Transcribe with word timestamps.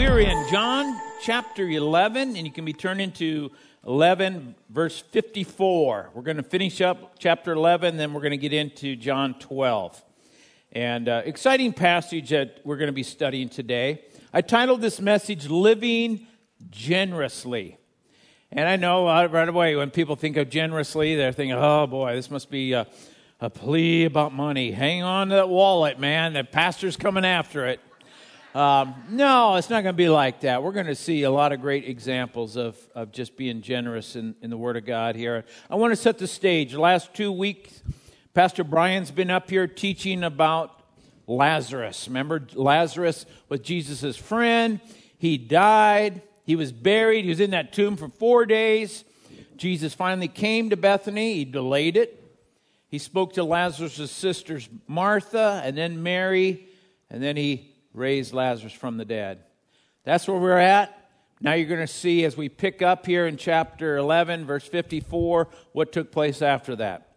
we're 0.00 0.20
in 0.20 0.48
John 0.48 0.98
chapter 1.20 1.68
11, 1.68 2.34
and 2.34 2.46
you 2.46 2.50
can 2.50 2.64
be 2.64 2.72
turned 2.72 3.02
into 3.02 3.50
11, 3.86 4.54
verse 4.70 4.98
54. 4.98 6.12
We're 6.14 6.22
going 6.22 6.38
to 6.38 6.42
finish 6.42 6.80
up 6.80 7.18
chapter 7.18 7.52
11, 7.52 7.98
then 7.98 8.14
we're 8.14 8.22
going 8.22 8.30
to 8.30 8.38
get 8.38 8.54
into 8.54 8.96
John 8.96 9.34
12. 9.38 10.02
And 10.72 11.06
uh, 11.06 11.20
exciting 11.26 11.74
passage 11.74 12.30
that 12.30 12.60
we're 12.64 12.78
going 12.78 12.88
to 12.88 12.94
be 12.94 13.02
studying 13.02 13.50
today. 13.50 14.02
I 14.32 14.40
titled 14.40 14.80
this 14.80 15.02
message 15.02 15.48
Living 15.50 16.26
Generously. 16.70 17.76
And 18.50 18.66
I 18.66 18.76
know 18.76 19.06
uh, 19.06 19.26
right 19.26 19.50
away 19.50 19.76
when 19.76 19.90
people 19.90 20.16
think 20.16 20.38
of 20.38 20.48
generously, 20.48 21.14
they're 21.14 21.32
thinking, 21.32 21.58
oh 21.58 21.86
boy, 21.86 22.14
this 22.14 22.30
must 22.30 22.50
be 22.50 22.72
a, 22.72 22.86
a 23.38 23.50
plea 23.50 24.06
about 24.06 24.32
money. 24.32 24.70
Hang 24.70 25.02
on 25.02 25.28
to 25.28 25.34
that 25.34 25.50
wallet, 25.50 25.98
man. 25.98 26.32
The 26.32 26.42
pastor's 26.42 26.96
coming 26.96 27.26
after 27.26 27.66
it. 27.66 27.80
Um, 28.52 28.96
no, 29.08 29.54
it's 29.54 29.70
not 29.70 29.84
going 29.84 29.94
to 29.94 29.96
be 29.96 30.08
like 30.08 30.40
that. 30.40 30.64
We're 30.64 30.72
going 30.72 30.86
to 30.86 30.96
see 30.96 31.22
a 31.22 31.30
lot 31.30 31.52
of 31.52 31.60
great 31.60 31.88
examples 31.88 32.56
of, 32.56 32.76
of 32.96 33.12
just 33.12 33.36
being 33.36 33.62
generous 33.62 34.16
in, 34.16 34.34
in 34.42 34.50
the 34.50 34.56
Word 34.56 34.76
of 34.76 34.84
God 34.84 35.14
here. 35.14 35.44
I 35.70 35.76
want 35.76 35.92
to 35.92 35.96
set 35.96 36.18
the 36.18 36.26
stage. 36.26 36.72
The 36.72 36.80
last 36.80 37.14
two 37.14 37.30
weeks, 37.30 37.80
Pastor 38.34 38.64
Brian's 38.64 39.12
been 39.12 39.30
up 39.30 39.48
here 39.48 39.68
teaching 39.68 40.24
about 40.24 40.82
Lazarus. 41.28 42.08
Remember, 42.08 42.44
Lazarus 42.54 43.24
was 43.48 43.60
Jesus' 43.60 44.16
friend. 44.16 44.80
He 45.16 45.38
died, 45.38 46.22
he 46.44 46.56
was 46.56 46.72
buried, 46.72 47.22
he 47.22 47.28
was 47.28 47.40
in 47.40 47.50
that 47.50 47.72
tomb 47.72 47.96
for 47.96 48.08
four 48.08 48.46
days. 48.46 49.04
Jesus 49.56 49.94
finally 49.94 50.26
came 50.26 50.70
to 50.70 50.76
Bethany, 50.76 51.34
he 51.34 51.44
delayed 51.44 51.96
it. 51.96 52.16
He 52.88 52.98
spoke 52.98 53.34
to 53.34 53.44
Lazarus' 53.44 54.10
sisters, 54.10 54.68
Martha, 54.88 55.62
and 55.64 55.76
then 55.76 56.02
Mary, 56.02 56.66
and 57.08 57.22
then 57.22 57.36
he 57.36 57.69
raised 57.94 58.32
Lazarus 58.32 58.72
from 58.72 58.96
the 58.96 59.04
dead. 59.04 59.40
That's 60.04 60.26
where 60.26 60.38
we're 60.38 60.58
at. 60.58 60.96
Now 61.40 61.54
you're 61.54 61.68
going 61.68 61.80
to 61.80 61.86
see 61.86 62.24
as 62.24 62.36
we 62.36 62.48
pick 62.48 62.82
up 62.82 63.06
here 63.06 63.26
in 63.26 63.36
chapter 63.36 63.96
11, 63.96 64.44
verse 64.44 64.66
54, 64.66 65.48
what 65.72 65.92
took 65.92 66.12
place 66.12 66.42
after 66.42 66.76
that. 66.76 67.16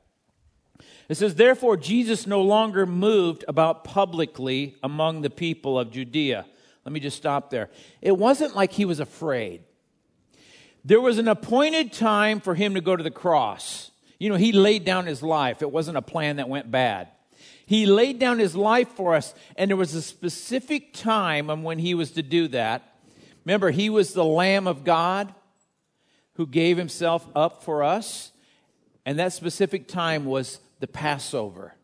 It 1.10 1.16
says, 1.16 1.36
Therefore, 1.36 1.76
Jesus 1.76 2.26
no 2.26 2.42
longer 2.42 2.86
moved 2.86 3.44
about 3.48 3.84
publicly 3.84 4.76
among 4.82 5.22
the 5.22 5.30
people 5.30 5.78
of 5.78 5.92
Judea. 5.92 6.46
Let 6.86 6.94
me 6.94 7.00
just 7.00 7.18
stop 7.18 7.50
there. 7.50 7.70
It 8.02 8.18
wasn't 8.18 8.56
like 8.56 8.72
he 8.72 8.86
was 8.86 9.00
afraid. 9.00 9.64
There 10.86 11.02
was 11.02 11.18
an 11.18 11.28
appointed 11.28 11.94
time 11.94 12.40
for 12.40 12.56
him 12.56 12.76
to 12.76 12.82
go 12.82 12.96
to 12.96 13.04
the 13.04 13.12
cross. 13.12 13.92
You 14.20 14.30
know, 14.30 14.36
he 14.36 14.52
laid 14.52 14.86
down 14.86 15.06
his 15.06 15.24
life. 15.24 15.62
It 15.62 15.72
wasn't 15.72 15.98
a 15.98 16.02
plan 16.02 16.38
that 16.38 16.50
went 16.50 16.72
bad. 16.72 17.10
He 17.66 17.86
laid 17.86 18.20
down 18.20 18.40
his 18.40 18.56
life 18.56 18.90
for 18.90 19.16
us, 19.16 19.34
and 19.56 19.70
there 19.70 19.78
was 19.78 19.94
a 19.94 20.02
specific 20.02 20.94
time 20.94 21.50
on 21.50 21.64
when 21.64 21.80
he 21.80 21.94
was 21.94 22.12
to 22.12 22.24
do 22.24 22.48
that. 22.50 22.96
Remember, 23.46 23.72
he 23.72 23.90
was 23.90 24.14
the 24.14 24.26
Lamb 24.26 24.68
of 24.68 24.84
God 24.84 25.34
who 26.34 26.48
gave 26.48 26.78
himself 26.78 27.28
up 27.36 27.64
for 27.64 27.84
us, 27.84 28.32
and 29.06 29.20
that 29.20 29.34
specific 29.34 29.88
time 29.88 30.26
was 30.26 30.60
the 30.80 30.88
Passover. 30.88 31.76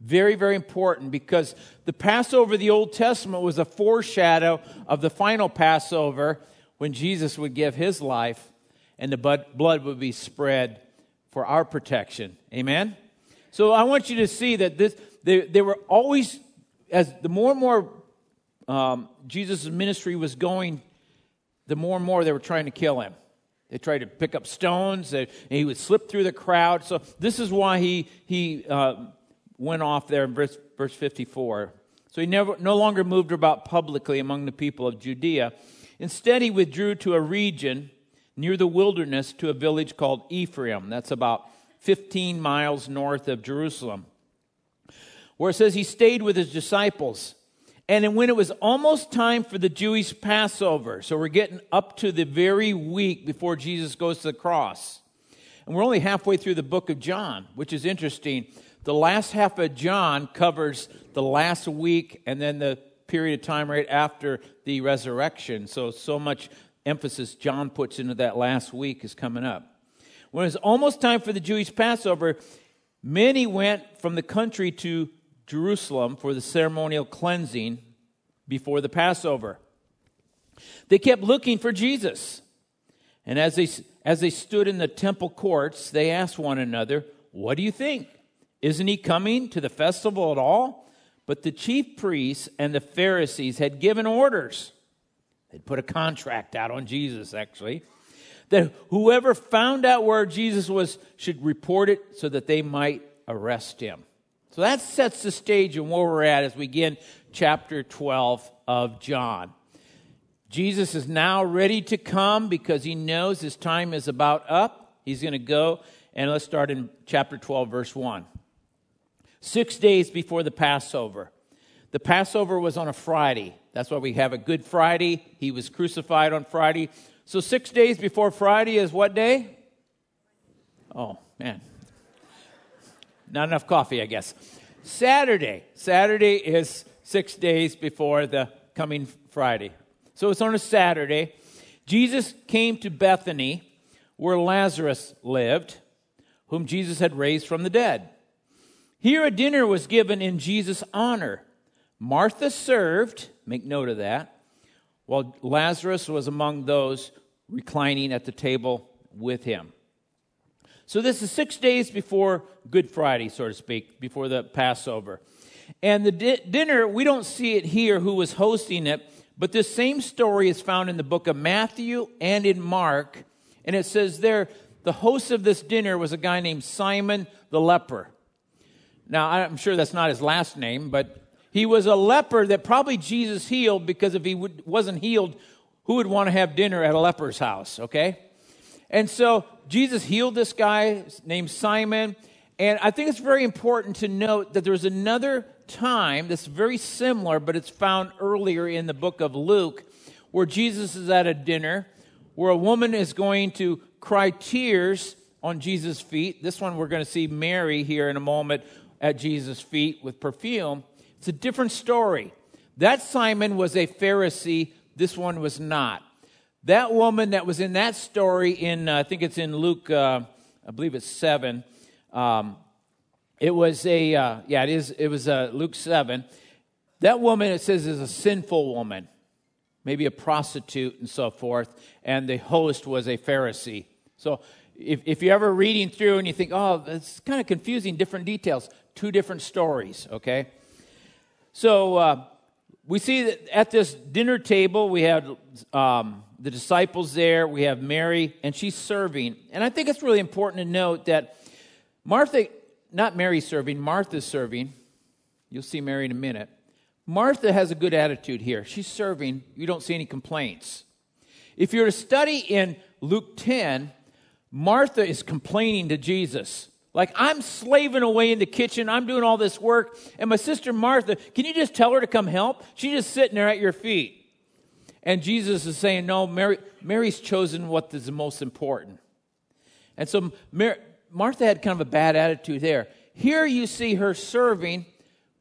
Very, 0.00 0.36
very 0.36 0.54
important 0.54 1.10
because 1.10 1.54
the 1.84 1.92
Passover 1.92 2.54
of 2.54 2.60
the 2.60 2.70
Old 2.70 2.92
Testament 2.92 3.42
was 3.42 3.58
a 3.58 3.64
foreshadow 3.64 4.60
of 4.86 5.00
the 5.00 5.10
final 5.10 5.48
Passover 5.48 6.40
when 6.78 6.92
Jesus 6.92 7.36
would 7.36 7.54
give 7.54 7.74
his 7.74 8.00
life 8.00 8.52
and 8.98 9.12
the 9.12 9.16
blood 9.16 9.84
would 9.84 9.98
be 9.98 10.12
spread 10.12 10.80
for 11.30 11.46
our 11.46 11.64
protection. 11.64 12.36
Amen? 12.52 12.96
So 13.50 13.72
I 13.72 13.84
want 13.84 14.10
you 14.10 14.16
to 14.16 14.28
see 14.28 14.56
that 14.56 14.78
this, 14.78 14.96
they, 15.24 15.40
they 15.42 15.62
were 15.62 15.78
always, 15.88 16.38
as 16.90 17.12
the 17.22 17.28
more 17.28 17.50
and 17.50 17.60
more 17.60 17.88
um, 18.66 19.08
Jesus' 19.26 19.64
ministry 19.64 20.16
was 20.16 20.34
going, 20.34 20.82
the 21.66 21.76
more 21.76 21.96
and 21.96 22.04
more 22.04 22.24
they 22.24 22.32
were 22.32 22.38
trying 22.38 22.66
to 22.66 22.70
kill 22.70 23.00
him. 23.00 23.14
They 23.70 23.78
tried 23.78 23.98
to 23.98 24.06
pick 24.06 24.34
up 24.34 24.46
stones, 24.46 25.12
and 25.12 25.28
he 25.50 25.64
would 25.64 25.76
slip 25.76 26.08
through 26.08 26.24
the 26.24 26.32
crowd. 26.32 26.84
So 26.84 27.02
this 27.18 27.38
is 27.38 27.50
why 27.50 27.78
he, 27.78 28.08
he 28.24 28.64
uh, 28.68 28.94
went 29.58 29.82
off 29.82 30.08
there 30.08 30.24
in 30.24 30.34
verse, 30.34 30.56
verse 30.78 30.94
54. 30.94 31.74
So 32.10 32.22
he 32.22 32.26
never, 32.26 32.56
no 32.58 32.76
longer 32.76 33.04
moved 33.04 33.32
about 33.32 33.66
publicly 33.66 34.18
among 34.18 34.46
the 34.46 34.52
people 34.52 34.86
of 34.86 34.98
Judea. 34.98 35.52
Instead, 35.98 36.40
he 36.40 36.50
withdrew 36.50 36.94
to 36.96 37.14
a 37.14 37.20
region 37.20 37.90
near 38.36 38.56
the 38.56 38.66
wilderness 38.66 39.32
to 39.34 39.50
a 39.50 39.52
village 39.52 39.96
called 39.96 40.24
Ephraim. 40.30 40.88
That's 40.88 41.10
about 41.10 41.48
15 41.80 42.40
miles 42.40 42.88
north 42.88 43.28
of 43.28 43.42
Jerusalem, 43.42 44.06
where 45.36 45.50
it 45.50 45.54
says 45.54 45.74
he 45.74 45.84
stayed 45.84 46.22
with 46.22 46.36
his 46.36 46.52
disciples. 46.52 47.34
And 47.88 48.14
when 48.14 48.28
it 48.28 48.36
was 48.36 48.50
almost 48.50 49.10
time 49.10 49.44
for 49.44 49.56
the 49.56 49.70
Jewish 49.70 50.18
Passover, 50.20 51.00
so 51.00 51.16
we're 51.16 51.28
getting 51.28 51.60
up 51.72 51.96
to 51.98 52.12
the 52.12 52.24
very 52.24 52.74
week 52.74 53.24
before 53.24 53.56
Jesus 53.56 53.94
goes 53.94 54.18
to 54.18 54.28
the 54.28 54.32
cross. 54.34 55.00
And 55.64 55.74
we're 55.74 55.84
only 55.84 56.00
halfway 56.00 56.36
through 56.36 56.54
the 56.54 56.62
book 56.62 56.90
of 56.90 56.98
John, 56.98 57.46
which 57.54 57.72
is 57.72 57.84
interesting. 57.84 58.46
The 58.84 58.94
last 58.94 59.32
half 59.32 59.58
of 59.58 59.74
John 59.74 60.28
covers 60.32 60.88
the 61.14 61.22
last 61.22 61.66
week 61.68 62.22
and 62.26 62.40
then 62.40 62.58
the 62.58 62.78
period 63.06 63.40
of 63.40 63.46
time 63.46 63.70
right 63.70 63.86
after 63.88 64.40
the 64.64 64.82
resurrection. 64.82 65.66
So, 65.66 65.90
so 65.90 66.18
much 66.18 66.50
emphasis 66.84 67.34
John 67.34 67.70
puts 67.70 67.98
into 67.98 68.14
that 68.14 68.36
last 68.36 68.72
week 68.72 69.04
is 69.04 69.14
coming 69.14 69.44
up. 69.44 69.77
When 70.30 70.44
it 70.44 70.48
was 70.48 70.56
almost 70.56 71.00
time 71.00 71.20
for 71.20 71.32
the 71.32 71.40
Jewish 71.40 71.74
Passover, 71.74 72.36
many 73.02 73.46
went 73.46 74.00
from 74.00 74.14
the 74.14 74.22
country 74.22 74.70
to 74.72 75.08
Jerusalem 75.46 76.16
for 76.16 76.34
the 76.34 76.40
ceremonial 76.40 77.04
cleansing 77.04 77.78
before 78.46 78.80
the 78.80 78.88
Passover. 78.88 79.58
They 80.88 80.98
kept 80.98 81.22
looking 81.22 81.58
for 81.58 81.72
Jesus. 81.72 82.42
And 83.24 83.38
as 83.38 83.54
they, 83.54 83.68
as 84.04 84.20
they 84.20 84.30
stood 84.30 84.68
in 84.68 84.78
the 84.78 84.88
temple 84.88 85.30
courts, 85.30 85.90
they 85.90 86.10
asked 86.10 86.38
one 86.38 86.58
another, 86.58 87.06
What 87.30 87.56
do 87.56 87.62
you 87.62 87.72
think? 87.72 88.08
Isn't 88.60 88.88
he 88.88 88.96
coming 88.96 89.48
to 89.50 89.60
the 89.60 89.68
festival 89.68 90.32
at 90.32 90.38
all? 90.38 90.90
But 91.26 91.42
the 91.42 91.52
chief 91.52 91.96
priests 91.96 92.48
and 92.58 92.74
the 92.74 92.80
Pharisees 92.80 93.58
had 93.58 93.80
given 93.80 94.06
orders. 94.06 94.72
They'd 95.50 95.64
put 95.64 95.78
a 95.78 95.82
contract 95.82 96.56
out 96.56 96.70
on 96.70 96.86
Jesus, 96.86 97.32
actually 97.32 97.82
that 98.50 98.72
whoever 98.90 99.34
found 99.34 99.84
out 99.84 100.04
where 100.04 100.26
Jesus 100.26 100.68
was 100.68 100.98
should 101.16 101.44
report 101.44 101.88
it 101.88 102.02
so 102.16 102.28
that 102.28 102.46
they 102.46 102.62
might 102.62 103.02
arrest 103.26 103.80
him. 103.80 104.04
So 104.50 104.62
that 104.62 104.80
sets 104.80 105.22
the 105.22 105.30
stage 105.30 105.76
and 105.76 105.90
where 105.90 106.04
we're 106.04 106.24
at 106.24 106.44
as 106.44 106.56
we 106.56 106.66
begin 106.66 106.96
chapter 107.32 107.82
12 107.82 108.50
of 108.66 109.00
John. 109.00 109.52
Jesus 110.48 110.94
is 110.94 111.06
now 111.06 111.44
ready 111.44 111.82
to 111.82 111.98
come 111.98 112.48
because 112.48 112.82
he 112.82 112.94
knows 112.94 113.40
his 113.40 113.56
time 113.56 113.92
is 113.92 114.08
about 114.08 114.44
up. 114.48 114.96
He's 115.04 115.20
going 115.20 115.32
to 115.32 115.38
go, 115.38 115.80
and 116.14 116.30
let's 116.30 116.44
start 116.44 116.70
in 116.70 116.88
chapter 117.06 117.36
12, 117.36 117.70
verse 117.70 117.94
1. 117.94 118.24
Six 119.40 119.76
days 119.76 120.10
before 120.10 120.42
the 120.42 120.50
Passover. 120.50 121.30
The 121.90 122.00
Passover 122.00 122.58
was 122.58 122.76
on 122.76 122.88
a 122.88 122.92
Friday. 122.92 123.54
That's 123.72 123.90
why 123.90 123.98
we 123.98 124.14
have 124.14 124.32
a 124.32 124.38
Good 124.38 124.64
Friday. 124.64 125.24
He 125.38 125.50
was 125.50 125.68
crucified 125.68 126.32
on 126.32 126.44
Friday. 126.44 126.90
So, 127.28 127.40
six 127.40 127.68
days 127.68 127.98
before 127.98 128.30
Friday 128.30 128.78
is 128.78 128.90
what 128.90 129.14
day? 129.14 129.58
Oh, 130.94 131.18
man. 131.38 131.60
Not 133.30 133.48
enough 133.48 133.66
coffee, 133.66 134.00
I 134.00 134.06
guess. 134.06 134.32
Saturday. 134.82 135.64
Saturday 135.74 136.36
is 136.36 136.86
six 137.02 137.34
days 137.34 137.76
before 137.76 138.26
the 138.26 138.48
coming 138.74 139.06
Friday. 139.28 139.72
So, 140.14 140.30
it's 140.30 140.40
on 140.40 140.54
a 140.54 140.58
Saturday. 140.58 141.34
Jesus 141.84 142.32
came 142.46 142.78
to 142.78 142.88
Bethany, 142.88 143.62
where 144.16 144.38
Lazarus 144.38 145.14
lived, 145.22 145.76
whom 146.46 146.64
Jesus 146.64 146.98
had 146.98 147.18
raised 147.18 147.46
from 147.46 147.62
the 147.62 147.68
dead. 147.68 148.08
Here, 149.00 149.26
a 149.26 149.30
dinner 149.30 149.66
was 149.66 149.86
given 149.86 150.22
in 150.22 150.38
Jesus' 150.38 150.82
honor. 150.94 151.42
Martha 151.98 152.50
served, 152.50 153.28
make 153.44 153.66
note 153.66 153.90
of 153.90 153.98
that 153.98 154.38
while 155.08 155.34
Lazarus 155.40 156.06
was 156.06 156.28
among 156.28 156.66
those 156.66 157.12
reclining 157.48 158.12
at 158.12 158.24
the 158.24 158.32
table 158.32 158.90
with 159.12 159.44
him. 159.44 159.72
So, 160.86 161.02
this 161.02 161.22
is 161.22 161.30
six 161.30 161.58
days 161.58 161.90
before 161.90 162.44
Good 162.70 162.90
Friday, 162.90 163.28
so 163.28 163.48
to 163.48 163.54
speak, 163.54 164.00
before 164.00 164.28
the 164.28 164.42
Passover. 164.42 165.20
And 165.82 166.04
the 166.04 166.12
di- 166.12 166.40
dinner, 166.48 166.88
we 166.88 167.04
don't 167.04 167.26
see 167.26 167.56
it 167.56 167.66
here 167.66 168.00
who 168.00 168.14
was 168.14 168.32
hosting 168.32 168.86
it, 168.86 169.02
but 169.36 169.52
this 169.52 169.72
same 169.72 170.00
story 170.00 170.48
is 170.48 170.62
found 170.62 170.88
in 170.88 170.96
the 170.96 171.02
book 171.02 171.26
of 171.26 171.36
Matthew 171.36 172.08
and 172.20 172.46
in 172.46 172.60
Mark. 172.60 173.24
And 173.64 173.76
it 173.76 173.84
says 173.84 174.20
there, 174.20 174.48
the 174.84 174.92
host 174.92 175.30
of 175.30 175.44
this 175.44 175.62
dinner 175.62 175.98
was 175.98 176.12
a 176.12 176.16
guy 176.16 176.40
named 176.40 176.64
Simon 176.64 177.26
the 177.50 177.60
leper. 177.60 178.08
Now, 179.06 179.28
I'm 179.28 179.56
sure 179.56 179.76
that's 179.76 179.94
not 179.94 180.08
his 180.08 180.20
last 180.20 180.56
name, 180.56 180.90
but 180.90 181.28
he 181.50 181.66
was 181.66 181.86
a 181.86 181.94
leper 181.94 182.46
that 182.46 182.64
probably 182.64 182.96
Jesus 182.96 183.48
healed 183.48 183.86
because 183.86 184.14
if 184.14 184.24
he 184.24 184.34
would, 184.34 184.62
wasn't 184.66 185.02
healed, 185.02 185.36
who 185.88 185.94
would 185.94 186.06
want 186.06 186.26
to 186.28 186.30
have 186.30 186.54
dinner 186.54 186.84
at 186.84 186.94
a 186.94 186.98
leper's 186.98 187.38
house, 187.38 187.80
okay? 187.80 188.18
And 188.90 189.08
so 189.08 189.46
Jesus 189.68 190.04
healed 190.04 190.34
this 190.34 190.52
guy 190.52 191.04
named 191.24 191.50
Simon. 191.50 192.14
And 192.58 192.78
I 192.82 192.90
think 192.90 193.08
it's 193.08 193.18
very 193.18 193.42
important 193.42 193.96
to 193.96 194.08
note 194.08 194.52
that 194.52 194.64
there's 194.64 194.84
another 194.84 195.46
time 195.66 196.28
that's 196.28 196.46
very 196.46 196.76
similar, 196.76 197.40
but 197.40 197.56
it's 197.56 197.70
found 197.70 198.12
earlier 198.20 198.68
in 198.68 198.86
the 198.86 198.92
book 198.92 199.22
of 199.22 199.34
Luke, 199.34 199.82
where 200.30 200.44
Jesus 200.44 200.94
is 200.94 201.08
at 201.08 201.26
a 201.26 201.32
dinner, 201.32 201.88
where 202.34 202.50
a 202.50 202.56
woman 202.56 202.92
is 202.92 203.14
going 203.14 203.52
to 203.52 203.80
cry 203.98 204.28
tears 204.28 205.16
on 205.42 205.58
Jesus' 205.58 206.02
feet. 206.02 206.42
This 206.42 206.60
one 206.60 206.76
we're 206.76 206.88
going 206.88 207.04
to 207.04 207.10
see 207.10 207.26
Mary 207.26 207.82
here 207.82 208.10
in 208.10 208.16
a 208.18 208.20
moment 208.20 208.62
at 209.00 209.16
Jesus' 209.16 209.62
feet 209.62 210.00
with 210.04 210.20
perfume. 210.20 210.84
It's 211.16 211.28
a 211.28 211.32
different 211.32 211.72
story. 211.72 212.34
That 212.76 213.02
Simon 213.02 213.56
was 213.56 213.74
a 213.74 213.86
Pharisee, 213.86 214.72
this 214.98 215.16
one 215.16 215.40
was 215.40 215.60
not. 215.60 216.02
That 216.64 216.92
woman 216.92 217.30
that 217.30 217.46
was 217.46 217.60
in 217.60 217.74
that 217.74 217.94
story, 217.94 218.50
in 218.50 218.88
uh, 218.88 218.98
I 218.98 219.02
think 219.04 219.22
it's 219.22 219.38
in 219.38 219.56
Luke, 219.56 219.88
uh, 219.88 220.22
I 220.66 220.70
believe 220.72 220.96
it's 220.96 221.06
7. 221.06 221.62
Um, 222.12 222.56
it 223.38 223.54
was 223.54 223.86
a, 223.86 224.16
uh, 224.16 224.40
yeah, 224.48 224.64
it 224.64 224.70
is, 224.70 224.90
it 224.90 225.06
was 225.06 225.28
uh, 225.28 225.50
Luke 225.52 225.76
7. 225.76 226.24
That 226.98 227.20
woman, 227.20 227.52
it 227.52 227.60
says, 227.60 227.86
is 227.86 228.00
a 228.00 228.08
sinful 228.08 228.74
woman, 228.74 229.06
maybe 229.84 230.04
a 230.04 230.10
prostitute 230.10 230.98
and 230.98 231.08
so 231.08 231.30
forth, 231.30 231.72
and 232.02 232.28
the 232.28 232.38
host 232.38 232.88
was 232.88 233.06
a 233.06 233.16
Pharisee. 233.16 233.86
So 234.16 234.40
if, 234.76 235.00
if 235.04 235.22
you're 235.22 235.34
ever 235.34 235.54
reading 235.54 235.90
through 235.90 236.18
and 236.18 236.26
you 236.26 236.32
think, 236.32 236.50
oh, 236.52 236.82
it's 236.88 237.20
kind 237.20 237.40
of 237.40 237.46
confusing, 237.46 237.94
different 237.94 238.24
details, 238.24 238.68
two 238.96 239.12
different 239.12 239.42
stories, 239.42 240.08
okay? 240.10 240.48
So 241.52 241.96
uh, 241.96 242.24
we 242.88 242.98
see 242.98 243.24
that 243.24 243.46
at 243.54 243.70
this 243.70 243.92
dinner 243.92 244.38
table, 244.38 244.88
we 244.88 245.02
have 245.02 245.36
um, 245.74 246.24
the 246.38 246.50
disciples 246.50 247.12
there, 247.12 247.46
we 247.46 247.62
have 247.64 247.82
Mary, 247.82 248.34
and 248.42 248.56
she's 248.56 248.74
serving. 248.74 249.36
And 249.52 249.62
I 249.62 249.68
think 249.68 249.90
it's 249.90 250.02
really 250.02 250.20
important 250.20 250.62
to 250.62 250.64
note 250.64 251.04
that 251.04 251.36
Martha, 252.02 252.48
not 252.90 253.14
Mary 253.14 253.40
serving, 253.40 253.78
Martha's 253.78 254.24
serving. 254.24 254.72
You'll 255.50 255.62
see 255.62 255.82
Mary 255.82 256.06
in 256.06 256.10
a 256.10 256.14
minute. 256.14 256.48
Martha 257.06 257.52
has 257.52 257.70
a 257.70 257.74
good 257.74 257.92
attitude 257.92 258.40
here. 258.40 258.64
She's 258.64 258.86
serving. 258.86 259.42
You 259.54 259.66
don't 259.66 259.82
see 259.82 259.94
any 259.94 260.06
complaints. 260.06 260.84
If 261.58 261.74
you're 261.74 261.86
to 261.86 261.92
study 261.92 262.38
in 262.38 262.76
Luke 263.02 263.36
10, 263.36 263.92
Martha 264.50 265.06
is 265.06 265.22
complaining 265.22 265.90
to 265.90 265.98
Jesus. 265.98 266.68
Like, 266.94 267.12
I'm 267.14 267.42
slaving 267.42 268.02
away 268.02 268.32
in 268.32 268.38
the 268.38 268.46
kitchen, 268.46 268.88
I'm 268.88 269.06
doing 269.06 269.22
all 269.22 269.36
this 269.36 269.60
work, 269.60 269.96
and 270.18 270.30
my 270.30 270.36
sister 270.36 270.72
Martha, 270.72 271.16
can 271.16 271.44
you 271.44 271.54
just 271.54 271.74
tell 271.74 271.92
her 271.92 272.00
to 272.00 272.06
come 272.06 272.26
help? 272.26 272.64
She's 272.74 272.92
just 272.92 273.10
sitting 273.10 273.34
there 273.34 273.48
at 273.48 273.58
your 273.58 273.72
feet. 273.72 274.26
And 275.02 275.22
Jesus 275.22 275.64
is 275.66 275.76
saying, 275.76 276.06
No, 276.06 276.26
Mary, 276.26 276.58
Mary's 276.82 277.20
chosen 277.20 277.68
what 277.68 277.92
is 277.94 278.06
the 278.06 278.12
most 278.12 278.42
important. 278.42 279.00
And 279.96 280.08
so 280.08 280.32
Mary, 280.50 280.76
Martha 281.10 281.44
had 281.44 281.62
kind 281.62 281.80
of 281.80 281.86
a 281.86 281.90
bad 281.90 282.16
attitude 282.16 282.60
there. 282.62 282.88
Here 283.14 283.44
you 283.44 283.66
see 283.66 283.94
her 283.96 284.14
serving, 284.14 284.86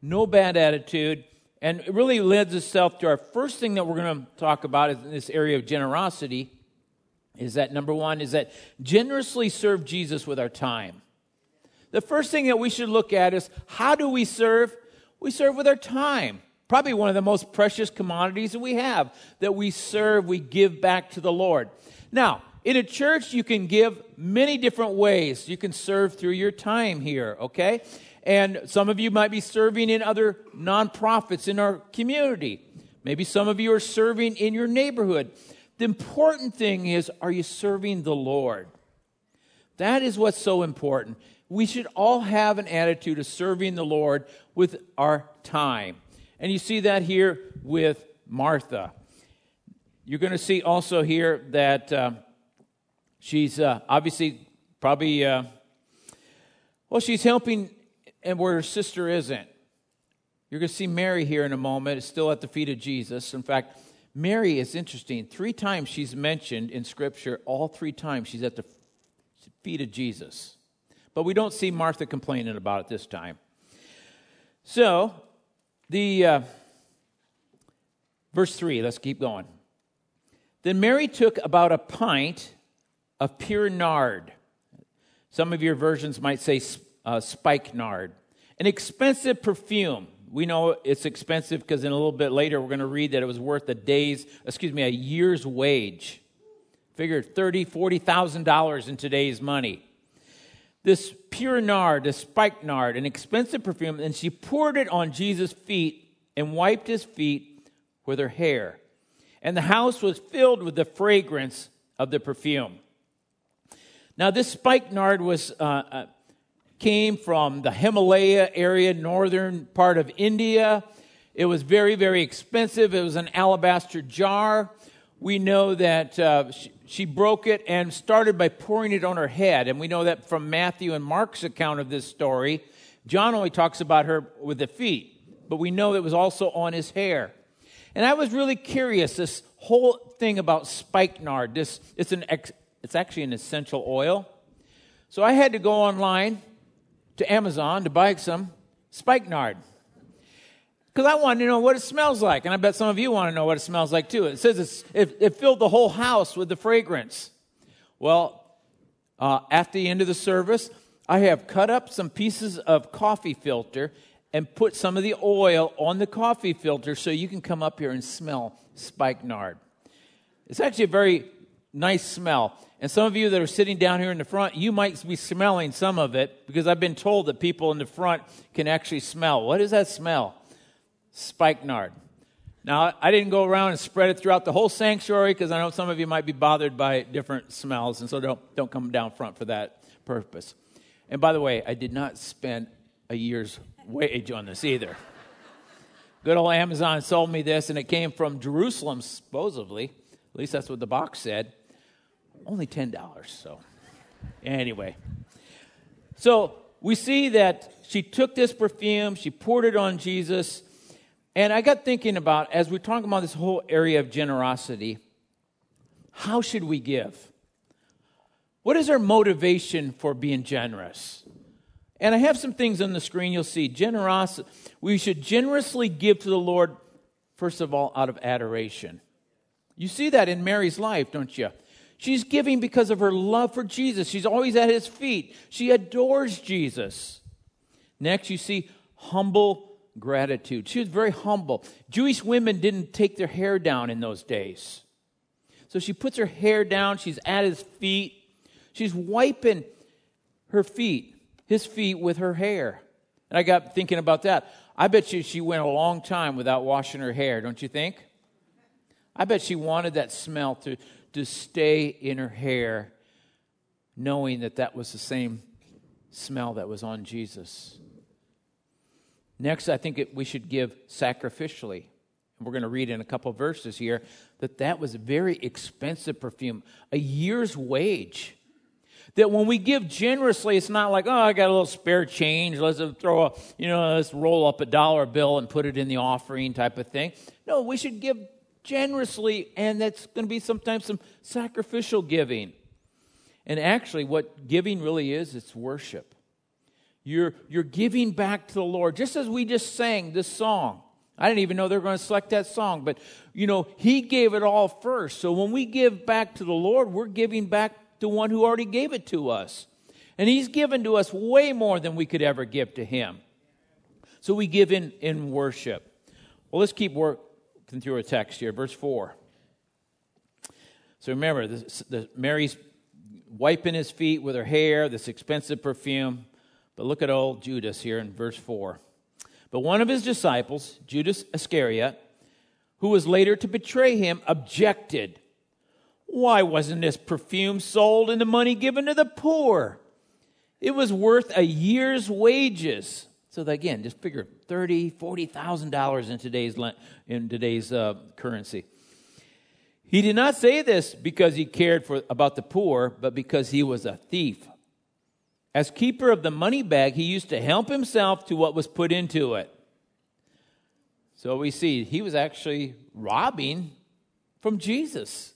no 0.02 0.26
bad 0.26 0.58
attitude, 0.58 1.24
and 1.62 1.82
it 1.82 1.94
really 1.94 2.20
lends 2.20 2.54
itself 2.54 3.00
to 3.00 3.08
our 3.08 3.18
first 3.18 3.60
thing 3.60 3.76
that 3.76 3.86
we're 3.86 3.96
going 3.96 4.26
to 4.26 4.28
talk 4.38 4.64
about 4.64 4.90
in 4.90 5.12
this 5.12 5.30
area 5.30 5.58
of 5.58 5.66
generosity 5.66 6.52
is 7.38 7.54
that 7.56 7.72
number 7.72 7.94
one 7.94 8.22
is 8.22 8.32
that 8.32 8.52
generously 8.82 9.50
serve 9.50 9.86
Jesus 9.86 10.26
with 10.26 10.40
our 10.40 10.50
time. 10.50 11.02
The 11.98 12.02
first 12.02 12.30
thing 12.30 12.46
that 12.46 12.60
we 12.60 12.70
should 12.70 12.90
look 12.90 13.12
at 13.12 13.34
is 13.34 13.50
how 13.66 13.96
do 13.96 14.08
we 14.08 14.24
serve? 14.24 14.72
We 15.20 15.32
serve 15.32 15.56
with 15.56 15.66
our 15.66 15.76
time. 15.76 16.44
Probably 16.68 16.94
one 16.94 17.10
of 17.10 17.16
the 17.16 17.24
most 17.24 17.52
precious 17.52 17.90
commodities 17.90 18.52
that 18.52 18.60
we 18.60 18.76
have 18.76 19.12
that 19.40 19.56
we 19.56 19.72
serve, 19.72 20.28
we 20.28 20.38
give 20.38 20.80
back 20.80 21.10
to 21.14 21.22
the 21.22 21.32
Lord. 21.32 21.72
Now, 22.12 22.44
in 22.64 22.78
a 22.78 22.84
church, 22.84 23.34
you 23.34 23.44
can 23.44 23.66
give 23.66 24.00
many 24.16 24.60
different 24.60 24.94
ways. 24.94 25.50
You 25.50 25.58
can 25.58 25.74
serve 25.74 26.14
through 26.14 26.34
your 26.34 26.52
time 26.52 27.02
here, 27.02 27.36
okay? 27.42 27.82
And 28.22 28.62
some 28.66 28.90
of 28.90 29.00
you 29.00 29.10
might 29.10 29.32
be 29.32 29.42
serving 29.42 29.90
in 29.90 30.04
other 30.04 30.38
nonprofits 30.56 31.48
in 31.48 31.58
our 31.58 31.78
community. 31.94 32.62
Maybe 33.04 33.24
some 33.24 33.48
of 33.48 33.60
you 33.60 33.74
are 33.74 33.80
serving 33.80 34.36
in 34.36 34.54
your 34.54 34.68
neighborhood. 34.68 35.32
The 35.80 35.86
important 35.86 36.54
thing 36.54 36.86
is 36.86 37.10
are 37.24 37.32
you 37.32 37.42
serving 37.42 38.04
the 38.04 38.16
Lord? 38.16 38.68
That 39.78 40.04
is 40.04 40.20
what's 40.20 40.40
so 40.40 40.62
important. 40.62 41.18
We 41.50 41.66
should 41.66 41.88
all 41.96 42.22
have 42.22 42.60
an 42.60 42.68
attitude 42.68 43.20
of 43.20 43.26
serving 43.26 43.76
the 43.76 43.86
Lord 43.86 44.26
with 44.54 44.82
our 44.98 45.30
time. 45.44 45.98
And 46.40 46.52
you 46.52 46.60
see 46.60 46.82
that 46.82 47.04
here 47.04 47.40
with 47.64 48.06
Martha. 48.28 48.92
You're 50.06 50.20
going 50.20 50.32
to 50.32 50.38
see 50.38 50.62
also 50.62 51.04
here 51.04 51.46
that 51.52 51.92
uh, 51.92 52.12
she's 53.20 53.60
uh, 53.60 53.80
obviously 53.88 54.48
probably, 54.80 55.26
uh, 55.26 55.44
well, 56.90 57.00
she's 57.00 57.24
helping 57.24 57.70
and 58.24 58.38
where 58.38 58.54
her 58.54 58.62
sister 58.62 59.08
isn't. 59.08 59.48
You're 60.50 60.60
going 60.60 60.70
to 60.70 60.74
see 60.74 60.88
Mary 60.88 61.26
here 61.26 61.46
in 61.46 61.54
a 61.54 61.58
moment, 61.58 61.98
it's 61.98 62.08
still 62.08 62.32
at 62.32 62.42
the 62.42 62.48
feet 62.48 62.70
of 62.70 62.78
Jesus. 62.78 63.34
In 63.34 63.44
fact, 63.44 63.78
Mary 64.14 64.60
is 64.60 64.76
interesting. 64.76 65.26
Three 65.26 65.54
times 65.54 65.90
she's 65.90 66.16
mentioned 66.16 66.72
in 66.72 66.84
Scripture, 66.84 67.40
all 67.46 67.68
three 67.68 67.92
times 67.92 68.28
she's 68.28 68.44
at 68.44 68.56
the 68.56 68.66
feet 69.64 69.82
of 69.82 69.92
Jesus. 69.92 70.57
But 71.18 71.24
we 71.24 71.34
don't 71.34 71.52
see 71.52 71.72
Martha 71.72 72.06
complaining 72.06 72.58
about 72.58 72.82
it 72.82 72.90
this 72.90 73.08
time. 73.08 73.40
So, 74.64 75.16
the 75.90 76.24
uh, 76.24 76.42
verse 78.36 78.56
3, 78.56 78.84
let's 78.84 79.00
keep 79.00 79.20
going. 79.20 79.46
Then 80.62 80.80
Mary 80.80 81.08
took 81.08 81.40
about 81.44 81.72
a 81.72 81.80
pint 81.80 82.54
of 83.20 83.40
pure 83.40 83.68
nard. 83.68 84.32
Some 85.32 85.54
of 85.54 85.64
your 85.64 85.74
versions 85.74 86.22
might 86.22 86.40
say 86.40 86.62
uh, 87.04 87.20
spikenard, 87.20 88.12
an 88.60 88.68
expensive 88.68 89.42
perfume. 89.42 90.06
We 90.30 90.46
know 90.46 90.76
it's 90.84 91.08
expensive 91.08 91.62
because 91.62 91.84
in 91.84 91.92
a 91.92 91.96
little 91.96 92.12
bit 92.12 92.32
later 92.32 92.62
we're 92.62 92.68
going 92.68 92.78
to 92.78 92.86
read 92.86 93.14
that 93.14 93.24
it 93.24 93.26
was 93.26 93.40
worth 93.40 93.68
a 93.70 93.74
day's, 93.74 94.28
excuse 94.46 94.72
me, 94.72 94.84
a 94.84 94.88
year's 94.88 95.48
wage. 95.48 96.22
Figure 96.94 97.24
thirty, 97.24 97.66
forty 97.66 97.98
thousand 97.98 98.44
dollars 98.44 98.88
in 98.88 98.98
today's 98.98 99.42
money. 99.42 99.87
This 100.84 101.14
pure 101.32 101.60
nard, 101.62 102.06
this 102.06 102.18
spikenard, 102.18 102.96
an 102.98 103.06
expensive 103.06 103.64
perfume, 103.64 104.00
and 104.00 104.16
she 104.16 104.30
poured 104.30 104.78
it 104.78 104.88
on 104.90 105.12
Jesus' 105.12 105.52
feet 105.52 106.14
and 106.36 106.54
wiped 106.54 106.88
his 106.88 107.04
feet 107.04 107.70
with 108.06 108.20
her 108.20 108.30
hair. 108.30 108.80
And 109.42 109.56
the 109.56 109.62
house 109.62 110.02
was 110.02 110.18
filled 110.18 110.64
with 110.64 110.76
the 110.76 110.86
fragrance 110.86 111.70
of 112.00 112.12
the 112.12 112.20
perfume. 112.20 112.80
Now, 114.18 114.32
this 114.32 114.52
spikenard 114.52 115.22
was 115.22 115.52
uh, 115.60 115.64
uh, 115.64 116.06
came 116.80 117.18
from 117.18 117.62
the 117.62 117.72
Himalaya 117.72 118.50
area, 118.54 118.94
northern 118.94 119.66
part 119.74 119.98
of 119.98 120.12
India. 120.18 120.84
It 121.34 121.46
was 121.46 121.62
very, 121.62 121.96
very 121.96 122.22
expensive. 122.22 122.96
It 122.96 123.04
was 123.04 123.16
an 123.16 123.30
alabaster 123.34 124.02
jar. 124.02 124.72
We 125.20 125.40
know 125.40 125.74
that 125.76 126.20
uh, 126.20 126.52
she, 126.52 126.72
she, 126.86 127.06
broke 127.06 127.48
it 127.48 127.64
and 127.68 127.92
started 127.92 128.38
by 128.38 128.50
pouring 128.50 128.92
it 128.92 129.04
on 129.04 129.18
her 129.18 129.28
head. 129.28 129.68
And 129.68 129.80
we 129.80 129.88
know 129.88 130.04
that 130.04 130.30
from 130.30 130.50
Matthew 130.50 130.94
and 130.94 131.04
Mark's 131.04 131.44
account 131.44 131.80
of 131.80 131.90
this 131.90 132.08
story. 132.08 132.64
John 133.08 133.34
only 133.34 133.50
talks 133.50 133.82
about 133.82 134.06
her 134.06 134.32
with 134.40 134.60
the 134.60 134.68
feet, 134.68 135.50
but 135.50 135.58
we 135.58 135.72
know 135.72 135.96
it 135.96 136.04
was 136.04 136.14
also 136.14 136.52
on 136.52 136.74
his 136.74 136.92
hair. 136.92 137.34
And 137.96 138.06
I 138.06 138.14
was 138.14 138.32
really 138.32 138.56
curious 138.56 139.16
this 139.16 139.42
whole 139.56 139.98
thing 140.20 140.38
about 140.38 140.68
spikenard. 140.68 141.56
This 141.56 141.80
it's 141.96 142.12
an 142.12 142.26
it's 142.84 142.96
actually 142.96 143.24
an 143.24 143.34
essential 143.34 143.84
oil. 143.88 144.30
So 145.10 145.24
I 145.24 145.32
had 145.32 145.54
to 145.54 145.60
go 145.60 145.72
online 145.72 146.42
to 147.16 147.32
Amazon 147.32 147.84
to 147.86 147.90
buy 147.90 148.16
some 148.16 148.52
spikenard. 148.92 149.58
Because 150.98 151.12
I 151.12 151.14
wanted 151.14 151.42
to 151.42 151.46
know 151.46 151.60
what 151.60 151.76
it 151.76 151.82
smells 151.82 152.24
like. 152.24 152.46
And 152.46 152.54
I 152.56 152.58
bet 152.58 152.74
some 152.74 152.90
of 152.90 152.98
you 152.98 153.12
want 153.12 153.30
to 153.30 153.36
know 153.36 153.46
what 153.46 153.56
it 153.56 153.60
smells 153.60 153.94
like 153.94 154.10
too. 154.10 154.26
It 154.26 154.40
says 154.40 154.84
it, 154.96 155.16
it, 155.20 155.36
filled 155.36 155.60
the 155.60 155.70
whole 155.70 155.90
house 155.90 156.36
with 156.36 156.50
the 156.50 156.56
fragrance. 156.56 157.30
Well, 158.00 158.44
uh, 159.20 159.42
at 159.52 159.72
the 159.74 159.90
end 159.90 160.02
of 160.02 160.08
the 160.08 160.16
service, 160.16 160.72
I 161.08 161.20
have 161.20 161.46
cut 161.46 161.70
up 161.70 161.90
some 161.90 162.10
pieces 162.10 162.58
of 162.58 162.92
coffee 162.92 163.36
filter 163.36 163.94
and 164.34 164.52
put 164.56 164.76
some 164.76 164.98
of 164.98 165.04
the 165.04 165.14
oil 165.22 165.72
on 165.78 166.00
the 166.00 166.08
coffee 166.08 166.54
filter 166.54 166.96
so 166.96 167.12
you 167.12 167.28
can 167.28 167.42
come 167.42 167.62
up 167.62 167.78
here 167.78 167.92
and 167.92 168.04
smell 168.04 168.60
spikenard. 168.74 169.60
It's 170.48 170.60
actually 170.60 170.86
a 170.86 170.88
very 170.88 171.30
nice 171.74 172.04
smell. 172.04 172.58
And 172.82 172.90
some 172.90 173.06
of 173.06 173.16
you 173.16 173.30
that 173.30 173.40
are 173.40 173.46
sitting 173.46 173.78
down 173.78 174.00
here 174.00 174.10
in 174.10 174.18
the 174.18 174.26
front, 174.26 174.56
you 174.56 174.72
might 174.72 175.08
be 175.08 175.16
smelling 175.16 175.74
some 175.74 176.00
of 176.00 176.16
it 176.16 176.48
because 176.48 176.66
I've 176.66 176.80
been 176.80 176.96
told 176.96 177.28
that 177.28 177.40
people 177.40 177.72
in 177.72 177.78
the 177.78 177.86
front 177.86 178.24
can 178.56 178.68
actually 178.68 179.02
smell. 179.02 179.44
What 179.44 179.62
is 179.62 179.70
that 179.70 179.88
smell? 179.88 180.34
Spikenard. 181.18 181.94
Now, 182.64 182.94
I 183.02 183.10
didn't 183.10 183.32
go 183.32 183.44
around 183.44 183.72
and 183.72 183.80
spread 183.80 184.12
it 184.12 184.20
throughout 184.20 184.46
the 184.46 184.52
whole 184.52 184.70
sanctuary 184.70 185.34
because 185.34 185.50
I 185.50 185.58
know 185.58 185.72
some 185.72 185.90
of 185.90 186.00
you 186.00 186.06
might 186.06 186.28
be 186.28 186.32
bothered 186.32 186.78
by 186.78 187.02
different 187.02 187.52
smells, 187.52 188.02
and 188.02 188.10
so 188.10 188.20
don't, 188.20 188.56
don't 188.56 188.70
come 188.70 188.92
down 188.92 189.10
front 189.10 189.36
for 189.36 189.46
that 189.46 189.84
purpose. 190.06 190.54
And 191.10 191.20
by 191.20 191.34
the 191.34 191.42
way, 191.42 191.64
I 191.66 191.74
did 191.74 191.92
not 191.92 192.20
spend 192.20 192.68
a 193.10 193.16
year's 193.16 193.60
wage 193.88 194.30
on 194.30 194.46
this 194.46 194.64
either. 194.64 194.96
Good 196.24 196.38
old 196.38 196.54
Amazon 196.54 197.02
sold 197.02 197.32
me 197.32 197.42
this, 197.42 197.72
and 197.72 197.80
it 197.80 197.86
came 197.86 198.12
from 198.12 198.40
Jerusalem, 198.40 199.02
supposedly. 199.02 199.86
At 199.86 200.40
least 200.40 200.52
that's 200.52 200.70
what 200.70 200.80
the 200.80 200.86
box 200.86 201.18
said 201.20 201.54
only 202.46 202.68
$10. 202.68 202.96
So, 203.28 203.60
anyway. 204.44 204.96
So, 206.16 206.60
we 206.80 206.94
see 206.94 207.30
that 207.30 207.74
she 207.88 208.04
took 208.04 208.36
this 208.36 208.54
perfume, 208.54 209.16
she 209.16 209.32
poured 209.32 209.66
it 209.66 209.76
on 209.76 209.98
Jesus, 209.98 210.62
And 211.38 211.54
I 211.54 211.62
got 211.62 211.86
thinking 211.86 212.18
about, 212.18 212.52
as 212.52 212.68
we're 212.68 212.80
talking 212.80 213.08
about 213.08 213.20
this 213.20 213.36
whole 213.36 213.62
area 213.70 214.00
of 214.00 214.10
generosity, 214.10 214.98
how 216.10 216.42
should 216.42 216.64
we 216.64 216.80
give? 216.80 217.16
What 218.64 218.76
is 218.76 218.90
our 218.90 218.98
motivation 218.98 219.92
for 220.00 220.16
being 220.16 220.42
generous? 220.42 221.24
And 222.00 222.16
I 222.16 222.18
have 222.18 222.40
some 222.40 222.54
things 222.54 222.82
on 222.82 222.92
the 222.92 223.00
screen 223.00 223.34
you'll 223.34 223.44
see. 223.44 223.68
Generosity. 223.68 224.50
We 224.82 224.98
should 224.98 225.22
generously 225.22 225.90
give 225.90 226.18
to 226.22 226.30
the 226.32 226.40
Lord, 226.40 226.76
first 227.36 227.62
of 227.62 227.72
all, 227.72 227.92
out 227.96 228.10
of 228.10 228.18
adoration. 228.24 229.00
You 229.76 229.90
see 229.90 230.10
that 230.10 230.28
in 230.28 230.44
Mary's 230.44 230.80
life, 230.80 231.12
don't 231.12 231.38
you? 231.38 231.50
She's 232.00 232.24
giving 232.24 232.60
because 232.60 232.90
of 232.90 232.98
her 233.00 233.12
love 233.12 233.54
for 233.54 233.64
Jesus. 233.64 234.10
She's 234.10 234.26
always 234.26 234.56
at 234.56 234.72
his 234.72 234.88
feet. 234.88 235.36
She 235.50 235.70
adores 235.70 236.40
Jesus. 236.40 237.22
Next, 238.00 238.32
you 238.32 238.40
see 238.40 238.72
humble 238.96 239.77
gratitude. 240.00 240.68
She 240.68 240.80
was 240.80 240.88
very 240.88 241.12
humble. 241.12 241.64
Jewish 241.90 242.24
women 242.24 242.60
didn't 242.60 242.94
take 242.94 243.18
their 243.18 243.28
hair 243.28 243.60
down 243.60 243.90
in 243.90 244.00
those 244.00 244.24
days. 244.24 244.82
So 245.70 245.80
she 245.80 245.94
puts 245.94 246.18
her 246.18 246.26
hair 246.26 246.64
down. 246.64 246.98
She's 246.98 247.20
at 247.26 247.46
his 247.46 247.62
feet. 247.62 248.14
She's 248.74 248.94
wiping 248.94 249.64
her 250.50 250.64
feet, 250.64 251.16
his 251.46 251.66
feet, 251.66 251.96
with 251.96 252.18
her 252.18 252.34
hair. 252.34 252.82
And 253.30 253.38
I 253.38 253.44
got 253.44 253.76
thinking 253.76 253.98
about 253.98 254.24
that. 254.24 254.54
I 254.78 254.88
bet 254.88 255.12
you 255.12 255.24
she 255.24 255.42
went 255.42 255.64
a 255.64 255.68
long 255.68 256.02
time 256.02 256.36
without 256.36 256.64
washing 256.64 257.02
her 257.02 257.12
hair, 257.12 257.42
don't 257.42 257.62
you 257.62 257.68
think? 257.68 257.96
I 259.16 259.26
bet 259.26 259.42
she 259.42 259.56
wanted 259.56 259.96
that 259.96 260.12
smell 260.12 260.56
to, 260.56 260.78
to 261.14 261.26
stay 261.26 261.88
in 261.88 262.20
her 262.20 262.30
hair, 262.30 262.94
knowing 263.96 264.42
that 264.42 264.58
that 264.58 264.76
was 264.76 264.92
the 264.92 265.00
same 265.00 265.42
smell 266.12 266.54
that 266.54 266.70
was 266.70 266.84
on 266.84 267.04
Jesus. 267.04 267.78
Next, 269.40 269.70
I 269.70 269.78
think 269.78 270.00
it, 270.00 270.16
we 270.16 270.24
should 270.24 270.50
give 270.50 270.74
sacrificially. 270.88 271.86
We're 272.40 272.52
going 272.52 272.64
to 272.64 272.68
read 272.68 272.90
in 272.90 273.02
a 273.02 273.06
couple 273.06 273.32
verses 273.34 273.78
here 273.78 274.04
that 274.40 274.60
that 274.60 274.80
was 274.80 274.96
a 274.96 275.00
very 275.00 275.38
expensive 275.38 276.20
perfume, 276.20 276.64
a 276.92 276.98
year's 276.98 277.58
wage. 277.58 278.36
That 279.16 279.32
when 279.32 279.48
we 279.48 279.58
give 279.58 279.88
generously, 279.88 280.58
it's 280.58 280.70
not 280.70 280.92
like, 280.92 281.08
oh, 281.08 281.12
I 281.12 281.34
got 281.34 281.48
a 281.48 281.52
little 281.52 281.66
spare 281.66 282.06
change. 282.06 282.60
Let's 282.60 282.80
throw 283.00 283.26
a, 283.26 283.32
you 283.58 283.68
know, 283.68 283.96
let's 283.96 284.14
roll 284.14 284.46
up 284.46 284.62
a 284.62 284.66
dollar 284.66 285.08
bill 285.08 285.40
and 285.40 285.50
put 285.50 285.66
it 285.66 285.78
in 285.78 285.88
the 285.88 285.98
offering 285.98 286.54
type 286.54 286.78
of 286.78 286.88
thing. 286.88 287.14
No, 287.48 287.62
we 287.62 287.78
should 287.78 288.00
give 288.00 288.18
generously, 288.64 289.50
and 289.58 289.82
that's 289.82 290.06
going 290.08 290.26
to 290.26 290.30
be 290.30 290.40
sometimes 290.40 290.86
some 290.86 291.00
sacrificial 291.24 292.04
giving. 292.04 292.54
And 293.48 293.60
actually, 293.60 294.04
what 294.04 294.48
giving 294.48 294.82
really 294.82 295.14
is, 295.14 295.34
it's 295.34 295.56
worship. 295.56 296.14
You're, 297.08 297.36
you're 297.48 297.64
giving 297.64 298.12
back 298.12 298.50
to 298.50 298.54
the 298.56 298.64
Lord, 298.64 298.98
just 298.98 299.16
as 299.16 299.30
we 299.30 299.46
just 299.46 299.78
sang 299.78 300.12
this 300.12 300.28
song. 300.28 300.82
I 301.18 301.30
didn't 301.30 301.40
even 301.40 301.56
know 301.56 301.70
they 301.70 301.78
were 301.78 301.84
going 301.84 301.98
to 301.98 302.04
select 302.04 302.32
that 302.32 302.48
song, 302.48 302.84
but 302.84 303.00
you 303.34 303.48
know, 303.48 303.66
He 303.78 304.02
gave 304.02 304.34
it 304.34 304.44
all 304.44 304.68
first. 304.68 305.22
So 305.22 305.32
when 305.32 305.54
we 305.54 305.64
give 305.64 306.06
back 306.06 306.36
to 306.36 306.44
the 306.44 306.52
Lord, 306.52 306.92
we're 306.92 307.06
giving 307.06 307.46
back 307.46 308.00
to 308.02 308.10
one 308.10 308.30
who 308.30 308.44
already 308.44 308.66
gave 308.66 308.92
it 308.92 309.08
to 309.08 309.30
us. 309.30 309.68
And 310.18 310.28
He's 310.28 310.50
given 310.50 310.84
to 310.84 310.98
us 310.98 311.14
way 311.14 311.54
more 311.54 311.80
than 311.80 311.96
we 311.96 312.06
could 312.06 312.22
ever 312.22 312.44
give 312.44 312.74
to 312.74 312.84
Him. 312.84 313.20
So 314.20 314.34
we 314.34 314.46
give 314.46 314.74
in, 314.74 314.92
in 315.00 315.32
worship. 315.32 315.90
Well, 316.52 316.60
let's 316.60 316.74
keep 316.74 316.92
working 316.92 317.80
through 317.80 317.96
our 317.96 318.04
text 318.04 318.42
here, 318.42 318.52
verse 318.52 318.74
4. 318.74 319.16
So 321.00 321.14
remember, 321.14 321.48
this, 321.48 321.84
the, 321.90 322.10
Mary's 322.18 322.58
wiping 323.30 323.76
his 323.76 323.92
feet 323.92 324.22
with 324.22 324.36
her 324.36 324.44
hair, 324.44 324.90
this 324.90 325.08
expensive 325.08 325.64
perfume. 325.64 326.26
But 326.78 326.86
look 326.86 327.02
at 327.02 327.10
old 327.10 327.42
Judas 327.42 327.82
here 327.82 327.98
in 327.98 328.14
verse 328.14 328.38
4. 328.38 328.80
But 329.52 329.60
one 329.60 329.82
of 329.82 329.90
his 329.90 330.04
disciples, 330.04 330.80
Judas 330.86 331.26
Iscariot, 331.34 332.00
who 332.78 332.90
was 332.90 333.08
later 333.08 333.36
to 333.36 333.48
betray 333.48 333.98
him, 333.98 334.22
objected. 334.28 335.20
Why 336.06 336.44
wasn't 336.44 336.82
this 336.82 336.96
perfume 336.96 337.60
sold 337.60 338.10
and 338.10 338.22
the 338.22 338.26
money 338.26 338.56
given 338.56 338.86
to 338.86 338.94
the 338.94 339.06
poor? 339.06 339.80
It 340.62 340.72
was 340.72 340.94
worth 340.94 341.36
a 341.36 341.42
year's 341.44 342.10
wages. 342.10 343.08
So 343.30 343.42
again, 343.44 343.84
just 343.84 344.00
figure 344.00 344.28
thirty, 344.48 344.90
forty 344.90 345.26
thousand 345.26 345.72
dollars 345.72 346.10
in 346.10 346.18
today's 346.18 346.56
in 347.08 347.30
today's 347.30 347.72
uh, 347.72 347.96
currency. 348.16 348.66
He 349.86 350.02
did 350.02 350.16
not 350.16 350.36
say 350.36 350.62
this 350.62 350.94
because 350.94 351.36
he 351.36 351.46
cared 351.46 351.86
for 351.86 352.04
about 352.10 352.36
the 352.36 352.42
poor, 352.42 352.90
but 352.90 353.16
because 353.16 353.52
he 353.52 353.64
was 353.64 353.86
a 353.86 353.96
thief. 353.96 354.48
As 355.58 355.72
keeper 355.72 356.12
of 356.12 356.22
the 356.22 356.30
money 356.30 356.62
bag, 356.62 356.94
he 356.94 357.02
used 357.02 357.30
to 357.30 357.42
help 357.42 357.68
himself 357.68 358.28
to 358.28 358.36
what 358.36 358.54
was 358.54 358.68
put 358.68 358.92
into 358.92 359.34
it. 359.34 359.52
So 361.16 361.36
we 361.36 361.50
see 361.50 361.84
he 361.84 362.04
was 362.04 362.14
actually 362.14 362.76
robbing 362.94 363.72
from 364.40 364.60
Jesus. 364.60 365.34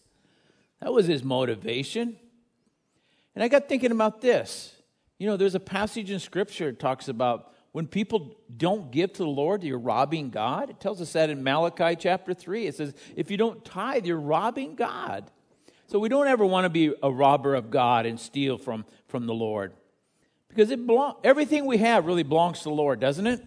That 0.79 0.93
was 0.93 1.07
his 1.07 1.23
motivation. 1.23 2.17
And 3.33 3.43
I 3.43 3.47
got 3.47 3.67
thinking 3.67 3.89
about 3.89 4.21
this. 4.21 4.75
You 5.17 5.25
know, 5.25 5.37
there's 5.37 5.55
a 5.55 5.59
passage 5.59 6.11
in 6.11 6.19
Scripture 6.19 6.67
that 6.67 6.79
talks 6.79 7.07
about 7.07 7.51
when 7.71 7.87
people 7.87 8.37
don't 8.55 8.91
give 8.91 9.13
to 9.13 9.23
the 9.23 9.27
Lord, 9.27 9.63
you're 9.63 9.79
robbing 9.79 10.29
God. 10.29 10.69
It 10.69 10.79
tells 10.79 11.01
us 11.01 11.13
that 11.13 11.31
in 11.31 11.43
Malachi 11.43 11.95
chapter 11.95 12.35
3. 12.35 12.67
It 12.67 12.75
says, 12.75 12.93
if 13.15 13.31
you 13.31 13.37
don't 13.37 13.65
tithe, 13.65 14.05
you're 14.05 14.19
robbing 14.19 14.75
God. 14.75 15.31
So 15.87 15.97
we 15.97 16.09
don't 16.09 16.27
ever 16.27 16.45
want 16.45 16.65
to 16.65 16.69
be 16.69 16.93
a 17.01 17.11
robber 17.11 17.55
of 17.55 17.71
God 17.71 18.05
and 18.05 18.19
steal 18.19 18.59
from, 18.59 18.85
from 19.07 19.25
the 19.25 19.33
Lord. 19.33 19.73
Because 20.53 20.69
it 20.69 20.85
belong, 20.85 21.15
everything 21.23 21.65
we 21.65 21.77
have 21.77 22.05
really 22.05 22.23
belongs 22.23 22.59
to 22.59 22.63
the 22.65 22.71
Lord, 22.71 22.99
doesn't 22.99 23.25
it? 23.25 23.41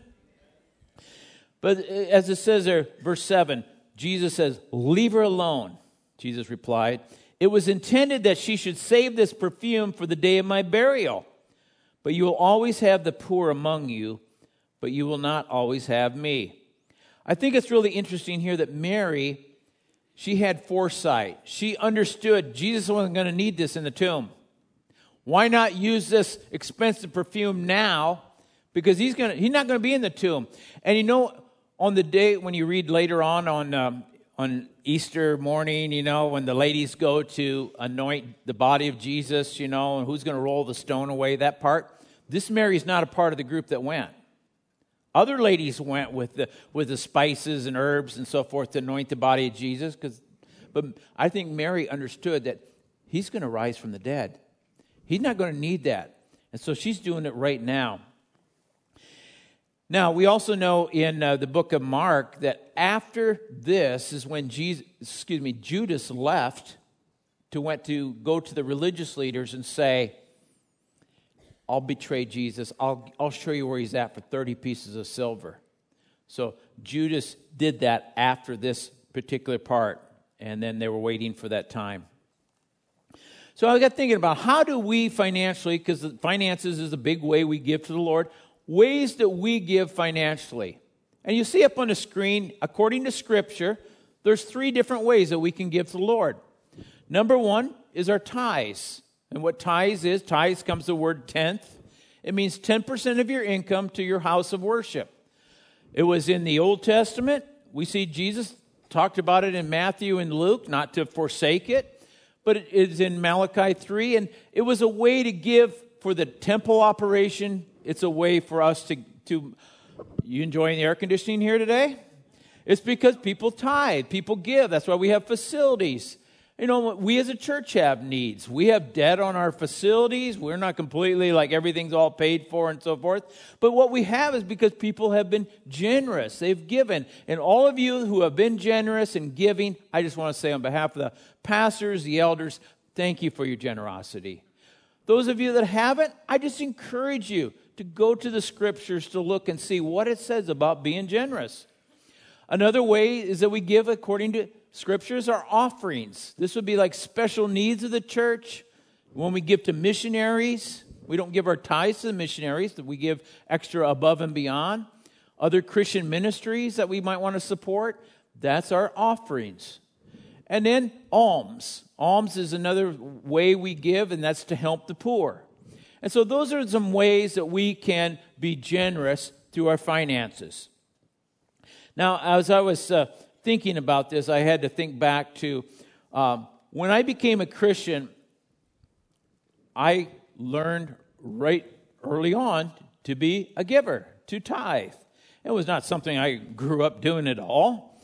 But 1.61 1.79
uh, 1.79 1.83
as 1.83 2.31
it 2.31 2.37
says 2.37 2.65
there, 2.65 2.89
verse 3.03 3.23
7, 3.23 3.63
Jesus 3.95 4.35
says, 4.35 4.59
Leave 4.73 5.13
her 5.13 5.23
alone. 5.23 5.77
Jesus 6.17 6.49
replied, 6.49 7.03
It 7.39 7.49
was 7.49 7.69
intended 7.69 8.25
that 8.25 8.39
she 8.39 8.57
should 8.57 8.79
save 8.79 9.17
this 9.17 9.35
perfume 9.35 9.93
for 9.93 10.07
the 10.07 10.17
day 10.17 10.39
of 10.39 10.47
my 10.47 10.63
burial. 10.63 11.27
But 12.03 12.15
you 12.15 12.25
will 12.25 12.37
always 12.37 12.81
have 12.81 13.05
the 13.05 13.13
poor 13.13 13.51
among 13.51 13.91
you, 13.91 14.21
but 14.81 14.91
you 14.91 15.07
will 15.07 15.19
not 15.19 15.49
always 15.49 15.87
have 15.87 16.17
me. 16.17 16.63
I 17.27 17.35
think 17.35 17.55
it's 17.55 17.71
really 17.71 17.91
interesting 17.91 18.41
here 18.41 18.57
that 18.57 18.73
Mary, 18.73 19.47
she 20.15 20.37
had 20.37 20.65
foresight. 20.65 21.41
She 21.45 21.77
understood 21.77 22.55
Jesus 22.55 22.89
wasn't 22.89 23.15
going 23.15 23.27
to 23.27 23.33
need 23.33 23.59
this 23.59 23.77
in 23.77 23.85
the 23.85 23.91
tomb. 23.91 24.31
Why 25.25 25.49
not 25.49 25.75
use 25.75 26.09
this 26.09 26.39
expensive 26.51 27.13
perfume 27.13 27.67
now? 27.67 28.23
Because 28.73 28.99
he's 28.99 29.15
to, 29.15 29.35
he's 29.35 29.51
not 29.51 29.69
to 29.69 29.79
be 29.79 29.95
in 29.95 30.03
the 30.03 30.11
tomb. 30.11 30.47
And 30.83 30.97
you 30.97 31.03
know, 31.03 31.45
on 31.79 31.95
the 31.95 32.03
day 32.03 32.37
when 32.37 32.55
you 32.55 32.67
read 32.67 32.91
later 32.91 33.23
on 33.23 33.49
on 33.49 33.75
um, 33.75 34.05
on 34.37 34.69
Easter 34.83 35.39
morning, 35.39 35.93
you 35.93 36.03
know, 36.03 36.27
when 36.27 36.45
the 36.45 36.55
ladies 36.55 36.95
go 36.95 37.23
to 37.23 37.73
anoint 37.79 38.35
the 38.47 38.55
body 38.55 38.89
of 38.89 38.99
Jesus, 38.99 39.61
you 39.61 39.69
know, 39.69 39.99
and 39.99 40.07
who's 40.07 40.25
going 40.25 40.35
to 40.35 40.41
roll 40.41 40.65
the 40.65 40.75
stone 40.75 41.09
away, 41.09 41.37
that 41.37 41.61
part. 41.61 41.91
This 42.29 42.51
Mary's 42.51 42.85
not 42.85 43.03
a 43.03 43.07
part 43.07 43.33
of 43.33 43.37
the 43.37 43.45
group 43.45 43.69
that 43.69 43.83
went. 43.83 44.11
Other 45.15 45.41
ladies 45.41 45.81
went 45.81 46.13
with 46.13 46.35
the, 46.35 46.49
with 46.73 46.89
the 46.89 46.97
spices 46.97 47.67
and 47.67 47.77
herbs 47.77 48.17
and 48.17 48.27
so 48.27 48.43
forth 48.43 48.73
to 48.73 48.79
anoint 48.79 49.09
the 49.09 49.17
body 49.17 49.47
of 49.47 49.55
Jesus. 49.55 49.95
Cause, 49.95 50.21
but 50.73 50.87
I 51.17 51.29
think 51.29 51.51
Mary 51.51 51.89
understood 51.89 52.45
that 52.45 52.61
he's 53.07 53.31
going 53.31 53.43
to 53.43 53.49
rise 53.49 53.77
from 53.77 53.93
the 53.93 53.99
dead. 54.01 54.41
He's 55.07 55.21
not 55.21 55.37
going 55.37 55.55
to 55.55 55.61
need 55.61 55.85
that. 55.85 56.17
And 56.53 56.61
so 56.61 56.75
she's 56.75 56.99
doing 56.99 57.27
it 57.27 57.35
right 57.35 57.61
now. 57.61 58.01
Now, 59.91 60.13
we 60.13 60.27
also 60.27 60.55
know 60.55 60.89
in 60.89 61.23
uh, 61.23 61.37
the 61.37 61.47
book 61.47 61.73
of 61.73 61.83
Mark 61.83 62.41
that 62.41 62.73
after 62.77 63.41
this 63.51 64.13
is 64.13 64.27
when 64.27 64.49
Jesus, 64.49 64.85
excuse 65.01 65.41
me, 65.41 65.53
Judas 65.53 66.11
left 66.11 66.79
to 67.51 67.61
went 67.61 67.85
to 67.85 68.15
go 68.15 68.41
to 68.41 68.55
the 68.55 68.65
religious 68.65 69.17
leaders 69.17 69.53
and 69.55 69.65
say, 69.65 70.17
I'll 71.69 71.81
betray 71.81 72.25
Jesus. 72.25 72.73
I'll, 72.81 73.13
I'll 73.19 73.31
show 73.31 73.53
you 73.53 73.67
where 73.67 73.79
he's 73.79 73.95
at 73.95 74.15
for 74.15 74.21
30 74.21 74.55
pieces 74.55 74.97
of 74.97 75.07
silver. 75.07 75.59
So 76.29 76.55
Judas 76.83 77.37
did 77.57 77.81
that 77.81 78.13
after 78.17 78.57
this 78.57 78.91
particular 79.13 79.59
part, 79.59 80.03
and 80.41 80.63
then 80.63 80.79
they 80.79 80.89
were 80.89 80.99
waiting 80.99 81.35
for 81.35 81.49
that 81.51 81.71
time. 81.71 82.07
So 83.57 83.69
I 83.69 83.79
got 83.79 83.95
thinking 83.95 84.17
about 84.17 84.39
how 84.39 84.65
do 84.65 84.79
we 84.79 85.09
financially, 85.09 85.79
because 85.79 86.05
finances 86.21 86.81
is 86.81 86.93
a 86.93 86.97
big 86.97 87.23
way 87.23 87.45
we 87.45 87.61
give 87.61 87.83
to 87.83 87.93
the 87.93 88.01
Lord, 88.01 88.29
ways 88.67 89.17
that 89.17 89.29
we 89.29 89.61
give 89.61 89.93
financially. 89.93 90.79
And 91.25 91.37
you 91.37 91.45
see 91.45 91.63
up 91.63 91.79
on 91.79 91.89
the 91.89 91.95
screen, 91.95 92.53
according 92.61 93.05
to 93.05 93.13
Scripture, 93.13 93.79
there's 94.25 94.43
three 94.43 94.73
different 94.73 95.05
ways 95.05 95.31
that 95.31 95.39
we 95.39 95.53
can 95.53 95.71
give 95.71 95.87
to 95.87 95.93
the 95.93 95.99
Lord. 95.99 96.37
Number 97.09 97.39
one 97.39 97.75
is 97.93 98.09
our 98.09 98.19
tithes. 98.19 99.03
And 99.31 99.41
what 99.41 99.61
tithes 99.61 100.05
is, 100.05 100.23
tithes 100.23 100.65
comes 100.65 100.87
the 100.87 100.95
word 100.97 101.29
tenth. 101.29 101.79
It 102.25 102.35
means 102.35 102.59
10% 102.59 103.21
of 103.21 103.31
your 103.31 103.45
income 103.45 103.89
to 103.91 104.03
your 104.03 104.21
house 104.21 104.53
of 104.53 104.63
worship. 104.63 105.13
It 105.93 106.03
was 106.03 106.29
in 106.29 106.43
the 106.43 106.59
Old 106.59 106.83
Testament. 106.83 107.45
We 107.73 107.85
see 107.85 108.05
Jesus 108.05 108.57
talked 108.91 109.19
about 109.19 109.45
it 109.45 109.55
in 109.55 109.71
Matthew 109.71 110.19
and 110.19 110.33
Luke, 110.33 110.69
not 110.69 110.95
to 110.95 111.07
forsake 111.07 111.71
it, 111.71 111.94
but 112.45 112.57
it 112.57 112.69
is 112.73 113.01
in 113.01 113.21
Malachi 113.21 113.75
3. 113.75 114.17
And 114.17 114.29
it 114.53 114.63
was 114.63 114.83
a 114.83 114.89
way 114.89 115.23
to 115.23 115.33
give 115.33 115.75
for 116.01 116.15
the 116.15 116.27
temple 116.27 116.81
operation. 116.81 117.67
It's 117.85 118.03
a 118.03 118.11
way 118.11 118.41
for 118.41 118.63
us 118.63 118.85
to, 118.85 118.97
to 119.27 119.55
you 120.25 120.43
enjoying 120.43 120.77
the 120.77 120.85
air 120.85 120.95
conditioning 120.95 121.41
here 121.41 121.59
today? 121.59 121.99
It's 122.67 122.81
because 122.81 123.17
people 123.17 123.51
tithe, 123.51 124.09
people 124.09 124.37
give. 124.37 124.71
That's 124.71 124.87
why 124.87 124.95
we 124.95 125.11
have 125.11 125.27
facilities. 125.27 126.17
You 126.59 126.69
know, 126.69 126.95
we 126.95 127.19
as 127.19 127.29
a 127.29 127.35
church 127.35 127.73
have 127.73 128.05
needs. 128.05 128.49
We 128.49 128.69
have 128.69 128.93
debt 128.93 129.19
on 129.19 129.35
our 129.35 129.51
facilities. 129.51 130.39
We're 130.39 130.57
not 130.57 130.77
completely 130.77 131.33
like 131.33 131.53
everything's 131.53 131.93
all 131.93 132.13
paid 132.13 132.47
for 132.49 132.71
and 132.71 132.81
so 132.81 132.97
forth. 132.97 133.25
But 133.59 133.73
what 133.73 133.91
we 133.91 134.05
have 134.05 134.37
is 134.37 134.45
because 134.45 134.73
people 134.73 135.11
have 135.13 135.29
been 135.29 135.49
generous. 135.67 136.39
They've 136.39 136.67
given. 136.67 137.07
And 137.27 137.41
all 137.41 137.67
of 137.67 137.77
you 137.77 138.07
who 138.07 138.23
have 138.23 138.37
been 138.37 138.59
generous 138.59 139.17
and 139.17 139.35
giving, 139.35 139.75
I 139.93 140.03
just 140.03 140.17
want 140.17 140.33
to 140.33 140.41
say 140.41 140.53
on 140.53 140.63
behalf 140.63 140.95
of 140.95 141.03
the 141.03 141.13
pastors, 141.43 142.05
the 142.05 142.21
elders, 142.21 142.61
thank 142.95 143.21
you 143.21 143.31
for 143.31 143.45
your 143.45 143.57
generosity. 143.57 144.45
Those 145.07 145.27
of 145.27 145.41
you 145.41 145.55
that 145.55 145.65
haven't, 145.65 146.15
I 146.29 146.39
just 146.39 146.61
encourage 146.61 147.31
you 147.31 147.53
to 147.79 147.85
go 147.85 148.15
to 148.15 148.31
the 148.31 148.41
scriptures 148.41 149.09
to 149.09 149.21
look 149.21 149.49
and 149.49 149.59
see 149.59 149.81
what 149.81 150.07
it 150.07 150.21
says 150.21 150.49
about 150.49 150.85
being 150.85 151.09
generous. 151.09 151.67
Another 152.49 152.83
way 152.83 153.19
is 153.19 153.41
that 153.41 153.49
we 153.49 153.61
give 153.61 153.89
according 153.89 154.33
to 154.35 154.49
scriptures 154.75 155.29
are 155.29 155.47
offerings. 155.49 156.35
This 156.37 156.57
would 156.57 156.65
be 156.65 156.77
like 156.77 156.95
special 156.95 157.47
needs 157.47 157.85
of 157.85 157.93
the 157.93 158.01
church. 158.01 158.65
When 159.13 159.33
we 159.33 159.41
give 159.41 159.63
to 159.65 159.73
missionaries, 159.73 160.83
we 161.07 161.17
don't 161.17 161.33
give 161.33 161.47
our 161.47 161.57
tithes 161.57 162.01
to 162.01 162.09
the 162.09 162.13
missionaries, 162.13 162.75
that 162.75 162.85
we 162.85 162.97
give 162.97 163.23
extra 163.49 163.89
above 163.89 164.21
and 164.21 164.35
beyond. 164.35 164.87
Other 165.39 165.63
Christian 165.63 166.11
ministries 166.11 166.77
that 166.77 166.89
we 166.89 167.01
might 167.01 167.21
want 167.21 167.35
to 167.35 167.41
support, 167.41 168.05
that's 168.41 168.73
our 168.73 168.93
offerings. 168.97 169.79
And 170.49 170.67
then 170.67 170.91
alms. 171.13 171.85
Alms 171.97 172.37
is 172.37 172.53
another 172.53 172.97
way 172.99 173.55
we 173.55 173.75
give, 173.75 174.11
and 174.11 174.25
that's 174.25 174.43
to 174.45 174.57
help 174.57 174.89
the 174.89 174.95
poor. 174.95 175.45
And 176.03 176.11
so 176.11 176.25
those 176.25 176.53
are 176.53 176.67
some 176.67 176.93
ways 176.93 177.35
that 177.35 177.47
we 177.47 177.77
can 177.77 178.19
be 178.41 178.57
generous 178.57 179.33
through 179.53 179.69
our 179.69 179.79
finances. 179.79 180.69
Now, 181.97 182.19
as 182.21 182.51
I 182.51 182.61
was 182.61 182.91
uh, 182.91 183.07
thinking 183.45 183.77
about 183.77 184.11
this, 184.11 184.29
I 184.29 184.39
had 184.39 184.63
to 184.63 184.69
think 184.69 184.99
back 184.99 185.35
to 185.37 185.65
um, 186.13 186.49
when 186.71 186.91
I 186.91 187.03
became 187.03 187.41
a 187.41 187.47
Christian, 187.47 188.09
I 189.77 190.09
learned 190.39 190.95
right 191.21 191.71
early 192.03 192.35
on 192.35 192.73
to 193.05 193.15
be 193.15 193.53
a 193.57 193.63
giver, 193.63 194.09
to 194.29 194.41
tithe. 194.41 194.95
It 195.45 195.51
was 195.51 195.67
not 195.67 195.85
something 195.85 196.17
I 196.17 196.37
grew 196.37 196.83
up 196.83 197.01
doing 197.01 197.29
at 197.29 197.39
all. 197.39 198.01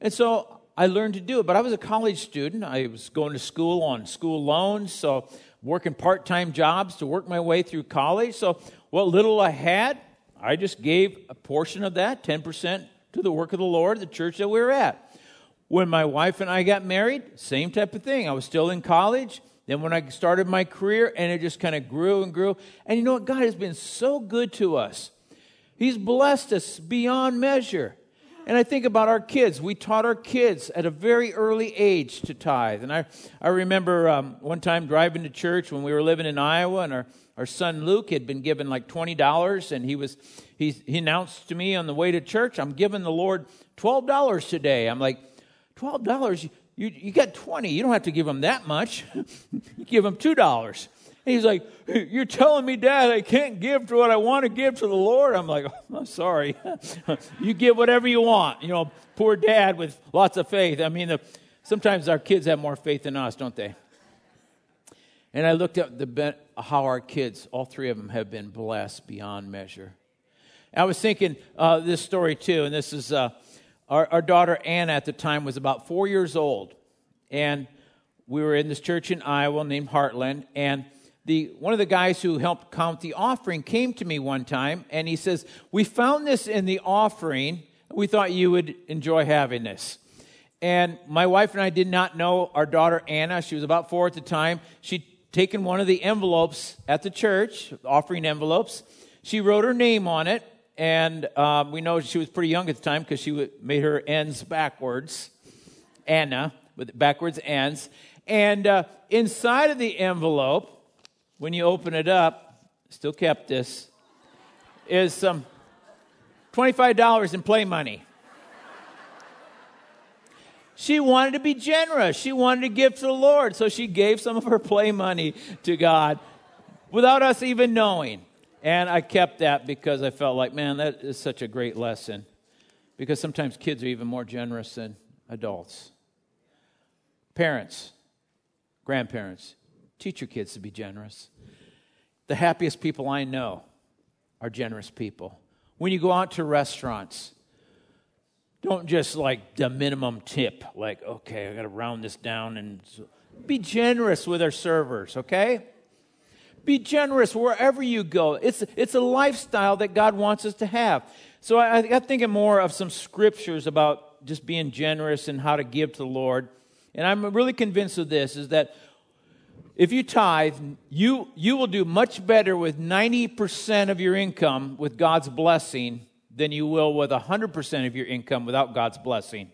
And 0.00 0.12
so 0.12 0.60
I 0.76 0.86
learned 0.86 1.14
to 1.14 1.20
do 1.20 1.40
it. 1.40 1.46
But 1.46 1.56
I 1.56 1.60
was 1.60 1.72
a 1.72 1.78
college 1.78 2.18
student. 2.18 2.64
I 2.64 2.88
was 2.88 3.10
going 3.10 3.32
to 3.32 3.38
school 3.38 3.82
on 3.82 4.06
school 4.06 4.44
loans, 4.44 4.92
so 4.92 5.28
working 5.62 5.94
part 5.94 6.26
time 6.26 6.52
jobs 6.52 6.96
to 6.96 7.06
work 7.06 7.28
my 7.28 7.38
way 7.38 7.62
through 7.62 7.84
college. 7.84 8.34
So 8.34 8.58
what 8.90 9.06
little 9.06 9.40
I 9.40 9.50
had, 9.50 9.98
I 10.40 10.56
just 10.56 10.82
gave 10.82 11.18
a 11.28 11.34
portion 11.34 11.84
of 11.84 11.94
that, 11.94 12.24
10% 12.24 12.86
to 13.12 13.22
the 13.22 13.32
work 13.32 13.52
of 13.52 13.58
the 13.58 13.64
Lord, 13.64 14.00
the 14.00 14.06
church 14.06 14.38
that 14.38 14.48
we 14.48 14.60
were 14.60 14.70
at. 14.70 15.10
When 15.68 15.88
my 15.88 16.04
wife 16.04 16.40
and 16.40 16.50
I 16.50 16.62
got 16.62 16.84
married, 16.84 17.38
same 17.38 17.70
type 17.70 17.94
of 17.94 18.02
thing. 18.02 18.28
I 18.28 18.32
was 18.32 18.44
still 18.44 18.70
in 18.70 18.82
college. 18.82 19.40
Then 19.66 19.82
when 19.82 19.92
I 19.92 20.08
started 20.08 20.48
my 20.48 20.64
career, 20.64 21.12
and 21.16 21.30
it 21.30 21.40
just 21.40 21.60
kind 21.60 21.76
of 21.76 21.88
grew 21.88 22.24
and 22.24 22.34
grew. 22.34 22.56
And 22.86 22.98
you 22.98 23.04
know 23.04 23.12
what? 23.12 23.24
God 23.24 23.42
has 23.42 23.54
been 23.54 23.74
so 23.74 24.18
good 24.18 24.52
to 24.54 24.76
us. 24.76 25.12
He's 25.76 25.96
blessed 25.96 26.52
us 26.52 26.80
beyond 26.80 27.40
measure. 27.40 27.94
And 28.46 28.56
I 28.56 28.64
think 28.64 28.84
about 28.84 29.08
our 29.08 29.20
kids. 29.20 29.60
We 29.60 29.76
taught 29.76 30.04
our 30.04 30.16
kids 30.16 30.70
at 30.70 30.86
a 30.86 30.90
very 30.90 31.32
early 31.34 31.72
age 31.76 32.22
to 32.22 32.34
tithe. 32.34 32.82
And 32.82 32.92
I, 32.92 33.04
I 33.40 33.48
remember 33.48 34.08
um, 34.08 34.38
one 34.40 34.60
time 34.60 34.86
driving 34.86 35.22
to 35.22 35.30
church 35.30 35.70
when 35.70 35.84
we 35.84 35.92
were 35.92 36.02
living 36.02 36.26
in 36.26 36.36
Iowa, 36.36 36.82
and 36.82 36.92
our, 36.92 37.06
our 37.40 37.46
son 37.46 37.86
Luke 37.86 38.10
had 38.10 38.26
been 38.26 38.42
given 38.42 38.68
like 38.68 38.86
$20, 38.86 39.72
and 39.72 39.82
he 39.82 39.96
was 39.96 40.18
he, 40.58 40.72
he 40.72 40.98
announced 40.98 41.48
to 41.48 41.54
me 41.54 41.74
on 41.74 41.86
the 41.86 41.94
way 41.94 42.12
to 42.12 42.20
church, 42.20 42.58
I'm 42.58 42.74
giving 42.74 43.02
the 43.02 43.10
Lord 43.10 43.46
$12 43.78 44.46
today. 44.46 44.90
I'm 44.90 45.00
like, 45.00 45.18
$12? 45.76 46.50
You, 46.76 46.88
you 46.94 47.12
got 47.12 47.32
20. 47.32 47.70
You 47.70 47.82
don't 47.82 47.94
have 47.94 48.02
to 48.02 48.12
give 48.12 48.28
him 48.28 48.42
that 48.42 48.66
much. 48.66 49.06
you 49.14 49.86
give 49.86 50.04
him 50.04 50.16
$2. 50.16 50.88
And 51.24 51.34
he's 51.34 51.46
like, 51.46 51.66
You're 51.86 52.26
telling 52.26 52.66
me, 52.66 52.76
Dad, 52.76 53.10
I 53.10 53.22
can't 53.22 53.58
give 53.58 53.86
to 53.86 53.96
what 53.96 54.10
I 54.10 54.16
want 54.16 54.42
to 54.42 54.50
give 54.50 54.74
to 54.80 54.86
the 54.86 54.94
Lord? 54.94 55.34
I'm 55.34 55.46
like, 55.46 55.64
oh, 55.64 55.96
I'm 55.96 56.04
sorry. 56.04 56.56
you 57.40 57.54
give 57.54 57.74
whatever 57.74 58.06
you 58.06 58.20
want. 58.20 58.60
You 58.60 58.68
know, 58.68 58.90
poor 59.16 59.34
dad 59.34 59.78
with 59.78 59.98
lots 60.12 60.36
of 60.36 60.46
faith. 60.46 60.78
I 60.78 60.90
mean, 60.90 61.08
the, 61.08 61.20
sometimes 61.62 62.06
our 62.06 62.18
kids 62.18 62.44
have 62.44 62.58
more 62.58 62.76
faith 62.76 63.04
than 63.04 63.16
us, 63.16 63.34
don't 63.34 63.56
they? 63.56 63.74
And 65.32 65.46
I 65.46 65.52
looked 65.52 65.78
at 65.78 65.98
the, 65.98 66.34
how 66.58 66.84
our 66.84 67.00
kids, 67.00 67.46
all 67.52 67.64
three 67.64 67.88
of 67.90 67.96
them, 67.96 68.08
have 68.08 68.30
been 68.30 68.48
blessed 68.48 69.06
beyond 69.06 69.50
measure. 69.50 69.94
I 70.74 70.84
was 70.84 70.98
thinking 71.00 71.36
uh, 71.58 71.80
this 71.80 72.00
story 72.00 72.36
too, 72.36 72.64
and 72.64 72.74
this 72.74 72.92
is 72.92 73.12
uh, 73.12 73.30
our, 73.88 74.08
our 74.12 74.22
daughter 74.22 74.58
Anna 74.64 74.92
at 74.92 75.04
the 75.04 75.12
time 75.12 75.44
was 75.44 75.56
about 75.56 75.88
four 75.88 76.06
years 76.06 76.36
old, 76.36 76.74
and 77.30 77.66
we 78.28 78.42
were 78.42 78.54
in 78.54 78.68
this 78.68 78.78
church 78.78 79.10
in 79.10 79.20
Iowa 79.22 79.64
named 79.64 79.88
Heartland, 79.88 80.46
and 80.54 80.84
the 81.24 81.52
one 81.58 81.72
of 81.72 81.78
the 81.78 81.86
guys 81.86 82.22
who 82.22 82.38
helped 82.38 82.72
count 82.72 83.00
the 83.00 83.14
offering 83.14 83.62
came 83.62 83.92
to 83.94 84.04
me 84.04 84.20
one 84.20 84.44
time, 84.44 84.84
and 84.90 85.08
he 85.08 85.16
says, 85.16 85.44
"We 85.72 85.82
found 85.82 86.26
this 86.26 86.46
in 86.46 86.66
the 86.66 86.80
offering. 86.84 87.64
We 87.92 88.06
thought 88.06 88.32
you 88.32 88.52
would 88.52 88.74
enjoy 88.86 89.24
having 89.24 89.64
this." 89.64 89.98
And 90.62 90.98
my 91.08 91.26
wife 91.26 91.52
and 91.52 91.60
I 91.60 91.70
did 91.70 91.88
not 91.88 92.16
know 92.16 92.50
our 92.54 92.66
daughter 92.66 93.02
Anna. 93.08 93.42
She 93.42 93.54
was 93.54 93.64
about 93.64 93.90
four 93.90 94.06
at 94.06 94.12
the 94.12 94.20
time. 94.20 94.60
She'd 94.82 95.04
taken 95.32 95.64
one 95.64 95.80
of 95.80 95.86
the 95.86 96.02
envelopes 96.02 96.76
at 96.88 97.02
the 97.02 97.10
church, 97.10 97.72
offering 97.84 98.24
envelopes. 98.24 98.82
She 99.22 99.40
wrote 99.40 99.64
her 99.64 99.74
name 99.74 100.08
on 100.08 100.26
it, 100.26 100.42
and 100.76 101.26
um, 101.36 101.72
we 101.72 101.80
know 101.80 102.00
she 102.00 102.18
was 102.18 102.28
pretty 102.28 102.48
young 102.48 102.68
at 102.68 102.76
the 102.76 102.82
time 102.82 103.02
because 103.02 103.20
she 103.20 103.50
made 103.62 103.82
her 103.82 104.02
ends 104.06 104.42
backwards, 104.42 105.30
Anna, 106.06 106.52
with 106.76 106.98
backwards 106.98 107.38
ends. 107.44 107.88
And 108.26 108.66
uh, 108.66 108.84
inside 109.08 109.70
of 109.70 109.78
the 109.78 109.98
envelope, 109.98 110.84
when 111.38 111.52
you 111.52 111.64
open 111.64 111.94
it 111.94 112.08
up, 112.08 112.68
still 112.88 113.12
kept 113.12 113.48
this, 113.48 113.88
is 114.88 115.14
some 115.14 115.46
$25 116.52 117.34
in 117.34 117.42
play 117.42 117.64
money. 117.64 118.04
She 120.80 120.98
wanted 120.98 121.34
to 121.34 121.40
be 121.40 121.52
generous. 121.52 122.16
She 122.16 122.32
wanted 122.32 122.62
to 122.62 122.70
give 122.70 122.94
to 122.94 123.00
the 123.02 123.12
Lord. 123.12 123.54
So 123.54 123.68
she 123.68 123.86
gave 123.86 124.18
some 124.18 124.38
of 124.38 124.44
her 124.44 124.58
play 124.58 124.92
money 124.92 125.34
to 125.64 125.76
God 125.76 126.18
without 126.90 127.22
us 127.22 127.42
even 127.42 127.74
knowing. 127.74 128.22
And 128.62 128.88
I 128.88 129.02
kept 129.02 129.40
that 129.40 129.66
because 129.66 130.00
I 130.02 130.08
felt 130.08 130.38
like, 130.38 130.54
man, 130.54 130.78
that 130.78 131.04
is 131.04 131.18
such 131.18 131.42
a 131.42 131.48
great 131.48 131.76
lesson. 131.76 132.24
Because 132.96 133.20
sometimes 133.20 133.58
kids 133.58 133.82
are 133.82 133.88
even 133.88 134.06
more 134.06 134.24
generous 134.24 134.74
than 134.76 134.96
adults. 135.28 135.92
Parents, 137.34 137.92
grandparents, 138.86 139.56
teach 139.98 140.22
your 140.22 140.28
kids 140.28 140.54
to 140.54 140.60
be 140.60 140.70
generous. 140.70 141.28
The 142.26 142.36
happiest 142.36 142.80
people 142.80 143.06
I 143.06 143.24
know 143.24 143.64
are 144.40 144.48
generous 144.48 144.88
people. 144.88 145.38
When 145.76 145.92
you 145.92 145.98
go 145.98 146.10
out 146.10 146.30
to 146.32 146.44
restaurants, 146.44 147.34
don't 148.62 148.86
just 148.86 149.16
like 149.16 149.56
the 149.56 149.70
minimum 149.70 150.20
tip, 150.20 150.64
like, 150.74 151.02
okay, 151.02 151.48
I 151.48 151.54
got 151.54 151.62
to 151.62 151.68
round 151.68 152.04
this 152.04 152.16
down 152.16 152.56
and 152.56 152.80
be 153.46 153.58
generous 153.58 154.26
with 154.26 154.42
our 154.42 154.50
servers, 154.50 155.16
okay? 155.16 155.64
Be 156.64 156.78
generous 156.78 157.34
wherever 157.34 157.82
you 157.82 158.04
go. 158.04 158.34
It's, 158.34 158.62
it's 158.76 158.94
a 158.94 159.00
lifestyle 159.00 159.76
that 159.78 159.94
God 159.94 160.14
wants 160.14 160.44
us 160.44 160.54
to 160.54 160.66
have. 160.66 161.02
So 161.40 161.56
I, 161.56 161.78
I 161.78 161.82
got 161.82 162.06
thinking 162.06 162.30
more 162.30 162.60
of 162.60 162.72
some 162.72 162.90
scriptures 162.90 163.66
about 163.66 164.24
just 164.26 164.44
being 164.44 164.70
generous 164.70 165.28
and 165.28 165.40
how 165.40 165.56
to 165.56 165.64
give 165.64 165.92
to 165.92 165.98
the 165.98 166.06
Lord. 166.06 166.48
And 166.94 167.06
I'm 167.06 167.24
really 167.34 167.54
convinced 167.54 167.96
of 167.96 168.10
this 168.10 168.36
is 168.36 168.48
that 168.48 168.76
if 169.74 169.92
you 169.92 170.02
tithe, 170.02 170.56
you, 170.90 171.28
you 171.34 171.56
will 171.56 171.66
do 171.66 171.86
much 171.86 172.26
better 172.26 172.54
with 172.54 172.78
90% 172.78 173.88
of 173.88 173.98
your 173.98 174.14
income 174.14 174.76
with 174.76 174.98
God's 174.98 175.30
blessing 175.30 176.06
than 176.40 176.50
you 176.52 176.66
will 176.66 176.94
with 176.94 177.10
100% 177.10 177.86
of 177.86 177.94
your 177.94 178.06
income 178.06 178.46
without 178.46 178.74
God's 178.74 178.98
blessing. 178.98 179.52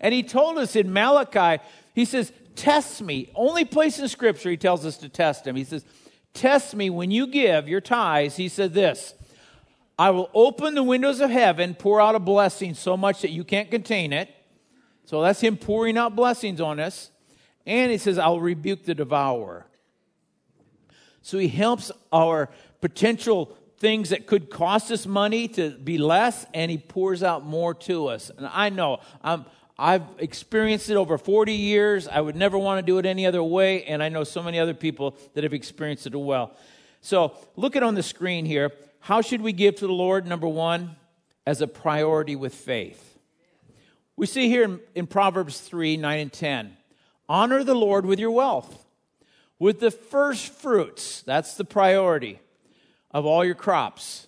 And 0.00 0.12
he 0.12 0.22
told 0.22 0.58
us 0.58 0.74
in 0.74 0.92
Malachi, 0.92 1.62
he 1.94 2.04
says, 2.04 2.32
Test 2.56 3.00
me. 3.00 3.30
Only 3.34 3.64
place 3.64 3.98
in 3.98 4.08
Scripture 4.08 4.50
he 4.50 4.56
tells 4.56 4.84
us 4.84 4.98
to 4.98 5.08
test 5.08 5.46
him. 5.46 5.56
He 5.56 5.64
says, 5.64 5.84
Test 6.34 6.74
me 6.74 6.90
when 6.90 7.10
you 7.10 7.28
give 7.28 7.68
your 7.68 7.80
tithes. 7.80 8.36
He 8.36 8.48
said 8.48 8.74
this 8.74 9.14
I 9.98 10.10
will 10.10 10.30
open 10.34 10.74
the 10.74 10.82
windows 10.82 11.20
of 11.20 11.30
heaven, 11.30 11.74
pour 11.74 12.00
out 12.00 12.14
a 12.14 12.18
blessing 12.18 12.74
so 12.74 12.96
much 12.96 13.22
that 13.22 13.30
you 13.30 13.44
can't 13.44 13.70
contain 13.70 14.12
it. 14.12 14.28
So 15.04 15.22
that's 15.22 15.40
him 15.40 15.56
pouring 15.56 15.96
out 15.96 16.16
blessings 16.16 16.60
on 16.60 16.80
us. 16.80 17.10
And 17.66 17.92
he 17.92 17.98
says, 17.98 18.18
I'll 18.18 18.40
rebuke 18.40 18.84
the 18.84 18.94
devourer. 18.94 19.66
So 21.22 21.38
he 21.38 21.48
helps 21.48 21.92
our 22.12 22.50
potential 22.80 23.56
things 23.80 24.10
that 24.10 24.26
could 24.26 24.50
cost 24.50 24.92
us 24.92 25.06
money 25.06 25.48
to 25.48 25.70
be 25.70 25.98
less, 25.98 26.46
and 26.54 26.70
he 26.70 26.78
pours 26.78 27.22
out 27.22 27.44
more 27.44 27.74
to 27.74 28.06
us. 28.06 28.30
And 28.36 28.46
I 28.46 28.68
know 28.68 29.00
I'm 29.24 29.44
I've 29.80 30.04
experienced 30.18 30.90
it 30.90 30.96
over 30.96 31.16
40 31.16 31.54
years. 31.54 32.06
I 32.06 32.20
would 32.20 32.36
never 32.36 32.58
want 32.58 32.84
to 32.84 32.86
do 32.86 32.98
it 32.98 33.06
any 33.06 33.24
other 33.24 33.42
way, 33.42 33.84
and 33.84 34.02
I 34.02 34.10
know 34.10 34.24
so 34.24 34.42
many 34.42 34.58
other 34.58 34.74
people 34.74 35.16
that 35.32 35.42
have 35.42 35.54
experienced 35.54 36.06
it 36.06 36.14
well. 36.14 36.54
So, 37.00 37.34
look 37.56 37.76
at 37.76 37.82
on 37.82 37.94
the 37.94 38.02
screen 38.02 38.44
here. 38.44 38.72
How 39.00 39.22
should 39.22 39.40
we 39.40 39.54
give 39.54 39.76
to 39.76 39.86
the 39.86 39.92
Lord? 39.92 40.26
Number 40.26 40.46
one, 40.46 40.96
as 41.46 41.62
a 41.62 41.66
priority 41.66 42.36
with 42.36 42.54
faith. 42.54 43.18
We 44.16 44.26
see 44.26 44.50
here 44.50 44.64
in, 44.64 44.80
in 44.94 45.06
Proverbs 45.06 45.58
3 45.60 45.96
9 45.96 46.18
and 46.18 46.32
10 46.32 46.76
honor 47.26 47.64
the 47.64 47.74
Lord 47.74 48.04
with 48.04 48.18
your 48.18 48.32
wealth, 48.32 48.84
with 49.58 49.80
the 49.80 49.90
first 49.90 50.52
fruits, 50.52 51.22
that's 51.22 51.54
the 51.54 51.64
priority, 51.64 52.38
of 53.10 53.26
all 53.26 53.44
your 53.44 53.54
crops. 53.54 54.26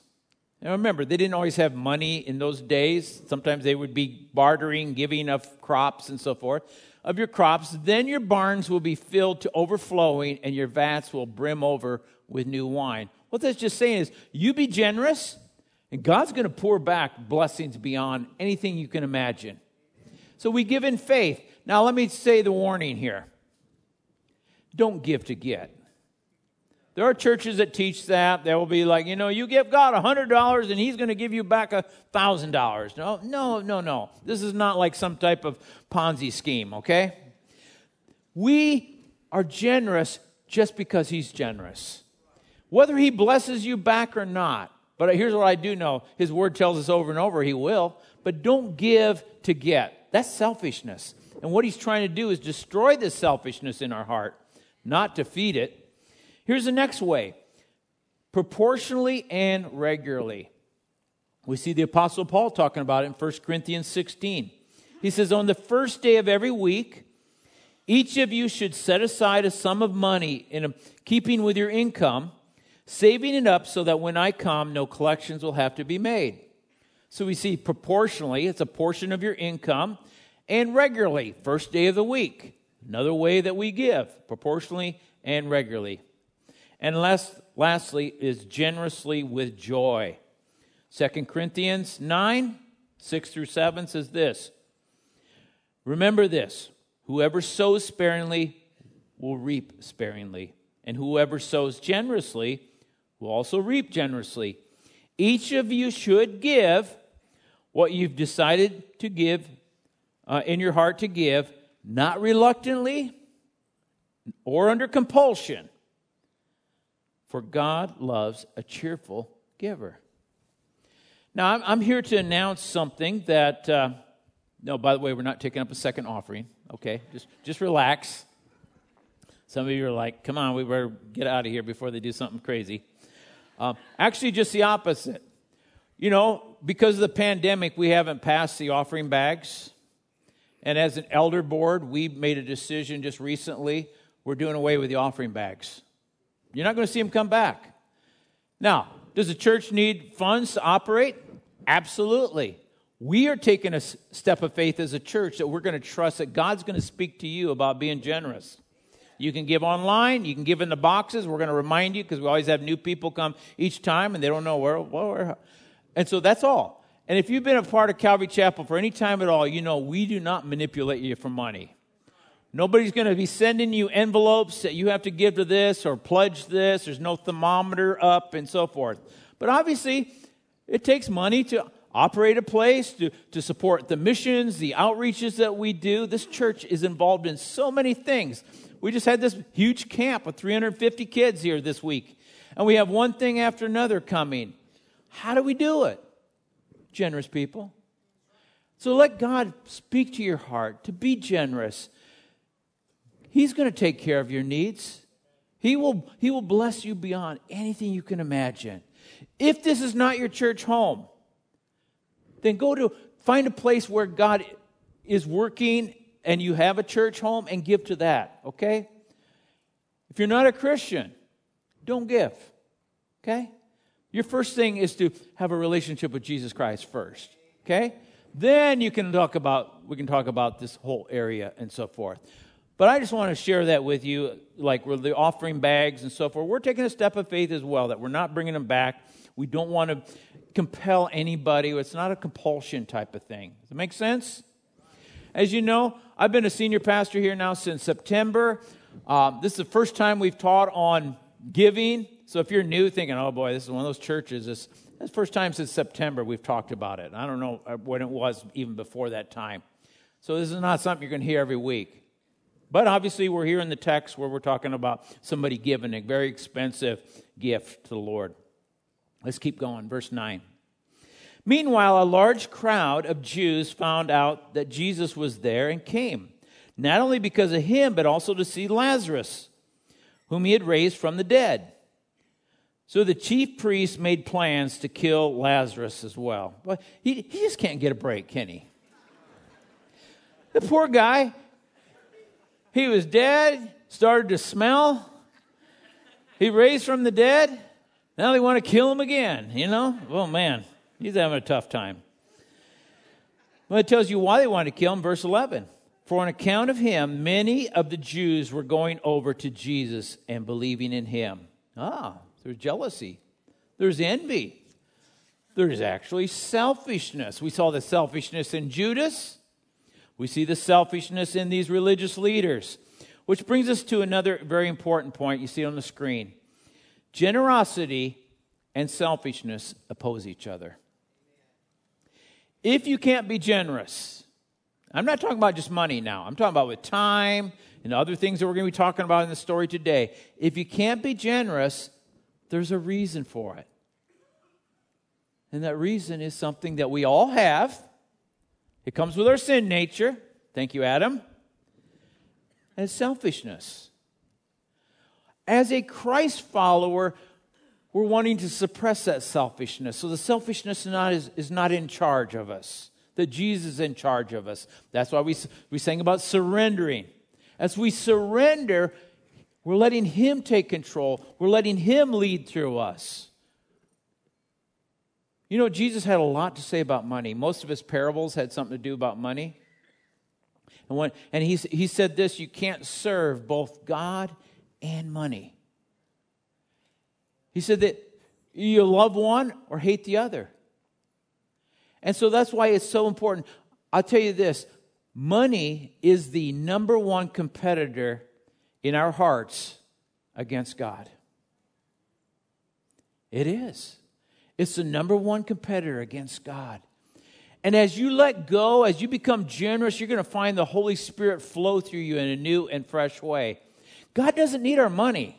Now 0.60 0.72
remember, 0.72 1.04
they 1.04 1.16
didn't 1.16 1.34
always 1.34 1.56
have 1.56 1.74
money 1.74 2.18
in 2.18 2.38
those 2.38 2.62
days. 2.62 3.22
Sometimes 3.26 3.64
they 3.64 3.74
would 3.74 3.94
be 3.94 4.28
bartering, 4.32 4.94
giving 4.94 5.28
of 5.28 5.60
crops 5.60 6.08
and 6.08 6.20
so 6.20 6.34
forth. 6.34 6.62
Of 7.04 7.18
your 7.18 7.26
crops, 7.26 7.76
then 7.82 8.06
your 8.06 8.20
barns 8.20 8.70
will 8.70 8.80
be 8.80 8.94
filled 8.94 9.40
to 9.40 9.50
overflowing, 9.54 10.38
and 10.44 10.54
your 10.54 10.68
vats 10.68 11.12
will 11.12 11.26
brim 11.26 11.64
over 11.64 12.00
with 12.28 12.46
new 12.46 12.64
wine. 12.64 13.10
What 13.30 13.42
that's 13.42 13.58
just 13.58 13.76
saying 13.76 13.98
is, 13.98 14.12
you 14.30 14.54
be 14.54 14.68
generous, 14.68 15.36
and 15.90 16.02
God's 16.02 16.30
going 16.30 16.44
to 16.44 16.50
pour 16.50 16.78
back 16.78 17.28
blessings 17.28 17.76
beyond 17.76 18.28
anything 18.38 18.78
you 18.78 18.86
can 18.86 19.02
imagine. 19.02 19.58
So 20.38 20.48
we 20.48 20.62
give 20.62 20.84
in 20.84 20.96
faith. 20.96 21.40
Now, 21.66 21.82
let 21.82 21.94
me 21.94 22.06
say 22.06 22.42
the 22.42 22.52
warning 22.52 22.96
here 22.96 23.26
don't 24.76 25.02
give 25.02 25.24
to 25.24 25.34
get. 25.34 25.76
There 26.94 27.04
are 27.04 27.14
churches 27.14 27.56
that 27.56 27.72
teach 27.72 28.06
that. 28.06 28.44
They 28.44 28.54
will 28.54 28.66
be 28.66 28.84
like, 28.84 29.06
you 29.06 29.16
know, 29.16 29.28
you 29.28 29.46
give 29.46 29.70
God 29.70 29.94
$100 29.94 30.70
and 30.70 30.78
he's 30.78 30.96
going 30.96 31.08
to 31.08 31.14
give 31.14 31.32
you 31.32 31.42
back 31.42 31.70
$1,000. 31.70 32.96
No, 32.96 33.20
no, 33.22 33.60
no, 33.60 33.80
no. 33.80 34.10
This 34.24 34.42
is 34.42 34.52
not 34.52 34.78
like 34.78 34.94
some 34.94 35.16
type 35.16 35.44
of 35.44 35.58
Ponzi 35.90 36.30
scheme, 36.30 36.74
okay? 36.74 37.16
We 38.34 39.06
are 39.30 39.42
generous 39.42 40.18
just 40.46 40.76
because 40.76 41.08
he's 41.08 41.32
generous. 41.32 42.04
Whether 42.68 42.98
he 42.98 43.10
blesses 43.10 43.64
you 43.64 43.76
back 43.78 44.16
or 44.16 44.26
not, 44.26 44.70
but 44.98 45.16
here's 45.16 45.34
what 45.34 45.46
I 45.46 45.56
do 45.56 45.74
know 45.74 46.04
His 46.16 46.30
word 46.30 46.54
tells 46.54 46.78
us 46.78 46.88
over 46.88 47.10
and 47.10 47.18
over 47.18 47.42
He 47.42 47.54
will. 47.54 47.96
But 48.22 48.42
don't 48.42 48.76
give 48.76 49.24
to 49.42 49.52
get. 49.52 50.06
That's 50.12 50.30
selfishness. 50.30 51.16
And 51.42 51.50
what 51.50 51.64
He's 51.64 51.76
trying 51.76 52.02
to 52.02 52.14
do 52.14 52.30
is 52.30 52.38
destroy 52.38 52.96
this 52.96 53.14
selfishness 53.14 53.82
in 53.82 53.92
our 53.92 54.04
heart, 54.04 54.38
not 54.84 55.16
to 55.16 55.24
feed 55.24 55.56
it. 55.56 55.81
Here's 56.44 56.64
the 56.64 56.72
next 56.72 57.02
way 57.02 57.34
proportionally 58.32 59.26
and 59.30 59.66
regularly. 59.72 60.50
We 61.44 61.56
see 61.56 61.72
the 61.72 61.82
Apostle 61.82 62.24
Paul 62.24 62.50
talking 62.50 62.80
about 62.80 63.04
it 63.04 63.08
in 63.08 63.12
1 63.12 63.32
Corinthians 63.44 63.86
16. 63.88 64.50
He 65.00 65.10
says, 65.10 65.32
On 65.32 65.46
the 65.46 65.54
first 65.54 66.00
day 66.00 66.16
of 66.16 66.28
every 66.28 66.50
week, 66.50 67.04
each 67.86 68.16
of 68.16 68.32
you 68.32 68.48
should 68.48 68.74
set 68.74 69.02
aside 69.02 69.44
a 69.44 69.50
sum 69.50 69.82
of 69.82 69.92
money 69.94 70.46
in 70.50 70.72
keeping 71.04 71.42
with 71.42 71.56
your 71.56 71.68
income 71.68 72.30
saving 72.86 73.34
it 73.34 73.46
up 73.46 73.66
so 73.66 73.84
that 73.84 74.00
when 74.00 74.16
I 74.16 74.32
come, 74.32 74.72
no 74.72 74.86
collections 74.86 75.42
will 75.42 75.54
have 75.54 75.74
to 75.76 75.84
be 75.84 75.98
made. 75.98 76.40
So 77.08 77.26
we 77.26 77.34
see 77.34 77.56
proportionally, 77.56 78.46
it's 78.46 78.60
a 78.60 78.66
portion 78.66 79.12
of 79.12 79.22
your 79.22 79.34
income, 79.34 79.98
and 80.48 80.74
regularly, 80.74 81.34
first 81.42 81.72
day 81.72 81.86
of 81.86 81.94
the 81.94 82.04
week. 82.04 82.58
Another 82.86 83.14
way 83.14 83.40
that 83.40 83.56
we 83.56 83.70
give, 83.70 84.26
proportionally 84.26 85.00
and 85.22 85.50
regularly. 85.50 86.00
And 86.82 87.00
last, 87.00 87.40
lastly, 87.54 88.12
is 88.20 88.44
generously 88.44 89.22
with 89.22 89.56
joy. 89.56 90.18
2 90.96 91.08
Corinthians 91.26 92.00
9, 92.00 92.58
6 92.98 93.30
through 93.30 93.46
7 93.46 93.86
says 93.86 94.08
this 94.10 94.50
Remember 95.84 96.26
this 96.26 96.70
whoever 97.06 97.40
sows 97.40 97.84
sparingly 97.84 98.56
will 99.16 99.38
reap 99.38 99.84
sparingly, 99.84 100.54
and 100.82 100.96
whoever 100.96 101.38
sows 101.38 101.78
generously 101.78 102.60
will 103.20 103.30
also 103.30 103.58
reap 103.58 103.92
generously. 103.92 104.58
Each 105.16 105.52
of 105.52 105.70
you 105.70 105.92
should 105.92 106.40
give 106.40 106.92
what 107.70 107.92
you've 107.92 108.16
decided 108.16 108.98
to 108.98 109.08
give 109.08 109.46
uh, 110.26 110.42
in 110.44 110.58
your 110.58 110.72
heart 110.72 110.98
to 110.98 111.06
give, 111.06 111.48
not 111.84 112.20
reluctantly 112.20 113.14
or 114.44 114.68
under 114.68 114.88
compulsion. 114.88 115.68
For 117.32 117.40
God 117.40 117.98
loves 117.98 118.44
a 118.58 118.62
cheerful 118.62 119.30
giver. 119.56 119.98
Now, 121.34 121.54
I'm, 121.54 121.62
I'm 121.64 121.80
here 121.80 122.02
to 122.02 122.16
announce 122.18 122.60
something 122.60 123.24
that, 123.26 123.66
uh, 123.70 123.92
no, 124.62 124.76
by 124.76 124.92
the 124.92 124.98
way, 124.98 125.14
we're 125.14 125.22
not 125.22 125.40
taking 125.40 125.62
up 125.62 125.70
a 125.70 125.74
second 125.74 126.04
offering, 126.04 126.46
okay? 126.74 127.00
Just, 127.10 127.26
just 127.42 127.62
relax. 127.62 128.26
Some 129.46 129.64
of 129.64 129.72
you 129.72 129.86
are 129.86 129.90
like, 129.90 130.24
come 130.24 130.36
on, 130.36 130.54
we 130.54 130.62
better 130.62 130.92
get 131.14 131.26
out 131.26 131.46
of 131.46 131.50
here 131.50 131.62
before 131.62 131.90
they 131.90 132.00
do 132.00 132.12
something 132.12 132.38
crazy. 132.38 132.84
Uh, 133.58 133.72
actually, 133.98 134.32
just 134.32 134.52
the 134.52 134.64
opposite. 134.64 135.22
You 135.96 136.10
know, 136.10 136.58
because 136.62 136.96
of 136.96 137.00
the 137.00 137.08
pandemic, 137.08 137.78
we 137.78 137.88
haven't 137.88 138.20
passed 138.20 138.58
the 138.58 138.68
offering 138.68 139.08
bags. 139.08 139.70
And 140.62 140.76
as 140.76 140.98
an 140.98 141.06
elder 141.10 141.42
board, 141.42 141.82
we 141.82 142.08
made 142.08 142.36
a 142.36 142.42
decision 142.42 143.02
just 143.02 143.20
recently. 143.20 143.88
We're 144.22 144.34
doing 144.34 144.54
away 144.54 144.76
with 144.76 144.90
the 144.90 144.96
offering 144.96 145.30
bags. 145.30 145.80
You're 146.52 146.64
not 146.64 146.74
going 146.74 146.86
to 146.86 146.92
see 146.92 147.00
them 147.00 147.10
come 147.10 147.28
back. 147.28 147.74
Now, 148.60 148.88
does 149.14 149.28
the 149.28 149.34
church 149.34 149.72
need 149.72 150.14
funds 150.16 150.54
to 150.54 150.62
operate? 150.62 151.16
Absolutely. 151.66 152.58
We 153.00 153.28
are 153.28 153.36
taking 153.36 153.74
a 153.74 153.80
step 153.80 154.42
of 154.42 154.54
faith 154.54 154.78
as 154.78 154.92
a 154.92 154.98
church 154.98 155.38
that 155.38 155.48
we're 155.48 155.60
going 155.60 155.80
to 155.80 155.86
trust 155.86 156.18
that 156.18 156.32
God's 156.32 156.62
going 156.62 156.76
to 156.76 156.86
speak 156.86 157.18
to 157.20 157.26
you 157.26 157.50
about 157.50 157.78
being 157.78 158.00
generous. 158.00 158.58
You 159.18 159.32
can 159.32 159.46
give 159.46 159.62
online. 159.62 160.24
You 160.24 160.34
can 160.34 160.44
give 160.44 160.60
in 160.60 160.68
the 160.68 160.76
boxes. 160.76 161.26
We're 161.26 161.38
going 161.38 161.48
to 161.48 161.54
remind 161.54 161.96
you 161.96 162.02
because 162.02 162.20
we 162.20 162.26
always 162.26 162.46
have 162.46 162.62
new 162.62 162.76
people 162.76 163.10
come 163.10 163.34
each 163.56 163.82
time 163.82 164.14
and 164.14 164.22
they 164.22 164.28
don't 164.28 164.44
know 164.44 164.56
where, 164.56 164.80
where. 164.80 165.36
And 165.94 166.08
so 166.08 166.20
that's 166.20 166.42
all. 166.42 166.84
And 167.08 167.18
if 167.18 167.28
you've 167.28 167.42
been 167.42 167.56
a 167.56 167.62
part 167.62 167.90
of 167.90 167.98
Calvary 167.98 168.26
Chapel 168.26 168.64
for 168.64 168.78
any 168.78 168.90
time 168.90 169.20
at 169.22 169.28
all, 169.28 169.46
you 169.46 169.62
know 169.62 169.78
we 169.78 170.06
do 170.06 170.18
not 170.20 170.46
manipulate 170.46 171.02
you 171.02 171.16
for 171.16 171.28
money. 171.28 171.76
Nobody's 172.52 172.92
going 172.92 173.06
to 173.06 173.14
be 173.14 173.26
sending 173.26 173.72
you 173.72 173.88
envelopes 173.88 174.62
that 174.62 174.74
you 174.74 174.88
have 174.88 175.02
to 175.02 175.10
give 175.10 175.36
to 175.36 175.44
this 175.44 175.86
or 175.86 175.96
pledge 175.96 176.46
this. 176.46 176.84
There's 176.84 177.00
no 177.00 177.16
thermometer 177.16 178.02
up 178.02 178.34
and 178.34 178.46
so 178.48 178.66
forth. 178.66 179.00
But 179.38 179.48
obviously, 179.48 180.12
it 180.68 180.84
takes 180.84 181.08
money 181.08 181.44
to 181.44 181.70
operate 181.94 182.36
a 182.36 182.42
place, 182.42 182.92
to, 182.94 183.10
to 183.30 183.40
support 183.40 183.88
the 183.88 183.96
missions, 183.96 184.58
the 184.58 184.74
outreaches 184.76 185.36
that 185.36 185.56
we 185.56 185.72
do. 185.72 186.06
This 186.06 186.26
church 186.26 186.64
is 186.66 186.82
involved 186.82 187.26
in 187.26 187.38
so 187.38 187.70
many 187.70 187.94
things. 187.94 188.44
We 188.82 188.92
just 188.92 189.06
had 189.06 189.20
this 189.20 189.36
huge 189.52 189.88
camp 189.88 190.26
with 190.26 190.36
350 190.36 191.06
kids 191.06 191.40
here 191.40 191.60
this 191.60 191.82
week. 191.82 192.18
And 192.56 192.66
we 192.66 192.74
have 192.74 192.90
one 192.90 193.14
thing 193.14 193.40
after 193.40 193.64
another 193.64 194.00
coming. 194.00 194.52
How 195.08 195.34
do 195.34 195.42
we 195.42 195.54
do 195.54 195.84
it? 195.84 196.02
Generous 196.92 197.28
people. 197.28 197.72
So 198.76 198.94
let 198.94 199.18
God 199.18 199.54
speak 199.64 200.14
to 200.14 200.22
your 200.22 200.36
heart 200.36 200.84
to 200.84 200.92
be 200.92 201.16
generous. 201.16 201.88
He's 203.32 203.54
going 203.54 203.66
to 203.66 203.74
take 203.74 203.98
care 203.98 204.20
of 204.20 204.30
your 204.30 204.42
needs. 204.42 205.00
He 205.58 205.74
will, 205.74 206.06
he 206.18 206.30
will 206.30 206.42
bless 206.42 206.84
you 206.84 206.94
beyond 206.94 207.40
anything 207.48 207.94
you 207.94 208.02
can 208.02 208.20
imagine. 208.20 208.82
If 209.38 209.64
this 209.64 209.80
is 209.80 209.94
not 209.94 210.18
your 210.18 210.28
church 210.28 210.64
home, 210.64 211.06
then 212.42 212.58
go 212.58 212.74
to 212.74 212.92
find 213.20 213.46
a 213.46 213.50
place 213.50 213.88
where 213.88 214.04
God 214.04 214.44
is 215.02 215.26
working 215.26 215.94
and 216.22 216.42
you 216.42 216.52
have 216.52 216.78
a 216.78 216.82
church 216.82 217.20
home 217.20 217.48
and 217.50 217.64
give 217.64 217.84
to 217.84 217.96
that, 217.96 218.38
okay? 218.44 218.90
If 220.10 220.18
you're 220.18 220.28
not 220.28 220.46
a 220.46 220.52
Christian, 220.52 221.10
don't 221.86 222.06
give, 222.06 222.34
okay? 223.24 223.50
Your 224.10 224.24
first 224.24 224.54
thing 224.54 224.76
is 224.76 224.94
to 224.96 225.10
have 225.36 225.52
a 225.52 225.56
relationship 225.56 226.12
with 226.12 226.22
Jesus 226.22 226.52
Christ 226.52 226.84
first, 226.92 227.34
okay? 227.64 227.94
Then 228.34 228.82
you 228.82 228.90
can 228.90 229.10
talk 229.10 229.36
about, 229.36 229.88
we 229.88 229.96
can 229.96 230.06
talk 230.06 230.26
about 230.26 230.58
this 230.58 230.76
whole 230.76 231.08
area 231.10 231.54
and 231.56 231.72
so 231.72 231.86
forth. 231.86 232.18
But 232.82 232.88
I 232.88 232.98
just 232.98 233.12
want 233.12 233.30
to 233.30 233.36
share 233.36 233.66
that 233.66 233.84
with 233.84 234.04
you, 234.04 234.40
like 234.56 234.86
with 234.86 235.04
the 235.04 235.14
offering 235.14 235.60
bags 235.60 236.02
and 236.02 236.10
so 236.10 236.28
forth. 236.28 236.48
We're 236.48 236.58
taking 236.58 236.84
a 236.84 236.90
step 236.90 237.14
of 237.14 237.28
faith 237.28 237.52
as 237.52 237.62
well, 237.62 237.86
that 237.86 238.00
we're 238.00 238.08
not 238.08 238.34
bringing 238.34 238.54
them 238.54 238.64
back. 238.64 239.06
We 239.36 239.46
don't 239.46 239.70
want 239.70 239.90
to 239.90 240.14
compel 240.52 241.08
anybody. 241.12 241.70
It's 241.70 241.94
not 241.94 242.10
a 242.10 242.16
compulsion 242.16 242.84
type 242.84 243.14
of 243.14 243.22
thing. 243.22 243.52
Does 243.62 243.70
it 243.70 243.76
make 243.76 243.92
sense? 243.92 244.42
As 245.32 245.52
you 245.52 245.62
know, 245.62 245.96
I've 246.18 246.32
been 246.32 246.44
a 246.44 246.50
senior 246.50 246.80
pastor 246.80 247.20
here 247.20 247.36
now 247.36 247.54
since 247.54 247.84
September. 247.84 248.60
Um, 249.06 249.38
this 249.40 249.52
is 249.52 249.58
the 249.58 249.64
first 249.64 249.94
time 249.94 250.18
we've 250.18 250.36
taught 250.36 250.68
on 250.74 251.16
giving. 251.52 252.08
So 252.26 252.40
if 252.40 252.50
you're 252.50 252.64
new, 252.64 252.90
thinking, 252.90 253.14
oh 253.14 253.30
boy, 253.30 253.52
this 253.52 253.62
is 253.62 253.70
one 253.70 253.78
of 253.78 253.86
those 253.86 254.00
churches, 254.00 254.46
this, 254.46 254.68
the 254.98 255.06
first 255.06 255.32
time 255.32 255.52
since 255.52 255.70
September 255.70 256.24
we've 256.24 256.42
talked 256.42 256.72
about 256.72 256.98
it. 256.98 257.12
I 257.14 257.28
don't 257.28 257.38
know 257.38 257.60
uh, 257.64 257.76
when 257.76 258.02
it 258.02 258.08
was 258.08 258.44
even 258.54 258.74
before 258.74 259.10
that 259.10 259.30
time. 259.30 259.62
So 260.18 260.40
this 260.40 260.50
is 260.50 260.60
not 260.60 260.80
something 260.80 261.00
you're 261.00 261.10
going 261.10 261.20
to 261.20 261.26
hear 261.28 261.38
every 261.38 261.54
week. 261.54 262.01
But 262.72 262.88
obviously, 262.88 263.28
we're 263.28 263.44
here 263.44 263.60
in 263.60 263.68
the 263.68 263.76
text 263.76 264.16
where 264.16 264.30
we're 264.30 264.38
talking 264.38 264.72
about 264.72 265.04
somebody 265.20 265.58
giving 265.58 265.92
a 265.92 266.00
very 266.00 266.28
expensive 266.28 267.02
gift 267.38 267.84
to 267.84 267.90
the 267.90 267.96
Lord. 267.96 268.34
Let's 269.22 269.38
keep 269.38 269.58
going. 269.58 269.90
Verse 269.90 270.10
9. 270.10 270.40
Meanwhile, 271.44 272.02
a 272.02 272.04
large 272.04 272.48
crowd 272.48 273.04
of 273.04 273.20
Jews 273.20 273.70
found 273.70 274.10
out 274.10 274.54
that 274.54 274.70
Jesus 274.70 275.14
was 275.14 275.40
there 275.40 275.68
and 275.68 275.84
came, 275.84 276.30
not 276.78 277.02
only 277.02 277.18
because 277.18 277.52
of 277.52 277.62
him, 277.62 277.92
but 277.92 278.06
also 278.06 278.32
to 278.32 278.44
see 278.44 278.68
Lazarus, 278.68 279.50
whom 280.28 280.46
he 280.46 280.52
had 280.52 280.62
raised 280.62 280.96
from 280.96 281.18
the 281.18 281.24
dead. 281.24 281.74
So 282.86 283.04
the 283.04 283.14
chief 283.14 283.58
priests 283.58 283.98
made 283.98 284.24
plans 284.24 284.78
to 284.78 284.88
kill 284.88 285.36
Lazarus 285.36 286.04
as 286.04 286.16
well. 286.16 286.54
But 286.64 286.80
he, 287.02 287.16
he 287.16 287.40
just 287.40 287.58
can't 287.58 287.80
get 287.80 287.92
a 287.92 287.94
break, 287.94 288.28
can 288.28 288.48
he? 288.48 288.66
The 290.54 290.62
poor 290.62 290.88
guy, 290.88 291.34
he 292.72 292.88
was 292.88 293.06
dead, 293.06 293.72
started 293.88 294.28
to 294.30 294.38
smell. 294.38 295.08
He 296.38 296.50
raised 296.50 296.84
from 296.84 297.04
the 297.04 297.10
dead. 297.10 297.60
Now 298.18 298.32
they 298.32 298.40
want 298.40 298.62
to 298.62 298.70
kill 298.70 298.90
him 298.90 299.00
again, 299.00 299.52
you 299.54 299.66
know? 299.68 299.98
Oh, 300.10 300.26
man, 300.26 300.64
he's 300.98 301.14
having 301.14 301.38
a 301.38 301.40
tough 301.40 301.68
time. 301.68 302.02
Well, 303.68 303.78
it 303.78 303.88
tells 303.88 304.10
you 304.10 304.18
why 304.18 304.40
they 304.40 304.46
wanted 304.46 304.74
to 304.74 304.78
kill 304.78 304.92
him, 304.92 305.02
verse 305.02 305.24
11. 305.24 305.66
For 306.04 306.20
on 306.20 306.28
account 306.28 306.68
of 306.68 306.76
him, 306.76 307.22
many 307.22 307.68
of 307.70 307.88
the 307.88 307.96
Jews 307.96 308.52
were 308.52 308.62
going 308.62 309.00
over 309.04 309.32
to 309.34 309.48
Jesus 309.48 310.18
and 310.28 310.44
believing 310.44 310.92
in 310.92 311.06
him. 311.06 311.48
Ah, 311.76 312.18
there's 312.44 312.58
jealousy, 312.58 313.18
there's 313.78 314.00
envy, 314.00 314.62
there's 315.54 315.80
actually 315.80 316.26
selfishness. 316.26 317.40
We 317.40 317.50
saw 317.50 317.70
the 317.70 317.80
selfishness 317.80 318.52
in 318.52 318.68
Judas, 318.68 319.38
we 320.22 320.28
see 320.28 320.44
the 320.44 320.54
selfishness 320.54 321.34
in 321.34 321.48
these 321.48 321.68
religious 321.68 322.16
leaders. 322.16 322.78
Which 323.26 323.44
brings 323.44 323.68
us 323.68 323.82
to 323.82 324.02
another 324.02 324.38
very 324.44 324.68
important 324.68 325.14
point 325.14 325.40
you 325.40 325.48
see 325.48 325.64
on 325.64 325.74
the 325.74 325.82
screen. 325.82 326.32
Generosity 327.12 328.18
and 328.72 328.88
selfishness 328.88 329.74
oppose 329.90 330.28
each 330.28 330.46
other. 330.46 330.78
If 332.62 332.86
you 332.86 332.98
can't 332.98 333.26
be 333.26 333.40
generous, 333.40 334.22
I'm 334.94 335.04
not 335.04 335.20
talking 335.20 335.38
about 335.38 335.56
just 335.56 335.72
money 335.72 336.00
now, 336.00 336.22
I'm 336.22 336.36
talking 336.36 336.52
about 336.52 336.68
with 336.68 336.82
time 336.82 337.52
and 337.82 337.92
other 337.92 338.14
things 338.14 338.38
that 338.38 338.46
we're 338.46 338.54
going 338.54 338.66
to 338.66 338.72
be 338.72 338.76
talking 338.76 339.04
about 339.04 339.24
in 339.24 339.28
the 339.28 339.34
story 339.34 339.66
today. 339.66 340.14
If 340.38 340.56
you 340.56 340.64
can't 340.64 341.02
be 341.02 341.14
generous, 341.14 341.90
there's 342.48 342.70
a 342.70 342.78
reason 342.78 343.24
for 343.24 343.56
it. 343.56 343.66
And 345.50 345.64
that 345.64 345.76
reason 345.76 346.20
is 346.20 346.32
something 346.32 346.76
that 346.76 346.92
we 346.92 347.04
all 347.04 347.30
have. 347.30 347.76
It 348.84 348.94
comes 348.94 349.16
with 349.16 349.28
our 349.28 349.36
sin 349.36 349.68
nature. 349.68 350.16
Thank 350.54 350.74
you, 350.74 350.82
Adam. 350.82 351.22
And 352.76 352.90
selfishness. 352.90 353.90
As 355.46 355.72
a 355.72 355.82
Christ 355.82 356.42
follower, 356.42 357.14
we're 357.92 358.04
wanting 358.04 358.38
to 358.38 358.48
suppress 358.48 359.04
that 359.04 359.22
selfishness. 359.22 359.96
So 359.96 360.08
the 360.08 360.16
selfishness 360.16 360.86
is 360.86 360.92
not, 360.92 361.12
is, 361.12 361.30
is 361.36 361.50
not 361.50 361.72
in 361.72 361.88
charge 361.88 362.34
of 362.34 362.50
us, 362.50 362.90
that 363.16 363.26
Jesus 363.26 363.74
is 363.74 363.80
in 363.80 363.94
charge 363.94 364.32
of 364.32 364.48
us. 364.48 364.66
That's 364.92 365.12
why 365.12 365.20
we, 365.20 365.36
we 365.70 365.78
sang 365.78 366.00
about 366.00 366.20
surrendering. 366.20 367.06
As 367.58 367.76
we 367.76 367.90
surrender, 367.90 368.94
we're 369.64 369.76
letting 369.76 370.04
Him 370.04 370.42
take 370.42 370.68
control, 370.68 371.24
we're 371.38 371.48
letting 371.48 371.76
Him 371.76 372.12
lead 372.12 372.48
through 372.48 372.78
us. 372.78 373.28
You 375.52 375.58
know, 375.58 375.68
Jesus 375.68 376.04
had 376.04 376.18
a 376.18 376.22
lot 376.22 376.56
to 376.56 376.62
say 376.62 376.80
about 376.80 377.06
money. 377.06 377.34
Most 377.34 377.62
of 377.62 377.68
his 377.68 377.82
parables 377.82 378.34
had 378.34 378.54
something 378.54 378.74
to 378.74 378.82
do 378.82 378.94
about 378.94 379.18
money. 379.18 379.60
And, 380.88 380.96
when, 380.96 381.12
and 381.30 381.44
he, 381.44 381.56
he 381.56 381.86
said 381.88 382.16
this 382.16 382.40
you 382.40 382.48
can't 382.48 382.86
serve 382.86 383.46
both 383.46 383.84
God 383.84 384.34
and 384.80 385.12
money. 385.12 385.54
He 387.50 387.60
said 387.60 387.80
that 387.80 388.02
you 388.54 388.82
love 388.84 389.14
one 389.14 389.52
or 389.68 389.78
hate 389.78 390.04
the 390.04 390.16
other. 390.16 390.48
And 392.02 392.16
so 392.16 392.30
that's 392.30 392.50
why 392.50 392.68
it's 392.68 392.88
so 392.88 393.06
important. 393.06 393.46
I'll 393.92 394.02
tell 394.02 394.20
you 394.20 394.32
this 394.32 394.64
money 395.14 395.98
is 396.00 396.30
the 396.30 396.52
number 396.52 396.98
one 396.98 397.28
competitor 397.28 398.22
in 398.82 398.94
our 398.94 399.12
hearts 399.12 399.76
against 400.34 400.78
God. 400.78 401.10
It 403.30 403.46
is. 403.46 403.98
It's 404.58 404.76
the 404.76 404.84
number 404.84 405.16
one 405.16 405.44
competitor 405.44 406.00
against 406.00 406.44
God. 406.44 406.80
And 407.64 407.76
as 407.76 407.96
you 407.96 408.10
let 408.10 408.48
go, 408.48 408.82
as 408.82 409.00
you 409.00 409.08
become 409.08 409.46
generous, 409.46 410.00
you're 410.00 410.08
going 410.08 410.18
to 410.18 410.24
find 410.24 410.58
the 410.58 410.64
Holy 410.64 410.96
Spirit 410.96 411.40
flow 411.40 411.80
through 411.80 412.00
you 412.00 412.18
in 412.18 412.28
a 412.28 412.36
new 412.36 412.68
and 412.68 412.84
fresh 412.84 413.22
way. 413.22 413.60
God 414.14 414.34
doesn't 414.34 414.62
need 414.62 414.78
our 414.78 414.90
money. 414.90 415.38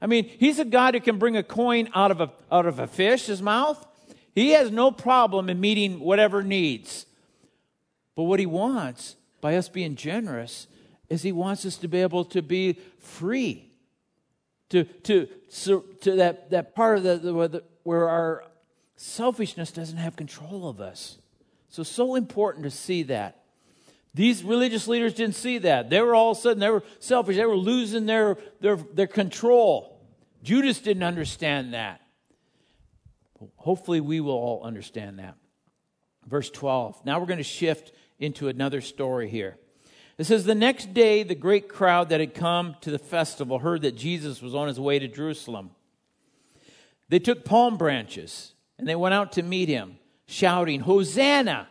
I 0.00 0.06
mean, 0.06 0.24
He's 0.24 0.58
a 0.58 0.64
God 0.64 0.94
who 0.94 1.00
can 1.00 1.18
bring 1.18 1.36
a 1.36 1.42
coin 1.42 1.88
out 1.94 2.10
of 2.10 2.20
a, 2.20 2.30
out 2.50 2.66
of 2.66 2.78
a 2.78 2.86
fish's 2.86 3.40
mouth. 3.40 3.84
He 4.34 4.50
has 4.50 4.70
no 4.70 4.90
problem 4.90 5.48
in 5.48 5.60
meeting 5.60 6.00
whatever 6.00 6.42
needs. 6.42 7.06
But 8.14 8.24
what 8.24 8.40
He 8.40 8.46
wants, 8.46 9.16
by 9.40 9.56
us 9.56 9.68
being 9.68 9.96
generous, 9.96 10.66
is 11.08 11.22
He 11.22 11.32
wants 11.32 11.64
us 11.64 11.76
to 11.78 11.88
be 11.88 12.02
able 12.02 12.24
to 12.26 12.42
be 12.42 12.78
free. 12.98 13.70
To, 14.70 14.84
to, 14.84 15.28
to 16.00 16.16
that, 16.16 16.50
that 16.50 16.74
part 16.74 16.98
of 16.98 17.04
the, 17.04 17.48
the, 17.48 17.62
where 17.82 18.08
our 18.08 18.44
selfishness 18.96 19.72
doesn't 19.72 19.96
have 19.96 20.16
control 20.16 20.68
of 20.68 20.80
us. 20.80 21.18
So, 21.68 21.82
so 21.82 22.14
important 22.14 22.64
to 22.64 22.70
see 22.70 23.04
that. 23.04 23.42
These 24.14 24.44
religious 24.44 24.86
leaders 24.86 25.14
didn't 25.14 25.36
see 25.36 25.58
that. 25.58 25.88
They 25.88 26.00
were 26.00 26.14
all 26.14 26.32
of 26.32 26.38
a 26.38 26.40
sudden, 26.40 26.58
they 26.58 26.70
were 26.70 26.84
selfish. 26.98 27.36
They 27.36 27.46
were 27.46 27.56
losing 27.56 28.04
their, 28.06 28.36
their, 28.60 28.76
their 28.76 29.06
control. 29.06 29.98
Judas 30.42 30.80
didn't 30.80 31.02
understand 31.02 31.72
that. 31.72 32.00
Hopefully, 33.56 34.00
we 34.00 34.20
will 34.20 34.34
all 34.34 34.62
understand 34.62 35.18
that. 35.18 35.36
Verse 36.26 36.50
12. 36.50 37.04
Now 37.04 37.18
we're 37.18 37.26
going 37.26 37.38
to 37.38 37.44
shift 37.44 37.92
into 38.18 38.48
another 38.48 38.80
story 38.80 39.28
here. 39.28 39.56
It 40.18 40.24
says, 40.24 40.44
The 40.44 40.54
next 40.54 40.92
day, 40.92 41.22
the 41.22 41.34
great 41.34 41.68
crowd 41.68 42.10
that 42.10 42.20
had 42.20 42.34
come 42.34 42.76
to 42.82 42.90
the 42.90 42.98
festival 42.98 43.58
heard 43.58 43.82
that 43.82 43.96
Jesus 43.96 44.42
was 44.42 44.54
on 44.54 44.68
his 44.68 44.78
way 44.78 44.98
to 44.98 45.08
Jerusalem. 45.08 45.70
They 47.12 47.18
took 47.18 47.44
palm 47.44 47.76
branches 47.76 48.54
and 48.78 48.88
they 48.88 48.94
went 48.94 49.12
out 49.12 49.32
to 49.32 49.42
meet 49.42 49.68
him, 49.68 49.98
shouting, 50.24 50.80
Hosanna! 50.80 51.68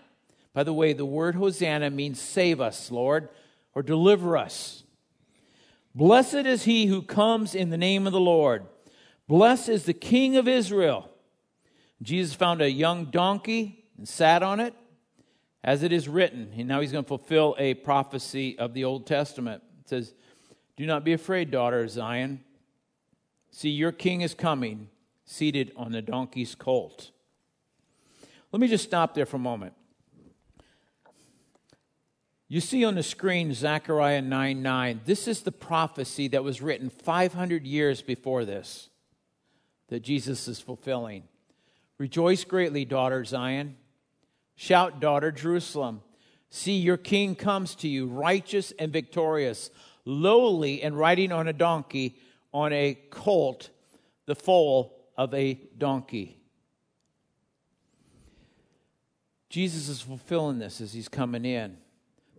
By 0.53 0.61
the 0.61 0.71
way, 0.71 0.93
the 0.93 1.03
word 1.03 1.33
Hosanna 1.33 1.89
means 1.89 2.21
save 2.21 2.61
us, 2.61 2.91
Lord, 2.91 3.27
or 3.73 3.81
deliver 3.81 4.37
us. 4.37 4.83
Blessed 5.95 6.45
is 6.45 6.65
he 6.65 6.85
who 6.85 7.01
comes 7.01 7.55
in 7.55 7.71
the 7.71 7.77
name 7.77 8.05
of 8.05 8.13
the 8.13 8.19
Lord. 8.19 8.67
Blessed 9.27 9.69
is 9.69 9.85
the 9.85 9.95
King 9.95 10.37
of 10.37 10.47
Israel. 10.47 11.09
Jesus 12.03 12.35
found 12.35 12.61
a 12.61 12.69
young 12.69 13.05
donkey 13.05 13.85
and 13.97 14.07
sat 14.07 14.43
on 14.43 14.59
it, 14.59 14.75
as 15.63 15.81
it 15.81 15.91
is 15.91 16.07
written. 16.07 16.53
And 16.55 16.67
now 16.67 16.81
he's 16.81 16.91
going 16.91 17.03
to 17.03 17.07
fulfill 17.07 17.55
a 17.57 17.73
prophecy 17.73 18.59
of 18.59 18.75
the 18.75 18.83
Old 18.83 19.07
Testament. 19.07 19.63
It 19.79 19.89
says, 19.89 20.13
Do 20.77 20.85
not 20.85 21.03
be 21.03 21.13
afraid, 21.13 21.49
daughter 21.49 21.79
of 21.79 21.89
Zion. 21.89 22.43
See, 23.49 23.69
your 23.69 23.91
king 23.91 24.21
is 24.21 24.35
coming, 24.35 24.87
seated 25.31 25.71
on 25.77 25.91
the 25.91 26.01
donkey's 26.01 26.55
colt. 26.55 27.11
Let 28.51 28.59
me 28.59 28.67
just 28.67 28.83
stop 28.83 29.13
there 29.13 29.25
for 29.25 29.37
a 29.37 29.39
moment. 29.39 29.73
You 32.49 32.59
see 32.59 32.83
on 32.83 32.95
the 32.95 33.03
screen 33.03 33.53
Zechariah 33.53 34.21
9 34.21 34.61
9. 34.61 35.01
This 35.05 35.29
is 35.29 35.41
the 35.41 35.53
prophecy 35.53 36.27
that 36.29 36.43
was 36.43 36.61
written 36.61 36.89
500 36.89 37.65
years 37.65 38.01
before 38.01 38.43
this 38.43 38.89
that 39.87 40.01
Jesus 40.01 40.47
is 40.49 40.59
fulfilling. 40.59 41.23
Rejoice 41.97 42.43
greatly, 42.43 42.83
daughter 42.83 43.23
Zion. 43.23 43.77
Shout, 44.55 44.99
daughter 44.99 45.31
Jerusalem. 45.31 46.01
See, 46.49 46.77
your 46.77 46.97
king 46.97 47.35
comes 47.35 47.75
to 47.75 47.87
you, 47.87 48.07
righteous 48.07 48.73
and 48.77 48.91
victorious, 48.91 49.69
lowly 50.03 50.81
and 50.81 50.97
riding 50.97 51.31
on 51.31 51.47
a 51.47 51.53
donkey, 51.53 52.17
on 52.53 52.73
a 52.73 52.99
colt, 53.09 53.69
the 54.25 54.35
foal 54.35 55.00
of 55.21 55.35
a 55.35 55.53
donkey. 55.77 56.35
Jesus 59.51 59.87
is 59.87 60.01
fulfilling 60.01 60.57
this 60.57 60.81
as 60.81 60.93
he's 60.93 61.07
coming 61.07 61.45
in. 61.45 61.77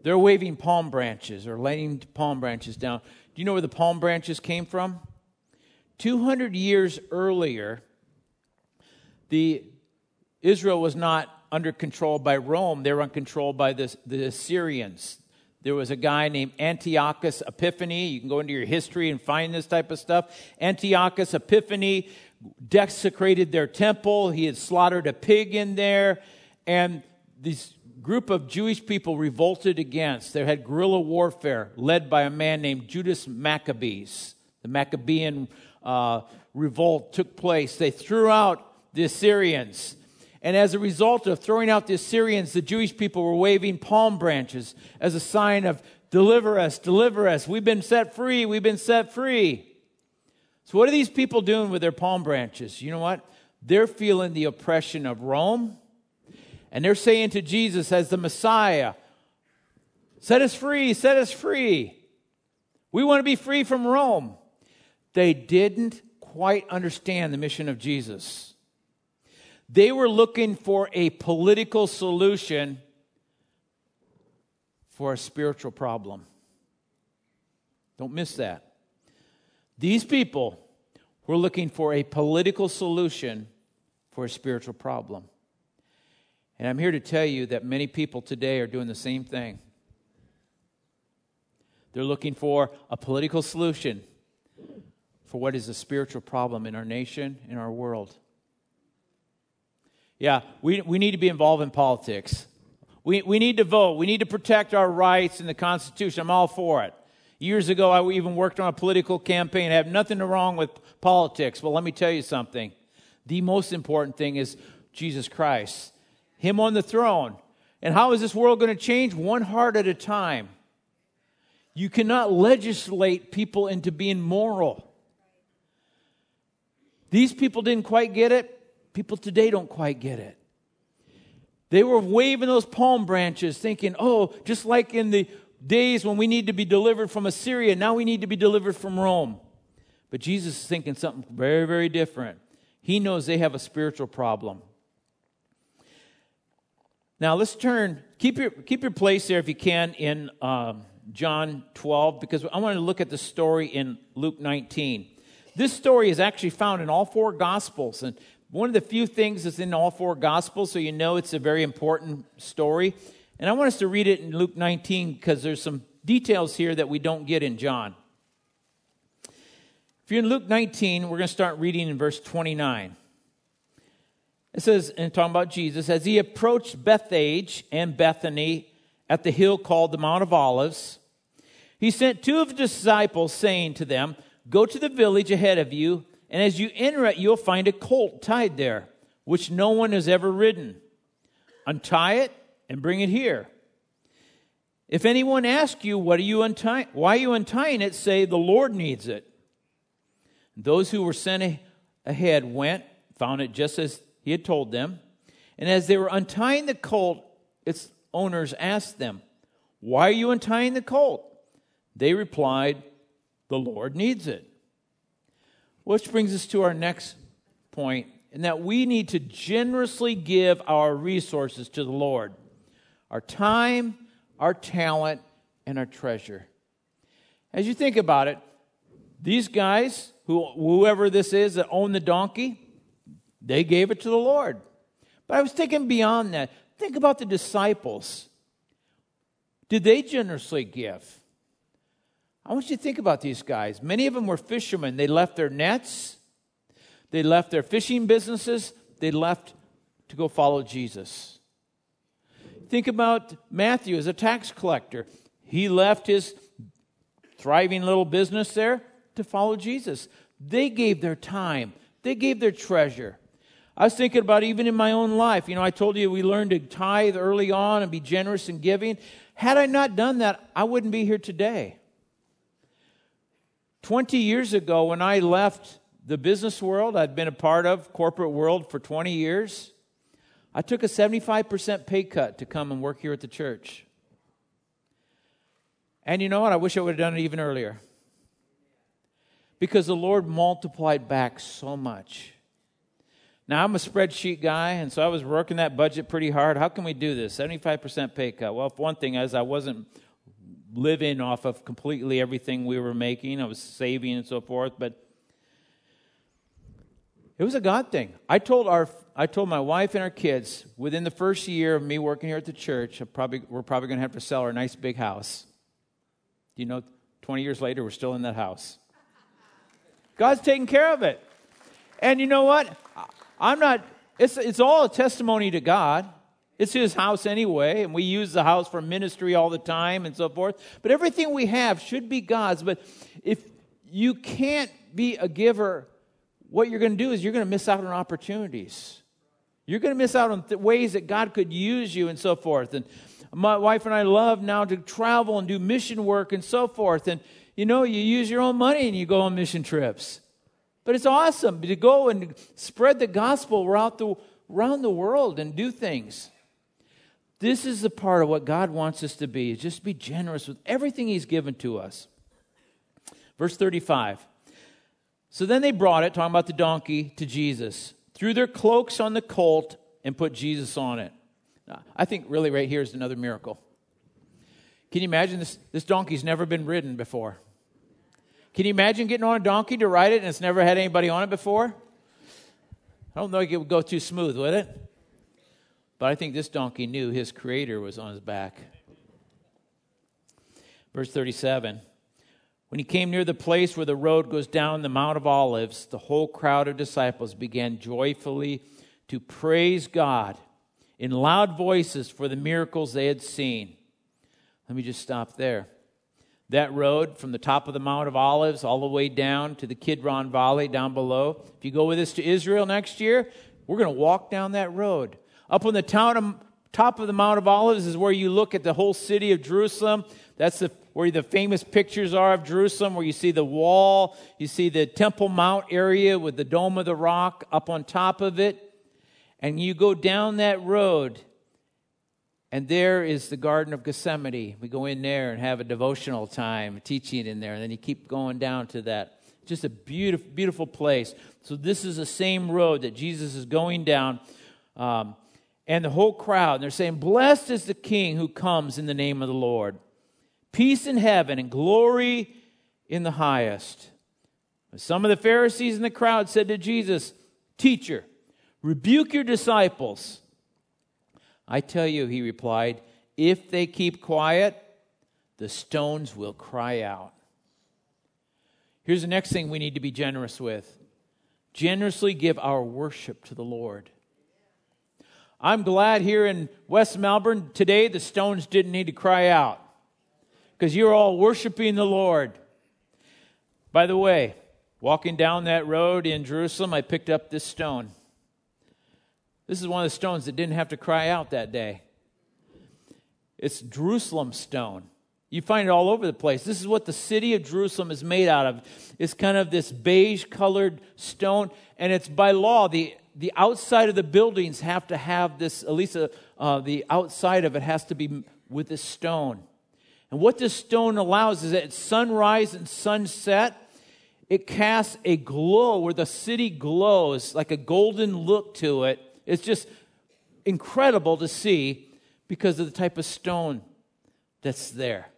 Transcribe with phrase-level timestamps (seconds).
[0.03, 2.99] They're waving palm branches or laying palm branches down.
[2.99, 4.99] Do you know where the palm branches came from?
[5.99, 7.85] 200 years earlier,
[9.29, 9.63] the
[10.41, 12.83] Israel was not under control by Rome.
[12.83, 15.19] They were controlled by the, the Assyrians.
[15.63, 18.11] There was a guy named Antiochus Epiphanes.
[18.13, 20.37] You can go into your history and find this type of stuff.
[20.61, 22.07] Antiochus Epiphanes
[22.69, 24.31] desecrated their temple.
[24.31, 26.21] He had slaughtered a pig in there.
[26.67, 27.03] And
[27.41, 30.33] this group of Jewish people revolted against.
[30.33, 34.35] They had guerrilla warfare led by a man named Judas Maccabees.
[34.63, 35.49] The Maccabean
[35.83, 36.23] uh,
[36.55, 37.77] revolt took place.
[37.77, 39.97] They threw out the Assyrians.
[40.43, 44.19] And as a result of throwing out the Assyrians, the Jewish people were waving palm
[44.19, 47.47] branches as a sign of deliver us, deliver us.
[47.47, 49.72] We've been set free, we've been set free.
[50.65, 52.81] So, what are these people doing with their palm branches?
[52.81, 53.25] You know what?
[53.63, 55.77] They're feeling the oppression of Rome
[56.73, 58.95] and they're saying to Jesus, as the Messiah,
[60.23, 61.99] Set us free, set us free.
[62.93, 64.37] We want to be free from Rome.
[65.15, 68.55] They didn't quite understand the mission of Jesus.
[69.69, 72.79] They were looking for a political solution
[74.91, 76.25] for a spiritual problem.
[77.99, 78.72] Don't miss that.
[79.79, 80.59] These people
[81.27, 83.49] were looking for a political solution
[84.13, 85.25] for a spiritual problem.
[86.59, 89.59] And I'm here to tell you that many people today are doing the same thing.
[91.93, 94.03] They're looking for a political solution
[95.27, 98.15] for what is a spiritual problem in our nation, in our world.
[100.19, 102.47] Yeah, we, we need to be involved in politics.
[103.03, 103.95] We, we need to vote.
[103.95, 106.21] We need to protect our rights in the Constitution.
[106.21, 106.95] I'm all for it.
[107.43, 109.73] Years ago, I even worked on a political campaign.
[109.73, 112.71] I have nothing wrong with politics, but let me tell you something.
[113.27, 114.57] The most important thing is
[114.93, 115.93] Jesus Christ,
[116.39, 117.35] Him on the throne.
[117.83, 119.13] And how is this world going to change?
[119.13, 120.51] One heart at a time.
[121.75, 124.89] You cannot legislate people into being moral.
[127.11, 128.57] These people didn't quite get it.
[128.93, 130.39] People today don't quite get it.
[131.71, 135.27] They were waving those palm branches, thinking, oh, just like in the
[135.67, 138.77] days when we need to be delivered from Assyria, now we need to be delivered
[138.77, 139.39] from Rome.
[140.11, 142.39] But Jesus is thinking something very, very different.
[142.81, 144.63] He knows they have a spiritual problem.
[147.21, 151.63] Now let's turn, keep your, keep your place there if you can in um, John
[151.75, 155.07] 12, because I want to look at the story in Luke 19.
[155.55, 158.03] This story is actually found in all four Gospels.
[158.03, 158.19] And
[158.51, 161.39] one of the few things that's in all four Gospels, so you know it's a
[161.39, 162.95] very important story.
[163.43, 166.77] And I want us to read it in Luke 19 because there's some details here
[166.77, 167.97] that we don't get in John.
[169.25, 172.95] If you're in Luke 19, we're going to start reading in verse 29.
[174.55, 178.69] It says, and talking about Jesus, as he approached Bethphage and Bethany
[179.11, 181.01] at the hill called the Mount of Olives,
[181.81, 184.15] he sent two of his disciples, saying to them,
[184.49, 187.73] Go to the village ahead of you, and as you enter it, you'll find a
[187.73, 188.89] colt tied there,
[189.25, 190.77] which no one has ever ridden.
[191.67, 192.33] Untie it
[192.73, 193.47] and bring it here.
[194.89, 196.43] If anyone asks you, what are you?
[196.43, 197.95] Why are you untying it?
[197.95, 199.29] Say, the Lord needs it.
[200.57, 201.59] Those who were sent
[202.07, 202.85] ahead went,
[203.19, 205.01] found it just as he had told them.
[205.59, 207.23] And as they were untying the colt,
[207.67, 209.21] its owners asked them,
[209.81, 211.31] Why are you untying the colt?
[211.95, 212.83] They replied,
[213.51, 214.49] The Lord needs it.
[215.85, 217.17] Which brings us to our next
[217.71, 222.33] point, in that we need to generously give our resources to the Lord
[223.13, 223.95] our time,
[224.41, 225.21] our talent,
[225.67, 226.49] and our treasure.
[227.53, 228.39] As you think about it,
[229.21, 232.59] these guys, who, whoever this is that owned the donkey,
[233.41, 234.61] they gave it to the Lord.
[235.29, 236.51] But I was thinking beyond that.
[236.79, 238.29] Think about the disciples.
[239.69, 241.21] Did they generously give?
[242.45, 243.83] I want you to think about these guys.
[243.83, 244.97] Many of them were fishermen.
[244.97, 246.17] They left their nets,
[247.11, 249.55] they left their fishing businesses, they left
[250.09, 251.39] to go follow Jesus.
[252.73, 255.05] Think about Matthew as a tax collector.
[255.45, 256.35] He left his
[257.37, 258.81] thriving little business there
[259.15, 260.09] to follow Jesus.
[260.41, 263.19] They gave their time, they gave their treasure.
[263.77, 265.51] I was thinking about even in my own life.
[265.51, 268.59] You know, I told you we learned to tithe early on and be generous in
[268.59, 268.97] giving.
[269.35, 271.77] Had I not done that, I wouldn't be here today.
[273.83, 278.31] 20 years ago, when I left the business world, I'd been a part of corporate
[278.31, 279.72] world for 20 years.
[280.55, 283.87] I took a 75% pay cut to come and work here at the church.
[286.05, 286.53] And you know what?
[286.53, 287.81] I wish I would have done it even earlier.
[289.59, 292.35] Because the Lord multiplied back so much.
[293.49, 296.57] Now, I'm a spreadsheet guy, and so I was working that budget pretty hard.
[296.57, 297.37] How can we do this?
[297.37, 298.55] 75% pay cut.
[298.55, 299.87] Well, one thing is, I wasn't
[300.75, 304.99] living off of completely everything we were making, I was saving and so forth, but
[307.43, 308.13] it was a God thing.
[308.29, 311.83] I told our I told my wife and our kids within the first year of
[311.83, 314.53] me working here at the church, probably, we're probably going to have to sell our
[314.53, 315.45] nice big house.
[316.55, 316.85] You know,
[317.23, 318.79] 20 years later, we're still in that house.
[320.17, 321.21] God's taking care of it.
[321.99, 322.75] And you know what?
[323.41, 323.85] I'm not,
[324.21, 326.09] it's, it's all a testimony to God.
[326.61, 330.17] It's His house anyway, and we use the house for ministry all the time and
[330.17, 330.63] so forth.
[330.81, 332.63] But everything we have should be God's.
[332.63, 332.81] But
[333.25, 333.45] if
[333.85, 335.89] you can't be a giver,
[336.53, 339.01] what you're going to do is you're going to miss out on opportunities.
[339.65, 342.37] You're going to miss out on th- ways that God could use you and so
[342.37, 342.75] forth.
[342.75, 342.85] And
[343.33, 347.09] my wife and I love now to travel and do mission work and so forth.
[347.09, 347.21] And
[347.57, 350.21] you know, you use your own money and you go on mission trips.
[350.85, 354.15] But it's awesome to go and spread the gospel around the,
[354.51, 356.31] around the world and do things.
[357.39, 360.49] This is the part of what God wants us to be, is just be generous
[360.49, 362.09] with everything He's given to us.
[363.39, 364.27] Verse 35.
[365.33, 369.15] So then they brought it, talking about the donkey, to Jesus, threw their cloaks on
[369.15, 371.11] the colt, and put Jesus on it.
[371.67, 373.59] Now, I think really right here is another miracle.
[374.91, 375.59] Can you imagine this?
[375.73, 377.39] This donkey's never been ridden before.
[378.53, 381.09] Can you imagine getting on a donkey to ride it and it's never had anybody
[381.09, 381.75] on it before?
[383.17, 384.91] I don't think it would go too smooth, would it?
[385.99, 388.59] But I think this donkey knew his creator was on his back.
[390.93, 391.81] Verse 37
[392.73, 395.85] When he came near the place where the road goes down the Mount of Olives,
[395.85, 398.63] the whole crowd of disciples began joyfully
[399.09, 400.39] to praise God
[400.99, 403.77] in loud voices for the miracles they had seen.
[404.71, 405.69] Let me just stop there.
[406.49, 409.67] That road from the top of the Mount of Olives all the way down to
[409.67, 411.43] the Kidron Valley down below.
[411.59, 413.29] If you go with us to Israel next year,
[413.67, 415.19] we're going to walk down that road.
[415.51, 416.35] Up on the town of,
[416.73, 419.43] top of the Mount of Olives is where you look at the whole city of
[419.43, 420.07] Jerusalem.
[420.39, 424.47] That's the, where the famous pictures are of Jerusalem, where you see the wall, you
[424.47, 428.39] see the Temple Mount area with the Dome of the Rock up on top of
[428.39, 428.73] it.
[429.41, 431.21] And you go down that road,
[432.53, 434.57] and there is the Garden of Gethsemane.
[434.61, 437.77] We go in there and have a devotional time, teaching in there, and then you
[437.77, 439.19] keep going down to that.
[439.45, 441.15] Just a beautiful, beautiful place.
[441.43, 444.21] So this is the same road that Jesus is going down.
[444.77, 445.17] Um,
[445.67, 448.95] and the whole crowd, and they're saying, Blessed is the King who comes in the
[448.95, 449.79] name of the Lord.
[450.53, 452.37] Peace in heaven and glory
[452.87, 453.91] in the highest.
[454.77, 457.15] Some of the Pharisees in the crowd said to Jesus,
[457.57, 458.05] Teacher,
[458.63, 460.21] rebuke your disciples.
[461.49, 462.83] I tell you, he replied,
[463.17, 464.57] if they keep quiet,
[465.39, 467.13] the stones will cry out.
[468.85, 470.79] Here's the next thing we need to be generous with
[471.53, 473.91] generously give our worship to the Lord.
[475.39, 479.62] I'm glad here in West Melbourne today the stones didn't need to cry out
[480.63, 482.39] because you're all worshiping the Lord.
[483.73, 484.37] By the way,
[484.81, 487.91] walking down that road in Jerusalem, I picked up this stone.
[489.49, 491.83] This is one of the stones that didn't have to cry out that day.
[493.39, 494.85] It's Jerusalem stone.
[495.31, 496.45] You find it all over the place.
[496.45, 498.63] This is what the city of Jerusalem is made out of.
[499.01, 503.97] It's kind of this beige colored stone, and it's by law the the outside of
[503.97, 506.07] the buildings have to have this, at least uh,
[506.39, 509.43] uh, the outside of it has to be with this stone.
[510.13, 513.71] And what this stone allows is that at sunrise and sunset,
[514.29, 519.01] it casts a glow where the city glows, like a golden look to it.
[519.25, 519.67] It's just
[520.45, 521.89] incredible to see
[522.29, 523.63] because of the type of stone
[524.43, 525.09] that's there.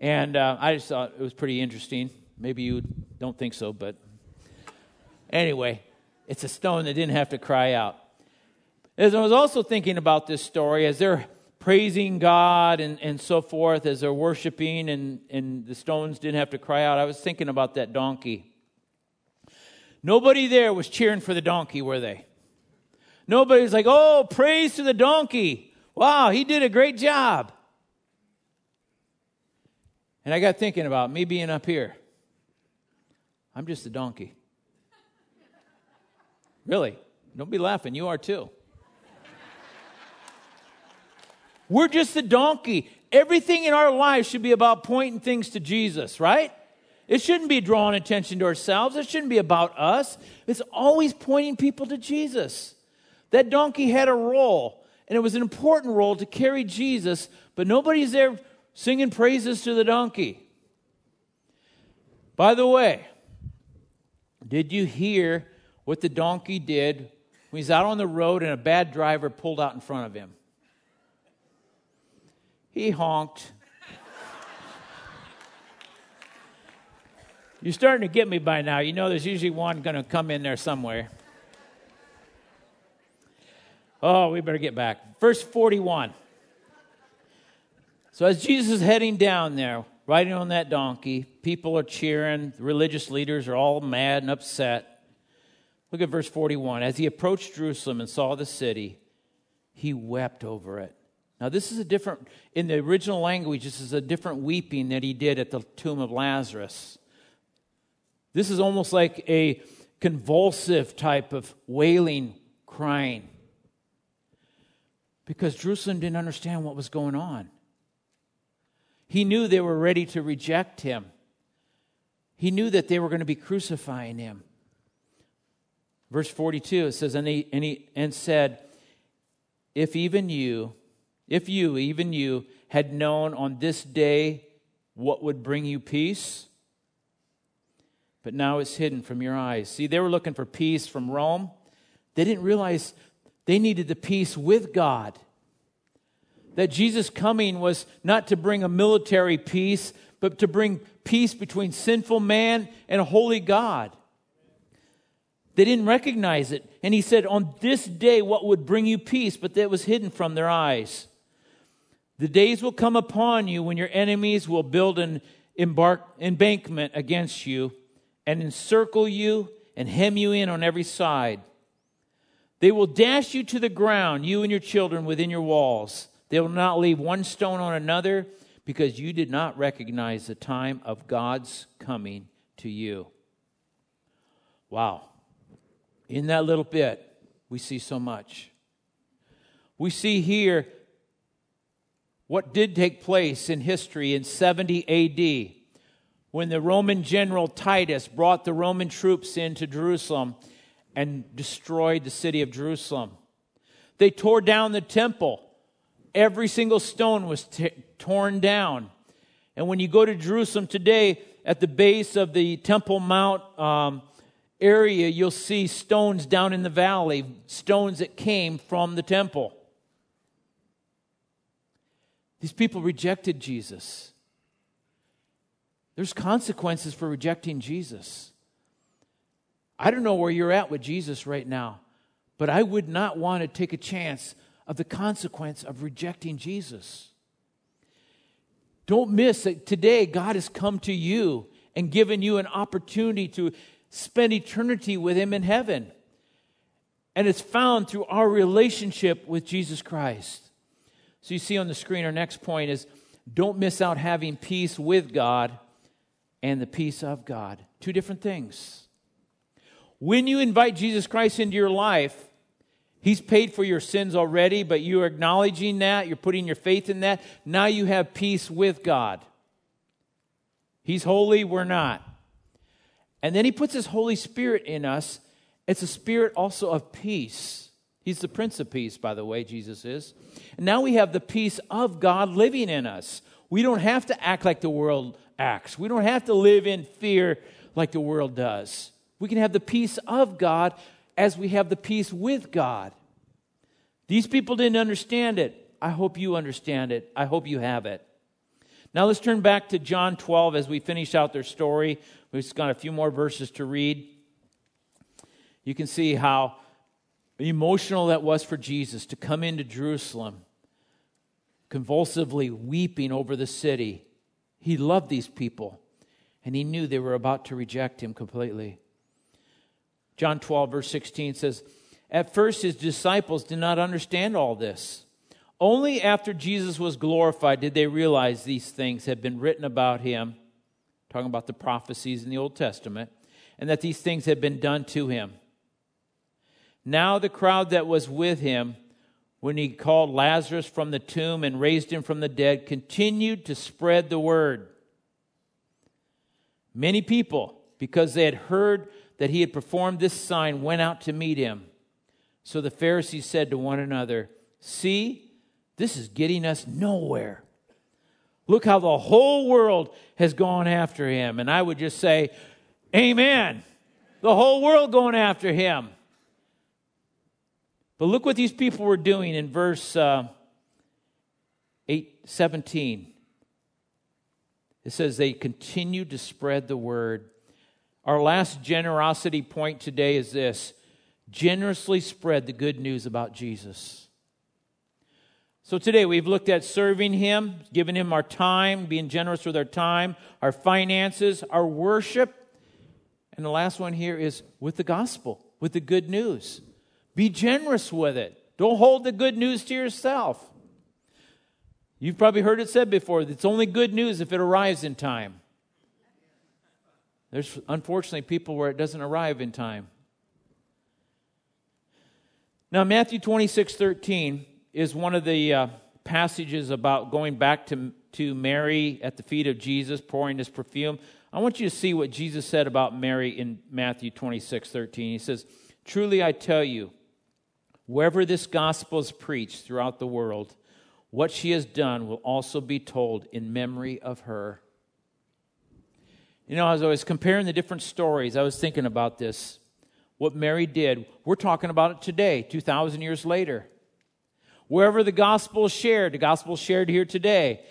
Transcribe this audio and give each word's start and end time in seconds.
And 0.00 0.36
uh, 0.36 0.56
I 0.58 0.76
just 0.76 0.88
thought 0.88 1.12
it 1.12 1.20
was 1.20 1.34
pretty 1.34 1.60
interesting. 1.60 2.08
Maybe 2.38 2.62
you 2.62 2.82
don't 3.18 3.36
think 3.36 3.52
so, 3.52 3.74
but 3.74 3.94
anyway, 5.28 5.82
it's 6.26 6.44
a 6.44 6.48
stone 6.48 6.86
that 6.86 6.94
didn't 6.94 7.14
have 7.14 7.28
to 7.28 7.38
cry 7.38 7.74
out. 7.74 7.98
As 8.96 9.14
I 9.14 9.20
was 9.20 9.32
also 9.32 9.62
thinking 9.62 9.98
about 9.98 10.26
this 10.26 10.40
story, 10.40 10.86
as 10.86 10.96
they're 10.96 11.26
praising 11.68 12.18
God 12.18 12.80
and, 12.80 12.98
and 13.02 13.20
so 13.20 13.42
forth, 13.42 13.84
as 13.84 14.00
they're 14.00 14.10
worshiping 14.10 14.88
and, 14.88 15.20
and 15.28 15.66
the 15.66 15.74
stones 15.74 16.18
didn't 16.18 16.38
have 16.38 16.48
to 16.48 16.56
cry 16.56 16.82
out, 16.82 16.96
I 16.96 17.04
was 17.04 17.20
thinking 17.20 17.50
about 17.50 17.74
that 17.74 17.92
donkey. 17.92 18.54
Nobody 20.02 20.46
there 20.46 20.72
was 20.72 20.88
cheering 20.88 21.20
for 21.20 21.34
the 21.34 21.42
donkey, 21.42 21.82
were 21.82 22.00
they? 22.00 22.24
Nobody 23.26 23.60
was 23.60 23.74
like, 23.74 23.84
oh, 23.86 24.26
praise 24.30 24.76
to 24.76 24.82
the 24.82 24.94
donkey. 24.94 25.74
Wow, 25.94 26.30
he 26.30 26.42
did 26.42 26.62
a 26.62 26.70
great 26.70 26.96
job. 26.96 27.52
And 30.24 30.32
I 30.32 30.40
got 30.40 30.56
thinking 30.56 30.86
about 30.86 31.12
me 31.12 31.26
being 31.26 31.50
up 31.50 31.66
here. 31.66 31.96
I'm 33.54 33.66
just 33.66 33.84
a 33.84 33.90
donkey. 33.90 34.34
Really? 36.64 36.98
Don't 37.36 37.50
be 37.50 37.58
laughing. 37.58 37.94
You 37.94 38.08
are 38.08 38.16
too. 38.16 38.48
We're 41.68 41.88
just 41.88 42.14
the 42.14 42.22
donkey. 42.22 42.90
Everything 43.12 43.64
in 43.64 43.74
our 43.74 43.90
life 43.90 44.26
should 44.26 44.42
be 44.42 44.52
about 44.52 44.84
pointing 44.84 45.20
things 45.20 45.50
to 45.50 45.60
Jesus, 45.60 46.20
right? 46.20 46.52
It 47.06 47.22
shouldn't 47.22 47.48
be 47.48 47.60
drawing 47.60 47.94
attention 47.94 48.38
to 48.40 48.44
ourselves. 48.44 48.96
It 48.96 49.08
shouldn't 49.08 49.30
be 49.30 49.38
about 49.38 49.78
us. 49.78 50.18
It's 50.46 50.60
always 50.72 51.14
pointing 51.14 51.56
people 51.56 51.86
to 51.86 51.96
Jesus. 51.96 52.74
That 53.30 53.50
donkey 53.50 53.90
had 53.90 54.08
a 54.08 54.14
role, 54.14 54.84
and 55.06 55.16
it 55.16 55.20
was 55.20 55.34
an 55.34 55.42
important 55.42 55.94
role 55.94 56.16
to 56.16 56.26
carry 56.26 56.64
Jesus, 56.64 57.28
but 57.54 57.66
nobody's 57.66 58.12
there 58.12 58.38
singing 58.74 59.10
praises 59.10 59.62
to 59.62 59.74
the 59.74 59.84
donkey. 59.84 60.46
By 62.36 62.54
the 62.54 62.66
way, 62.66 63.06
did 64.46 64.72
you 64.72 64.86
hear 64.86 65.46
what 65.88 66.02
the 66.02 66.08
donkey 66.10 66.58
did 66.58 67.10
when 67.48 67.58
he's 67.58 67.70
out 67.70 67.86
on 67.86 67.96
the 67.96 68.06
road 68.06 68.42
and 68.42 68.52
a 68.52 68.56
bad 68.58 68.92
driver 68.92 69.30
pulled 69.30 69.58
out 69.58 69.72
in 69.72 69.80
front 69.80 70.06
of 70.06 70.12
him. 70.12 70.34
He 72.70 72.90
honked. 72.90 73.52
You're 77.60 77.72
starting 77.72 78.06
to 78.06 78.12
get 78.12 78.28
me 78.28 78.38
by 78.38 78.62
now. 78.62 78.78
You 78.78 78.92
know 78.92 79.08
there's 79.08 79.26
usually 79.26 79.50
one 79.50 79.82
going 79.82 79.96
to 79.96 80.04
come 80.04 80.30
in 80.30 80.42
there 80.42 80.56
somewhere. 80.56 81.08
Oh, 84.00 84.30
we 84.30 84.40
better 84.40 84.58
get 84.58 84.76
back. 84.76 85.18
Verse 85.18 85.42
41. 85.42 86.12
So 88.12 88.26
as 88.26 88.42
Jesus 88.42 88.74
is 88.74 88.80
heading 88.80 89.16
down 89.16 89.56
there, 89.56 89.84
riding 90.06 90.32
on 90.32 90.48
that 90.48 90.70
donkey, 90.70 91.22
people 91.22 91.76
are 91.76 91.82
cheering. 91.82 92.52
The 92.56 92.62
religious 92.62 93.10
leaders 93.10 93.48
are 93.48 93.56
all 93.56 93.80
mad 93.80 94.22
and 94.22 94.30
upset. 94.30 95.02
Look 95.90 96.00
at 96.00 96.08
verse 96.08 96.28
41. 96.28 96.82
As 96.82 96.96
he 96.96 97.06
approached 97.06 97.56
Jerusalem 97.56 98.00
and 98.00 98.08
saw 98.08 98.36
the 98.36 98.46
city, 98.46 98.98
he 99.72 99.94
wept 99.94 100.44
over 100.44 100.78
it. 100.78 100.94
Now, 101.40 101.48
this 101.48 101.70
is 101.70 101.78
a 101.78 101.84
different, 101.84 102.26
in 102.52 102.66
the 102.66 102.78
original 102.78 103.20
language, 103.20 103.64
this 103.64 103.80
is 103.80 103.92
a 103.92 104.00
different 104.00 104.42
weeping 104.42 104.88
that 104.88 105.04
he 105.04 105.12
did 105.12 105.38
at 105.38 105.50
the 105.50 105.60
tomb 105.76 106.00
of 106.00 106.10
Lazarus. 106.10 106.98
This 108.32 108.50
is 108.50 108.58
almost 108.58 108.92
like 108.92 109.24
a 109.28 109.62
convulsive 110.00 110.96
type 110.96 111.32
of 111.32 111.54
wailing, 111.66 112.34
crying. 112.66 113.28
Because 115.26 115.54
Jerusalem 115.54 116.00
didn't 116.00 116.16
understand 116.16 116.64
what 116.64 116.74
was 116.74 116.88
going 116.88 117.14
on. 117.14 117.50
He 119.06 119.24
knew 119.24 119.46
they 119.46 119.60
were 119.60 119.78
ready 119.78 120.06
to 120.06 120.22
reject 120.22 120.80
him, 120.80 121.06
he 122.36 122.50
knew 122.50 122.70
that 122.70 122.88
they 122.88 122.98
were 122.98 123.08
going 123.08 123.20
to 123.20 123.24
be 123.24 123.34
crucifying 123.34 124.18
him. 124.18 124.44
Verse 126.10 126.30
42, 126.30 126.86
it 126.86 126.92
says, 126.92 127.14
and 127.14 127.28
he, 127.28 127.48
and 127.52 127.62
he 127.62 127.88
and 127.94 128.14
said, 128.14 128.60
If 129.74 129.94
even 129.94 130.30
you, 130.30 130.74
if 131.28 131.48
you, 131.48 131.76
even 131.76 132.12
you, 132.12 132.46
had 132.68 132.92
known 132.92 133.34
on 133.34 133.58
this 133.58 133.82
day 133.82 134.46
what 134.94 135.22
would 135.22 135.42
bring 135.42 135.64
you 135.64 135.78
peace, 135.80 136.46
but 138.22 138.34
now 138.34 138.58
it's 138.58 138.76
hidden 138.76 139.00
from 139.02 139.22
your 139.22 139.36
eyes. 139.36 139.68
See, 139.68 139.86
they 139.86 140.00
were 140.00 140.10
looking 140.10 140.34
for 140.34 140.44
peace 140.44 140.86
from 140.86 141.10
Rome. 141.10 141.50
They 142.14 142.24
didn't 142.24 142.42
realize 142.42 142.92
they 143.46 143.58
needed 143.58 143.88
the 143.88 143.96
peace 143.96 144.36
with 144.36 144.72
God. 144.74 145.18
That 146.56 146.70
Jesus' 146.70 147.08
coming 147.08 147.60
was 147.60 147.86
not 148.02 148.26
to 148.28 148.36
bring 148.36 148.64
a 148.64 148.68
military 148.68 149.38
peace, 149.38 149.92
but 150.20 150.38
to 150.40 150.48
bring 150.48 150.80
peace 151.04 151.32
between 151.32 151.72
sinful 151.72 152.20
man 152.20 152.68
and 152.88 153.00
holy 153.00 153.40
God. 153.40 153.92
They 155.54 155.64
didn't 155.64 155.86
recognize 155.86 156.52
it. 156.52 156.64
And 156.82 156.92
he 156.92 157.00
said, 157.00 157.26
On 157.26 157.54
this 157.60 157.84
day, 157.84 158.22
what 158.22 158.44
would 158.44 158.66
bring 158.66 158.86
you 158.86 158.98
peace? 158.98 159.36
But 159.36 159.54
that 159.54 159.70
was 159.70 159.84
hidden 159.84 160.10
from 160.10 160.34
their 160.34 160.48
eyes. 160.48 161.06
The 162.18 162.28
days 162.28 162.62
will 162.62 162.72
come 162.72 162.96
upon 162.96 163.46
you 163.46 163.62
when 163.62 163.76
your 163.76 163.90
enemies 163.92 164.48
will 164.48 164.64
build 164.64 164.98
an 164.98 165.20
embark, 165.54 166.02
embankment 166.20 166.92
against 166.94 167.46
you 167.46 167.72
and 168.26 168.42
encircle 168.42 169.08
you 169.08 169.50
and 169.76 169.88
hem 169.88 170.16
you 170.16 170.32
in 170.32 170.48
on 170.48 170.62
every 170.62 170.82
side. 170.82 171.40
They 172.60 172.72
will 172.72 172.86
dash 172.86 173.34
you 173.34 173.44
to 173.44 173.60
the 173.60 173.68
ground, 173.68 174.26
you 174.26 174.42
and 174.42 174.50
your 174.50 174.60
children 174.60 175.04
within 175.04 175.30
your 175.30 175.42
walls. 175.42 176.08
They 176.28 176.40
will 176.40 176.48
not 176.48 176.80
leave 176.80 176.98
one 176.98 177.22
stone 177.22 177.60
on 177.60 177.74
another 177.74 178.26
because 178.64 178.98
you 178.98 179.12
did 179.12 179.30
not 179.30 179.56
recognize 179.56 180.26
the 180.26 180.34
time 180.34 180.80
of 180.84 181.06
God's 181.06 181.66
coming 181.78 182.28
to 182.58 182.68
you. 182.68 183.06
Wow. 184.70 185.08
In 186.08 186.26
that 186.26 186.44
little 186.44 186.64
bit, 186.64 187.04
we 187.48 187.58
see 187.58 187.78
so 187.78 187.98
much. 188.00 188.50
We 189.78 189.90
see 189.90 190.20
here 190.20 190.66
what 192.28 192.54
did 192.54 192.76
take 192.76 193.02
place 193.02 193.50
in 193.50 193.62
history 193.62 194.14
in 194.14 194.22
70 194.22 194.88
AD 194.88 195.54
when 196.30 196.50
the 196.50 196.60
Roman 196.60 197.02
general 197.02 197.48
Titus 197.48 198.06
brought 198.06 198.44
the 198.44 198.52
Roman 198.52 198.88
troops 198.88 199.36
into 199.36 199.66
Jerusalem 199.66 200.36
and 200.94 201.24
destroyed 201.34 202.04
the 202.04 202.10
city 202.10 202.42
of 202.42 202.50
Jerusalem. 202.50 203.12
They 203.96 204.10
tore 204.10 204.40
down 204.40 204.72
the 204.72 204.80
temple. 204.80 205.42
Every 206.14 206.48
single 206.48 206.80
stone 206.80 207.26
was 207.26 207.44
t- 207.44 207.70
torn 207.98 208.40
down. 208.40 208.90
And 209.56 209.66
when 209.66 209.80
you 209.80 209.88
go 209.88 210.04
to 210.04 210.14
Jerusalem 210.14 210.66
today, 210.66 211.22
at 211.44 211.60
the 211.60 211.66
base 211.66 212.14
of 212.14 212.34
the 212.34 212.58
Temple 212.58 213.00
Mount 213.00 213.42
um, 213.58 214.02
area, 214.60 215.08
you'll 215.08 215.30
see 215.30 215.66
stones 215.66 216.26
down 216.26 216.52
in 216.52 216.62
the 216.62 216.68
valley, 216.68 217.24
stones 217.46 218.00
that 218.00 218.16
came 218.16 218.58
from 218.58 218.96
the 218.96 219.02
temple. 219.02 219.57
These 222.40 222.52
people 222.52 222.82
rejected 222.82 223.40
Jesus. 223.40 224.12
There's 225.96 226.12
consequences 226.12 226.94
for 226.94 227.08
rejecting 227.08 227.58
Jesus. 227.58 228.30
I 229.78 229.90
don't 229.90 230.02
know 230.02 230.14
where 230.14 230.30
you're 230.30 230.52
at 230.52 230.70
with 230.70 230.80
Jesus 230.80 231.26
right 231.26 231.46
now, 231.46 231.80
but 232.36 232.48
I 232.48 232.62
would 232.62 232.88
not 232.88 233.18
want 233.18 233.42
to 233.42 233.48
take 233.48 233.72
a 233.72 233.76
chance 233.76 234.34
of 234.66 234.76
the 234.76 234.84
consequence 234.84 235.64
of 235.64 235.82
rejecting 235.82 236.36
Jesus. 236.36 237.08
Don't 238.86 239.10
miss 239.10 239.44
that 239.44 239.66
today 239.66 240.06
God 240.06 240.36
has 240.36 240.48
come 240.48 240.78
to 240.80 240.92
you 240.92 241.46
and 241.74 241.90
given 241.90 242.22
you 242.22 242.38
an 242.38 242.46
opportunity 242.46 243.28
to 243.28 243.52
spend 243.90 244.32
eternity 244.32 244.96
with 244.96 245.16
Him 245.16 245.32
in 245.32 245.42
heaven. 245.42 245.90
And 247.14 247.26
it's 247.26 247.40
found 247.40 247.88
through 247.88 248.04
our 248.04 248.28
relationship 248.28 249.26
with 249.26 249.44
Jesus 249.44 249.82
Christ. 249.82 250.47
So 251.20 251.34
you 251.34 251.38
see 251.38 251.58
on 251.58 251.68
the 251.68 251.74
screen, 251.74 252.04
our 252.04 252.12
next 252.12 252.42
point 252.42 252.70
is 252.70 252.86
don't 253.32 253.58
miss 253.58 253.80
out 253.80 253.98
having 253.98 254.36
peace 254.36 254.78
with 254.78 255.12
God 255.12 255.58
and 256.42 256.60
the 256.60 256.66
peace 256.66 257.02
of 257.02 257.24
God. 257.24 257.64
Two 257.80 257.92
different 257.92 258.20
things. 258.20 258.84
When 259.98 260.26
you 260.26 260.38
invite 260.38 260.76
Jesus 260.76 261.06
Christ 261.06 261.40
into 261.40 261.56
your 261.56 261.70
life, 261.70 262.24
He's 263.00 263.20
paid 263.20 263.52
for 263.54 263.62
your 263.62 263.80
sins 263.80 264.16
already, 264.16 264.64
but 264.64 264.80
you're 264.80 265.06
acknowledging 265.06 265.78
that, 265.78 266.08
you're 266.08 266.16
putting 266.16 266.46
your 266.46 266.56
faith 266.56 266.90
in 266.90 267.00
that. 267.00 267.22
Now 267.44 267.66
you 267.66 267.84
have 267.84 268.12
peace 268.12 268.50
with 268.50 268.82
God. 268.82 269.24
He's 270.82 271.04
holy, 271.04 271.44
we're 271.44 271.64
not. 271.64 272.02
And 273.22 273.34
then 273.34 273.44
he 273.44 273.52
puts 273.52 273.72
his 273.72 273.86
Holy 273.86 274.16
Spirit 274.16 274.64
in 274.64 274.84
us. 274.84 275.20
It's 275.66 275.82
a 275.82 275.86
spirit 275.86 276.32
also 276.34 276.70
of 276.70 276.92
peace. 276.92 277.67
He's 278.08 278.20
the 278.20 278.26
Prince 278.26 278.58
of 278.58 278.70
Peace, 278.70 278.96
by 278.96 279.12
the 279.12 279.22
way, 279.22 279.44
Jesus 279.44 279.84
is. 279.84 280.14
And 280.56 280.64
now 280.64 280.80
we 280.80 280.94
have 280.94 281.12
the 281.12 281.20
peace 281.20 281.60
of 281.70 282.00
God 282.00 282.30
living 282.30 282.70
in 282.70 282.86
us. 282.86 283.20
We 283.50 283.60
don't 283.60 283.80
have 283.80 284.06
to 284.06 284.24
act 284.24 284.46
like 284.46 284.62
the 284.62 284.70
world 284.70 285.18
acts, 285.38 285.78
we 285.78 285.88
don't 285.88 286.04
have 286.04 286.24
to 286.24 286.32
live 286.32 286.66
in 286.66 286.84
fear 286.84 287.38
like 287.74 287.90
the 287.90 288.00
world 288.00 288.34
does. 288.34 288.92
We 289.18 289.28
can 289.28 289.36
have 289.36 289.52
the 289.52 289.60
peace 289.60 289.98
of 290.06 290.38
God 290.38 290.72
as 291.18 291.36
we 291.36 291.48
have 291.50 291.68
the 291.68 291.76
peace 291.76 292.10
with 292.10 292.50
God. 292.50 292.94
These 294.06 294.26
people 294.26 294.56
didn't 294.56 294.78
understand 294.78 295.38
it. 295.38 295.70
I 295.82 295.90
hope 295.90 296.16
you 296.16 296.34
understand 296.34 296.92
it. 296.92 297.12
I 297.14 297.26
hope 297.26 297.46
you 297.46 297.58
have 297.58 297.84
it. 297.84 298.02
Now 298.94 299.04
let's 299.04 299.20
turn 299.20 299.42
back 299.42 299.68
to 299.68 299.78
John 299.78 300.16
12 300.16 300.56
as 300.56 300.66
we 300.66 300.80
finish 300.80 301.14
out 301.14 301.34
their 301.34 301.42
story. 301.42 302.00
We've 302.32 302.54
got 302.54 302.70
a 302.70 302.74
few 302.74 302.90
more 302.90 303.10
verses 303.10 303.50
to 303.50 303.66
read. 303.66 304.08
You 305.62 305.74
can 305.74 305.86
see 305.86 306.14
how 306.14 306.56
emotional 307.38 308.08
that 308.08 308.22
was 308.22 308.42
for 308.42 308.56
Jesus 308.56 309.06
to 309.06 309.16
come 309.16 309.44
into 309.44 309.64
Jerusalem, 309.64 310.42
convulsively 311.68 312.50
weeping 312.50 313.12
over 313.12 313.36
the 313.36 313.46
city. 313.46 314.04
He 314.58 314.76
loved 314.76 315.08
these 315.08 315.28
people, 315.28 315.80
and 316.44 316.56
he 316.56 316.64
knew 316.64 316.86
they 316.86 316.98
were 316.98 317.14
about 317.14 317.44
to 317.46 317.56
reject 317.56 318.02
him 318.02 318.14
completely. 318.14 318.78
John 320.16 320.40
12, 320.40 320.70
verse 320.70 320.90
16 320.90 321.34
says, 321.34 321.62
At 322.10 322.34
first, 322.34 322.62
his 322.62 322.74
disciples 322.74 323.44
did 323.44 323.58
not 323.58 323.78
understand 323.78 324.36
all 324.36 324.56
this. 324.56 325.04
Only 325.60 326.02
after 326.02 326.32
Jesus 326.32 326.78
was 326.78 326.96
glorified 326.96 327.60
did 327.60 327.74
they 327.74 327.86
realize 327.86 328.42
these 328.42 328.70
things 328.70 329.06
had 329.06 329.20
been 329.20 329.38
written 329.38 329.64
about 329.64 330.00
him 330.00 330.36
talking 331.10 331.26
about 331.26 331.46
the 331.46 331.52
prophecies 331.52 332.24
in 332.24 332.30
the 332.30 332.38
Old 332.38 332.54
Testament, 332.54 333.10
and 333.58 333.68
that 333.68 333.80
these 333.80 334.00
things 334.00 334.26
had 334.26 334.40
been 334.40 334.60
done 334.60 334.84
to 334.84 335.08
him. 335.08 335.32
Now, 336.84 337.18
the 337.18 337.28
crowd 337.28 337.70
that 337.70 337.86
was 337.86 338.08
with 338.08 338.40
him 338.40 338.76
when 339.40 339.56
he 339.56 339.68
called 339.68 340.10
Lazarus 340.10 340.66
from 340.66 340.90
the 340.90 340.98
tomb 340.98 341.44
and 341.44 341.60
raised 341.60 341.92
him 341.92 342.02
from 342.02 342.20
the 342.20 342.28
dead 342.28 342.66
continued 342.66 343.44
to 343.46 343.54
spread 343.54 344.10
the 344.10 344.18
word. 344.18 344.68
Many 346.74 347.02
people, 347.02 347.60
because 347.78 348.14
they 348.14 348.24
had 348.24 348.34
heard 348.34 348.88
that 349.18 349.30
he 349.30 349.40
had 349.40 349.52
performed 349.52 350.00
this 350.00 350.12
sign, 350.12 350.62
went 350.62 350.80
out 350.80 351.00
to 351.02 351.12
meet 351.12 351.38
him. 351.38 351.64
So 352.44 352.60
the 352.60 352.70
Pharisees 352.70 353.26
said 353.26 353.50
to 353.50 353.58
one 353.58 353.78
another, 353.78 354.30
See, 354.60 355.30
this 355.76 355.96
is 355.96 356.08
getting 356.08 356.44
us 356.44 356.66
nowhere. 356.66 357.44
Look 358.46 358.64
how 358.64 358.78
the 358.78 358.98
whole 358.98 359.48
world 359.48 359.94
has 360.16 360.34
gone 360.34 360.66
after 360.66 361.08
him. 361.08 361.38
And 361.38 361.50
I 361.50 361.60
would 361.62 361.78
just 361.78 361.98
say, 361.98 362.30
Amen. 362.96 363.62
The 364.20 364.34
whole 364.34 364.62
world 364.62 364.90
going 364.90 365.14
after 365.14 365.52
him. 365.52 365.90
But 367.98 368.06
look 368.06 368.24
what 368.24 368.36
these 368.36 368.52
people 368.52 368.84
were 368.84 368.96
doing 368.96 369.34
in 369.34 369.50
verse 369.50 369.96
uh, 369.96 370.28
8, 371.88 372.20
17. 372.26 373.12
It 374.84 374.92
says 374.92 375.16
they 375.16 375.32
continued 375.32 376.10
to 376.10 376.18
spread 376.18 376.68
the 376.68 376.76
word. 376.76 377.30
Our 378.04 378.22
last 378.22 378.62
generosity 378.62 379.42
point 379.42 379.80
today 379.80 380.16
is 380.16 380.32
this 380.32 380.72
generously 381.28 382.00
spread 382.00 382.46
the 382.46 382.52
good 382.52 382.80
news 382.80 383.04
about 383.04 383.34
Jesus. 383.34 384.08
So 385.62 385.76
today 385.76 386.06
we've 386.06 386.26
looked 386.26 386.48
at 386.48 386.64
serving 386.64 387.12
Him, 387.12 387.56
giving 387.72 387.94
Him 387.94 388.12
our 388.12 388.22
time, 388.22 388.86
being 388.86 389.10
generous 389.10 389.44
with 389.44 389.56
our 389.56 389.66
time, 389.66 390.16
our 390.40 390.52
finances, 390.52 391.44
our 391.50 391.66
worship. 391.66 392.34
And 393.36 393.44
the 393.44 393.50
last 393.50 393.78
one 393.78 393.92
here 393.92 394.16
is 394.16 394.42
with 394.60 394.76
the 394.76 394.84
gospel, 394.84 395.44
with 395.60 395.72
the 395.72 395.80
good 395.80 396.08
news. 396.08 396.62
Be 397.18 397.28
generous 397.28 397.92
with 397.92 398.16
it. 398.16 398.40
Don't 398.58 398.76
hold 398.76 399.02
the 399.02 399.10
good 399.10 399.36
news 399.36 399.64
to 399.64 399.74
yourself. 399.74 400.40
You've 401.98 402.16
probably 402.16 402.42
heard 402.42 402.60
it 402.60 402.70
said 402.70 402.90
before 402.90 403.22
it's 403.22 403.44
only 403.44 403.66
good 403.66 403.92
news 403.92 404.20
if 404.20 404.32
it 404.32 404.38
arrives 404.38 404.84
in 404.84 404.94
time. 404.94 405.40
There's 407.32 407.58
unfortunately 407.68 408.22
people 408.22 408.54
where 408.54 408.70
it 408.70 408.76
doesn't 408.76 409.00
arrive 409.00 409.40
in 409.40 409.50
time. 409.50 409.88
Now, 412.70 412.84
Matthew 412.84 413.18
26 413.18 413.74
13 413.74 414.46
is 414.72 414.94
one 414.94 415.16
of 415.16 415.24
the 415.24 415.54
uh, 415.54 415.66
passages 416.04 416.70
about 416.70 417.10
going 417.10 417.34
back 417.34 417.66
to, 417.66 417.90
to 418.12 418.32
Mary 418.32 419.00
at 419.02 419.16
the 419.16 419.24
feet 419.24 419.48
of 419.48 419.58
Jesus, 419.58 420.00
pouring 420.00 420.38
his 420.38 420.48
perfume. 420.48 421.00
I 421.32 421.40
want 421.40 421.58
you 421.58 421.68
to 421.68 421.74
see 421.74 421.94
what 421.94 422.12
Jesus 422.12 422.46
said 422.46 422.68
about 422.68 422.96
Mary 422.96 423.30
in 423.30 423.58
Matthew 423.72 424.12
26 424.12 424.70
13. 424.70 425.10
He 425.10 425.18
says, 425.18 425.46
Truly 425.84 426.22
I 426.22 426.30
tell 426.30 426.62
you, 426.62 426.92
wherever 427.88 428.24
this 428.26 428.46
gospel 428.46 428.98
is 428.98 429.10
preached 429.10 429.64
throughout 429.64 429.98
the 429.98 430.06
world, 430.06 430.54
what 431.10 431.30
she 431.32 431.50
has 431.52 431.64
done 431.64 432.06
will 432.06 432.16
also 432.16 432.60
be 432.60 432.78
told 432.78 433.26
in 433.32 433.52
memory 433.52 434.00
of 434.00 434.20
her. 434.20 434.60
You 436.46 436.54
know, 436.54 436.68
as 436.68 436.82
I 436.82 436.86
was 436.86 437.02
comparing 437.02 437.46
the 437.46 437.52
different 437.52 437.82
stories, 437.82 438.36
I 438.36 438.42
was 438.42 438.60
thinking 438.60 438.84
about 438.84 439.18
this. 439.18 439.58
What 440.18 440.36
Mary 440.36 440.66
did, 440.66 441.06
we're 441.24 441.34
talking 441.34 441.70
about 441.70 441.90
it 441.92 442.02
today, 442.02 442.42
2,000 442.42 443.00
years 443.00 443.24
later. 443.24 443.66
Wherever 444.66 445.02
the 445.02 445.12
gospel 445.12 445.64
is 445.64 445.72
shared, 445.72 446.12
the 446.12 446.18
gospel 446.18 446.54
is 446.54 446.60
shared 446.60 446.90
here 446.90 447.06
today. 447.06 447.64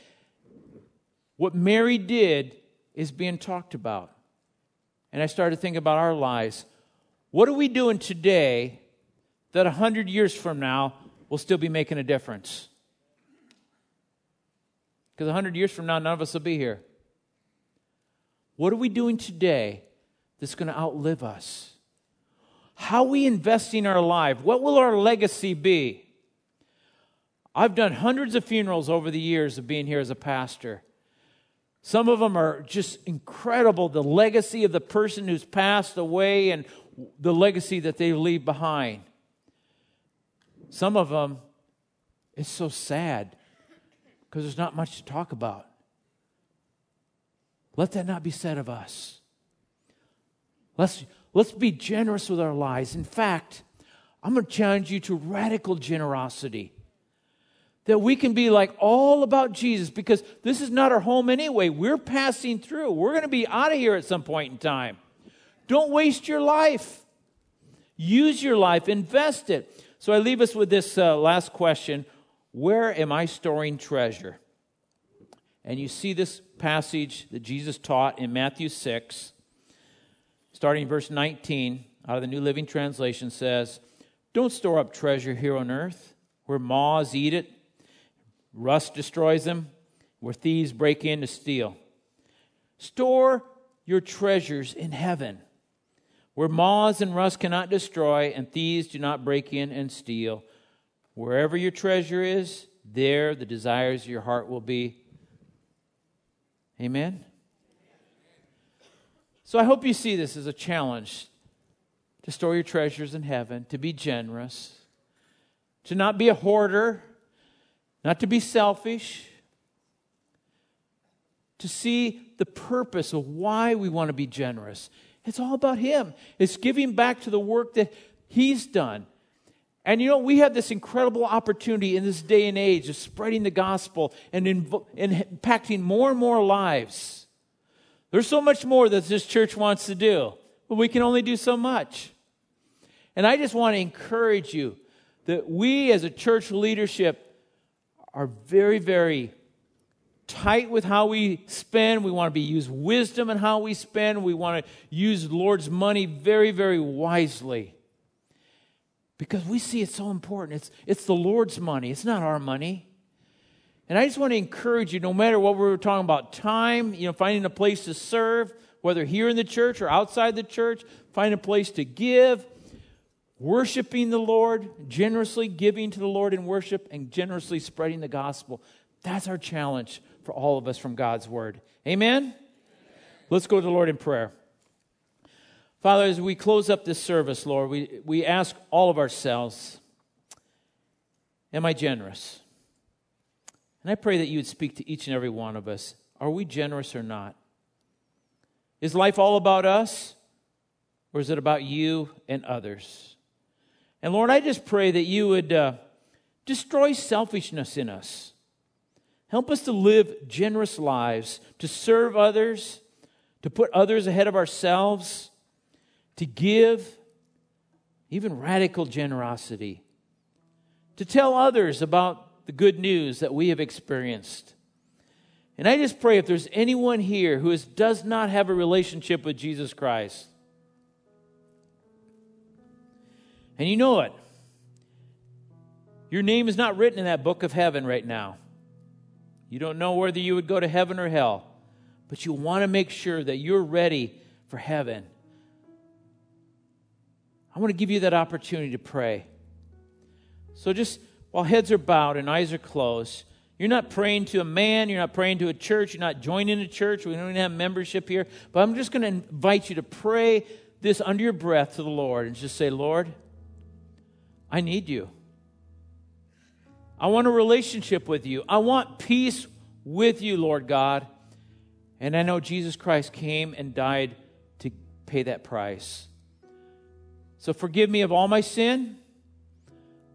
What 1.35 1.53
Mary 1.53 1.99
did 1.99 2.55
is 2.95 3.11
being 3.11 3.37
talked 3.37 3.75
about. 3.75 4.11
And 5.13 5.21
I 5.21 5.27
started 5.27 5.59
thinking 5.59 5.77
about 5.77 5.99
our 5.99 6.15
lives. 6.15 6.65
What 7.29 7.47
are 7.47 7.53
we 7.53 7.67
doing 7.67 7.99
today 7.99 8.81
that 9.57 9.65
100 9.65 10.07
years 10.07 10.35
from 10.35 10.59
now 10.59 10.93
will 11.29 11.39
still 11.39 11.57
be 11.57 11.67
making 11.67 11.97
a 11.97 12.03
difference? 12.03 12.67
Because 15.15 15.25
100 15.25 15.55
years 15.55 15.71
from 15.71 15.87
now, 15.87 15.97
none 15.97 16.13
of 16.13 16.21
us 16.21 16.33
will 16.33 16.41
be 16.41 16.59
here. 16.59 16.79
What 18.55 18.71
are 18.71 18.75
we 18.75 18.87
doing 18.87 19.17
today 19.17 19.81
that's 20.39 20.53
going 20.53 20.67
to 20.67 20.77
outlive 20.77 21.23
us? 21.23 21.71
How 22.75 23.03
are 23.03 23.09
we 23.09 23.25
investing 23.25 23.87
our 23.87 23.99
life? 23.99 24.41
What 24.41 24.61
will 24.61 24.77
our 24.77 24.95
legacy 24.95 25.55
be? 25.55 26.05
I've 27.55 27.73
done 27.73 27.93
hundreds 27.93 28.35
of 28.35 28.45
funerals 28.45 28.91
over 28.91 29.09
the 29.09 29.19
years 29.19 29.57
of 29.57 29.65
being 29.65 29.87
here 29.87 29.99
as 29.99 30.11
a 30.11 30.15
pastor. 30.15 30.83
Some 31.81 32.09
of 32.09 32.19
them 32.19 32.37
are 32.37 32.61
just 32.61 33.03
incredible 33.07 33.89
the 33.89 34.03
legacy 34.03 34.65
of 34.65 34.71
the 34.71 34.81
person 34.81 35.27
who's 35.27 35.45
passed 35.45 35.97
away 35.97 36.51
and 36.51 36.63
the 37.19 37.33
legacy 37.33 37.79
that 37.79 37.97
they 37.97 38.13
leave 38.13 38.45
behind. 38.45 39.01
Some 40.69 40.97
of 40.97 41.09
them, 41.09 41.39
it's 42.33 42.49
so 42.49 42.69
sad 42.69 43.35
because 44.29 44.43
there's 44.43 44.57
not 44.57 44.75
much 44.75 44.97
to 44.97 45.03
talk 45.03 45.31
about. 45.31 45.65
Let 47.75 47.91
that 47.93 48.05
not 48.05 48.23
be 48.23 48.31
said 48.31 48.57
of 48.57 48.69
us. 48.69 49.21
Let's, 50.77 51.05
let's 51.33 51.51
be 51.51 51.71
generous 51.71 52.29
with 52.29 52.39
our 52.39 52.53
lives. 52.53 52.95
In 52.95 53.03
fact, 53.03 53.63
I'm 54.23 54.33
going 54.33 54.45
to 54.45 54.51
challenge 54.51 54.91
you 54.91 54.99
to 55.01 55.15
radical 55.15 55.75
generosity. 55.75 56.73
That 57.85 57.99
we 57.99 58.17
can 58.17 58.33
be 58.33 58.49
like 58.49 58.75
all 58.79 59.23
about 59.23 59.53
Jesus 59.53 59.89
because 59.89 60.21
this 60.43 60.59
is 60.59 60.69
not 60.69 60.91
our 60.91 60.99
home 60.99 61.29
anyway. 61.29 61.69
We're 61.69 61.97
passing 61.97 62.59
through. 62.59 62.91
We're 62.91 63.11
going 63.11 63.21
to 63.21 63.29
be 63.29 63.47
out 63.47 63.71
of 63.71 63.77
here 63.77 63.95
at 63.95 64.03
some 64.03 64.23
point 64.23 64.51
in 64.51 64.57
time. 64.57 64.97
Don't 65.67 65.91
waste 65.91 66.27
your 66.27 66.41
life. 66.41 67.01
Use 67.95 68.43
your 68.43 68.57
life, 68.57 68.87
invest 68.87 69.49
it. 69.49 69.76
So 69.99 70.13
I 70.13 70.19
leave 70.19 70.41
us 70.41 70.53
with 70.53 70.69
this 70.69 70.97
uh, 70.97 71.17
last 71.17 71.53
question 71.53 72.05
Where 72.51 72.97
am 72.97 73.11
I 73.11 73.25
storing 73.25 73.77
treasure? 73.77 74.39
And 75.65 75.79
you 75.79 75.87
see 75.87 76.13
this 76.13 76.41
passage 76.59 77.27
that 77.31 77.41
Jesus 77.41 77.77
taught 77.77 78.19
in 78.19 78.31
Matthew 78.31 78.69
6, 78.69 79.33
starting 80.53 80.83
in 80.83 80.89
verse 80.89 81.09
19, 81.09 81.83
out 82.07 82.15
of 82.15 82.21
the 82.21 82.27
New 82.27 82.39
Living 82.39 82.65
Translation 82.65 83.29
says, 83.29 83.81
Don't 84.33 84.51
store 84.51 84.79
up 84.79 84.93
treasure 84.93 85.35
here 85.35 85.57
on 85.57 85.69
earth, 85.69 86.15
where 86.45 86.59
moths 86.59 87.13
eat 87.13 87.33
it, 87.33 87.51
rust 88.53 88.93
destroys 88.93 89.43
them, 89.43 89.67
where 90.21 90.33
thieves 90.33 90.71
break 90.71 91.03
in 91.03 91.21
to 91.21 91.27
steal. 91.27 91.75
Store 92.77 93.43
your 93.85 93.99
treasures 93.99 94.73
in 94.73 94.91
heaven, 94.91 95.39
where 96.37 96.47
moths 96.47 97.01
and 97.01 97.15
rust 97.15 97.39
cannot 97.39 97.67
destroy, 97.67 98.31
and 98.35 98.51
thieves 98.51 98.89
do 98.89 98.99
not 98.99 99.25
break 99.25 99.53
in 99.53 99.71
and 99.71 99.91
steal. 99.91 100.43
Wherever 101.15 101.57
your 101.57 101.71
treasure 101.71 102.21
is, 102.21 102.67
there 102.85 103.33
the 103.33 103.43
desires 103.43 104.03
of 104.03 104.09
your 104.09 104.21
heart 104.21 104.47
will 104.47 104.61
be. 104.61 104.97
Amen? 106.79 107.25
So 109.45 109.57
I 109.57 109.63
hope 109.63 109.83
you 109.83 109.95
see 109.95 110.15
this 110.15 110.37
as 110.37 110.45
a 110.45 110.53
challenge 110.53 111.25
to 112.21 112.29
store 112.29 112.53
your 112.53 112.63
treasures 112.63 113.15
in 113.15 113.23
heaven, 113.23 113.65
to 113.69 113.79
be 113.79 113.91
generous, 113.91 114.75
to 115.85 115.95
not 115.95 116.19
be 116.19 116.29
a 116.29 116.35
hoarder, 116.35 117.01
not 118.05 118.19
to 118.19 118.27
be 118.27 118.39
selfish, 118.39 119.27
to 121.57 121.67
see 121.67 122.21
the 122.37 122.45
purpose 122.45 123.11
of 123.11 123.25
why 123.25 123.73
we 123.73 123.89
want 123.89 124.09
to 124.09 124.13
be 124.13 124.27
generous. 124.27 124.91
It's 125.27 125.39
all 125.39 125.53
about 125.53 125.77
Him. 125.77 126.13
It's 126.39 126.57
giving 126.57 126.93
back 126.93 127.21
to 127.21 127.29
the 127.29 127.39
work 127.39 127.73
that 127.75 127.93
He's 128.27 128.65
done. 128.65 129.05
And 129.85 130.01
you 130.01 130.07
know, 130.07 130.17
we 130.17 130.39
have 130.39 130.53
this 130.53 130.71
incredible 130.71 131.25
opportunity 131.25 131.95
in 131.95 132.03
this 132.03 132.21
day 132.21 132.47
and 132.47 132.57
age 132.57 132.89
of 132.89 132.95
spreading 132.95 133.43
the 133.43 133.51
gospel 133.51 134.13
and, 134.33 134.45
inv- 134.45 134.85
impacting 134.97 135.81
more 135.81 136.09
and 136.09 136.19
more 136.19 136.43
lives. 136.43 137.27
There's 138.11 138.27
so 138.27 138.41
much 138.41 138.65
more 138.65 138.89
that 138.89 139.05
this 139.05 139.25
church 139.25 139.55
wants 139.55 139.85
to 139.85 139.95
do, 139.95 140.33
but 140.67 140.75
we 140.75 140.87
can 140.87 141.01
only 141.01 141.21
do 141.21 141.35
so 141.35 141.55
much. 141.55 142.13
And 143.15 143.27
I 143.27 143.37
just 143.37 143.53
want 143.53 143.75
to 143.75 143.79
encourage 143.79 144.53
you 144.53 144.77
that 145.25 145.49
we 145.49 145.91
as 145.91 146.03
a 146.03 146.09
church 146.09 146.51
leadership 146.51 147.35
are 148.13 148.27
very, 148.27 148.79
very 148.79 149.33
tight 150.27 150.69
with 150.69 150.83
how 150.83 151.07
we 151.07 151.43
spend. 151.47 152.03
We 152.03 152.11
want 152.11 152.27
to 152.27 152.33
be 152.33 152.41
use 152.41 152.69
wisdom 152.69 153.29
in 153.29 153.37
how 153.37 153.59
we 153.59 153.73
spend. 153.73 154.23
We 154.23 154.33
want 154.33 154.65
to 154.65 154.71
use 154.89 155.31
Lord's 155.31 155.69
money 155.69 156.05
very, 156.05 156.51
very 156.51 156.79
wisely 156.79 157.73
because 159.17 159.43
we 159.45 159.59
see 159.59 159.81
it's 159.81 159.95
so 159.95 160.11
important. 160.11 160.57
It's, 160.57 160.71
it's 160.85 161.05
the 161.05 161.15
Lord's 161.15 161.59
money, 161.59 161.91
it's 161.91 162.05
not 162.05 162.21
our 162.21 162.39
money. 162.39 162.83
And 163.89 163.97
I 163.97 164.05
just 164.05 164.17
want 164.17 164.33
to 164.33 164.37
encourage 164.37 164.93
you, 164.93 164.99
no 164.99 165.13
matter 165.13 165.39
what 165.39 165.53
we 165.53 165.61
were 165.61 165.77
talking 165.77 166.03
about, 166.03 166.33
time, 166.33 166.93
you 166.93 167.07
know, 167.07 167.13
finding 167.13 167.45
a 167.45 167.49
place 167.49 167.85
to 167.85 167.93
serve, 167.93 168.53
whether 168.81 169.05
here 169.05 169.29
in 169.29 169.37
the 169.37 169.45
church 169.45 169.81
or 169.81 169.89
outside 169.89 170.35
the 170.35 170.43
church, 170.43 170.83
find 171.13 171.33
a 171.33 171.37
place 171.37 171.71
to 171.71 171.85
give, 171.85 172.45
worshiping 173.39 174.09
the 174.09 174.19
Lord, 174.19 174.89
generously 174.89 175.47
giving 175.47 175.89
to 175.91 175.99
the 175.99 176.07
Lord 176.07 176.33
in 176.33 176.45
worship, 176.45 176.89
and 176.91 177.09
generously 177.09 177.59
spreading 177.59 178.01
the 178.01 178.09
gospel. 178.09 178.61
That's 179.03 179.29
our 179.29 179.37
challenge 179.37 180.01
for 180.27 180.33
all 180.33 180.57
of 180.57 180.67
us 180.67 180.77
from 180.77 180.93
God's 180.93 181.25
word. 181.25 181.61
Amen? 181.87 182.35
Let's 183.29 183.47
go 183.47 183.61
to 183.61 183.65
the 183.65 183.71
Lord 183.71 183.87
in 183.87 183.95
prayer. 183.95 184.33
Father, 185.81 186.03
as 186.03 186.19
we 186.19 186.35
close 186.35 186.69
up 186.69 186.83
this 186.83 187.01
service, 187.01 187.45
Lord, 187.45 187.69
we, 187.69 188.01
we 188.03 188.25
ask 188.25 188.53
all 188.69 188.89
of 188.89 188.97
ourselves 188.97 189.79
Am 191.53 191.65
I 191.65 191.71
generous? 191.71 192.41
And 193.81 193.89
I 193.89 193.95
pray 193.95 194.17
that 194.17 194.27
you 194.27 194.37
would 194.39 194.47
speak 194.47 194.75
to 194.75 194.89
each 194.89 195.07
and 195.07 195.15
every 195.15 195.29
one 195.29 195.55
of 195.55 195.69
us. 195.69 195.95
Are 196.19 196.29
we 196.29 196.43
generous 196.43 196.93
or 196.93 197.03
not? 197.03 197.35
Is 198.81 198.93
life 198.93 199.17
all 199.17 199.37
about 199.37 199.65
us? 199.65 200.15
Or 201.13 201.21
is 201.21 201.29
it 201.29 201.37
about 201.37 201.63
you 201.63 202.09
and 202.27 202.43
others? 202.43 203.15
And 204.01 204.11
Lord, 204.11 204.29
I 204.29 204.41
just 204.41 204.65
pray 204.65 204.91
that 204.91 205.03
you 205.03 205.29
would 205.29 205.53
uh, 205.53 205.73
destroy 206.45 206.91
selfishness 206.91 207.77
in 207.77 207.87
us. 207.87 208.33
Help 209.29 209.49
us 209.49 209.61
to 209.61 209.71
live 209.71 210.27
generous 210.27 210.79
lives, 210.79 211.39
to 211.59 211.67
serve 211.67 212.15
others, 212.15 212.81
to 213.41 213.49
put 213.49 213.69
others 213.71 214.07
ahead 214.07 214.27
of 214.27 214.35
ourselves 214.35 215.31
to 216.17 216.25
give, 216.25 216.97
even 218.09 218.39
radical 218.39 218.85
generosity, 218.85 219.83
to 220.97 221.05
tell 221.05 221.33
others 221.33 221.81
about 221.81 222.45
the 222.45 222.51
good 222.51 222.79
news 222.79 223.19
that 223.19 223.33
we 223.33 223.49
have 223.49 223.59
experienced. 223.59 224.53
And 225.57 225.67
I 225.67 225.77
just 225.77 225.99
pray 225.99 226.17
if 226.17 226.25
there's 226.25 226.47
anyone 226.51 226.99
here 226.99 227.39
who 227.39 227.51
is, 227.51 227.63
does 227.63 228.03
not 228.03 228.29
have 228.29 228.49
a 228.49 228.53
relationship 228.53 229.23
with 229.23 229.37
Jesus 229.37 229.73
Christ, 229.73 230.27
and 233.59 233.67
you 233.67 233.77
know 233.77 234.01
it, 234.01 234.13
your 236.09 236.21
name 236.21 236.47
is 236.47 236.57
not 236.57 236.77
written 236.77 236.99
in 236.99 237.05
that 237.05 237.23
book 237.23 237.43
of 237.43 237.53
heaven 237.53 237.85
right 237.85 238.05
now. 238.05 238.37
You 239.49 239.59
don't 239.59 239.77
know 239.77 239.93
whether 239.93 240.19
you 240.19 240.35
would 240.35 240.47
go 240.47 240.59
to 240.59 240.67
heaven 240.67 240.99
or 240.99 241.07
hell, 241.07 241.47
but 242.09 242.25
you 242.25 242.33
want 242.33 242.63
to 242.63 242.67
make 242.67 242.89
sure 242.89 243.23
that 243.23 243.37
you're 243.37 243.63
ready 243.63 244.21
for 244.49 244.57
heaven. 244.57 245.05
I 247.55 247.59
want 247.59 247.71
to 247.71 247.77
give 247.77 247.89
you 247.89 248.01
that 248.01 248.13
opportunity 248.13 248.71
to 248.71 248.77
pray. 248.77 249.25
So 250.53 250.73
just 250.73 250.99
while 251.31 251.43
heads 251.43 251.71
are 251.71 251.77
bowed 251.77 252.17
and 252.17 252.29
eyes 252.29 252.53
are 252.53 252.57
closed, 252.57 253.23
you're 253.57 253.69
not 253.69 253.89
praying 253.89 254.25
to 254.25 254.41
a 254.41 254.43
man, 254.43 254.89
you're 254.89 254.99
not 254.99 255.13
praying 255.13 255.39
to 255.39 255.47
a 255.47 255.53
church, 255.53 255.93
you're 255.93 256.01
not 256.01 256.21
joining 256.21 256.59
a 256.59 256.67
church, 256.67 257.05
we 257.05 257.13
don't 257.13 257.23
even 257.23 257.35
have 257.37 257.51
membership 257.51 258.07
here, 258.07 258.27
but 258.51 258.61
I'm 258.61 258.75
just 258.75 258.91
going 258.91 259.01
to 259.01 259.07
invite 259.07 259.69
you 259.69 259.75
to 259.75 259.83
pray 259.83 260.45
this 260.81 261.01
under 261.01 261.23
your 261.23 261.33
breath 261.33 261.77
to 261.77 261.83
the 261.83 261.89
Lord 261.89 262.27
and 262.27 262.35
just 262.35 262.55
say, 262.55 262.69
Lord, 262.69 263.11
I 264.51 264.61
need 264.61 264.87
you. 264.87 265.09
I 266.99 267.07
want 267.07 267.27
a 267.27 267.31
relationship 267.31 268.07
with 268.07 268.25
you. 268.25 268.43
I 268.47 268.57
want 268.57 268.99
peace 268.99 269.47
with 269.83 270.21
you, 270.21 270.37
Lord 270.37 270.67
God. 270.67 271.05
And 271.99 272.15
I 272.15 272.23
know 272.23 272.39
Jesus 272.39 272.75
Christ 272.75 273.13
came 273.13 273.55
and 273.57 273.73
died 273.73 274.15
to 274.59 274.71
pay 275.05 275.23
that 275.23 275.43
price. 275.43 276.07
So 277.37 277.53
forgive 277.53 277.89
me 277.89 278.01
of 278.01 278.11
all 278.11 278.27
my 278.27 278.41
sin. 278.41 278.97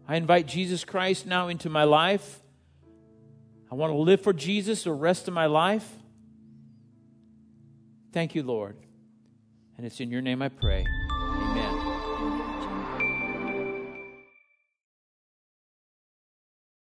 I 0.07 0.17
invite 0.17 0.47
Jesus 0.47 0.83
Christ 0.83 1.25
now 1.25 1.47
into 1.47 1.69
my 1.69 1.83
life 1.83 2.41
I 3.73 3.75
want 3.75 3.91
to 3.91 3.97
live 3.97 4.21
for 4.21 4.33
Jesus 4.33 4.83
the 4.83 4.91
rest 4.91 5.27
of 5.27 5.33
my 5.33 5.47
life. 5.47 5.89
Thank 8.11 8.35
you, 8.35 8.43
Lord. 8.43 8.77
And 9.77 9.83
it's 9.87 9.99
in 9.99 10.11
your 10.11 10.21
name 10.21 10.43
I 10.43 10.49
pray. 10.49 10.85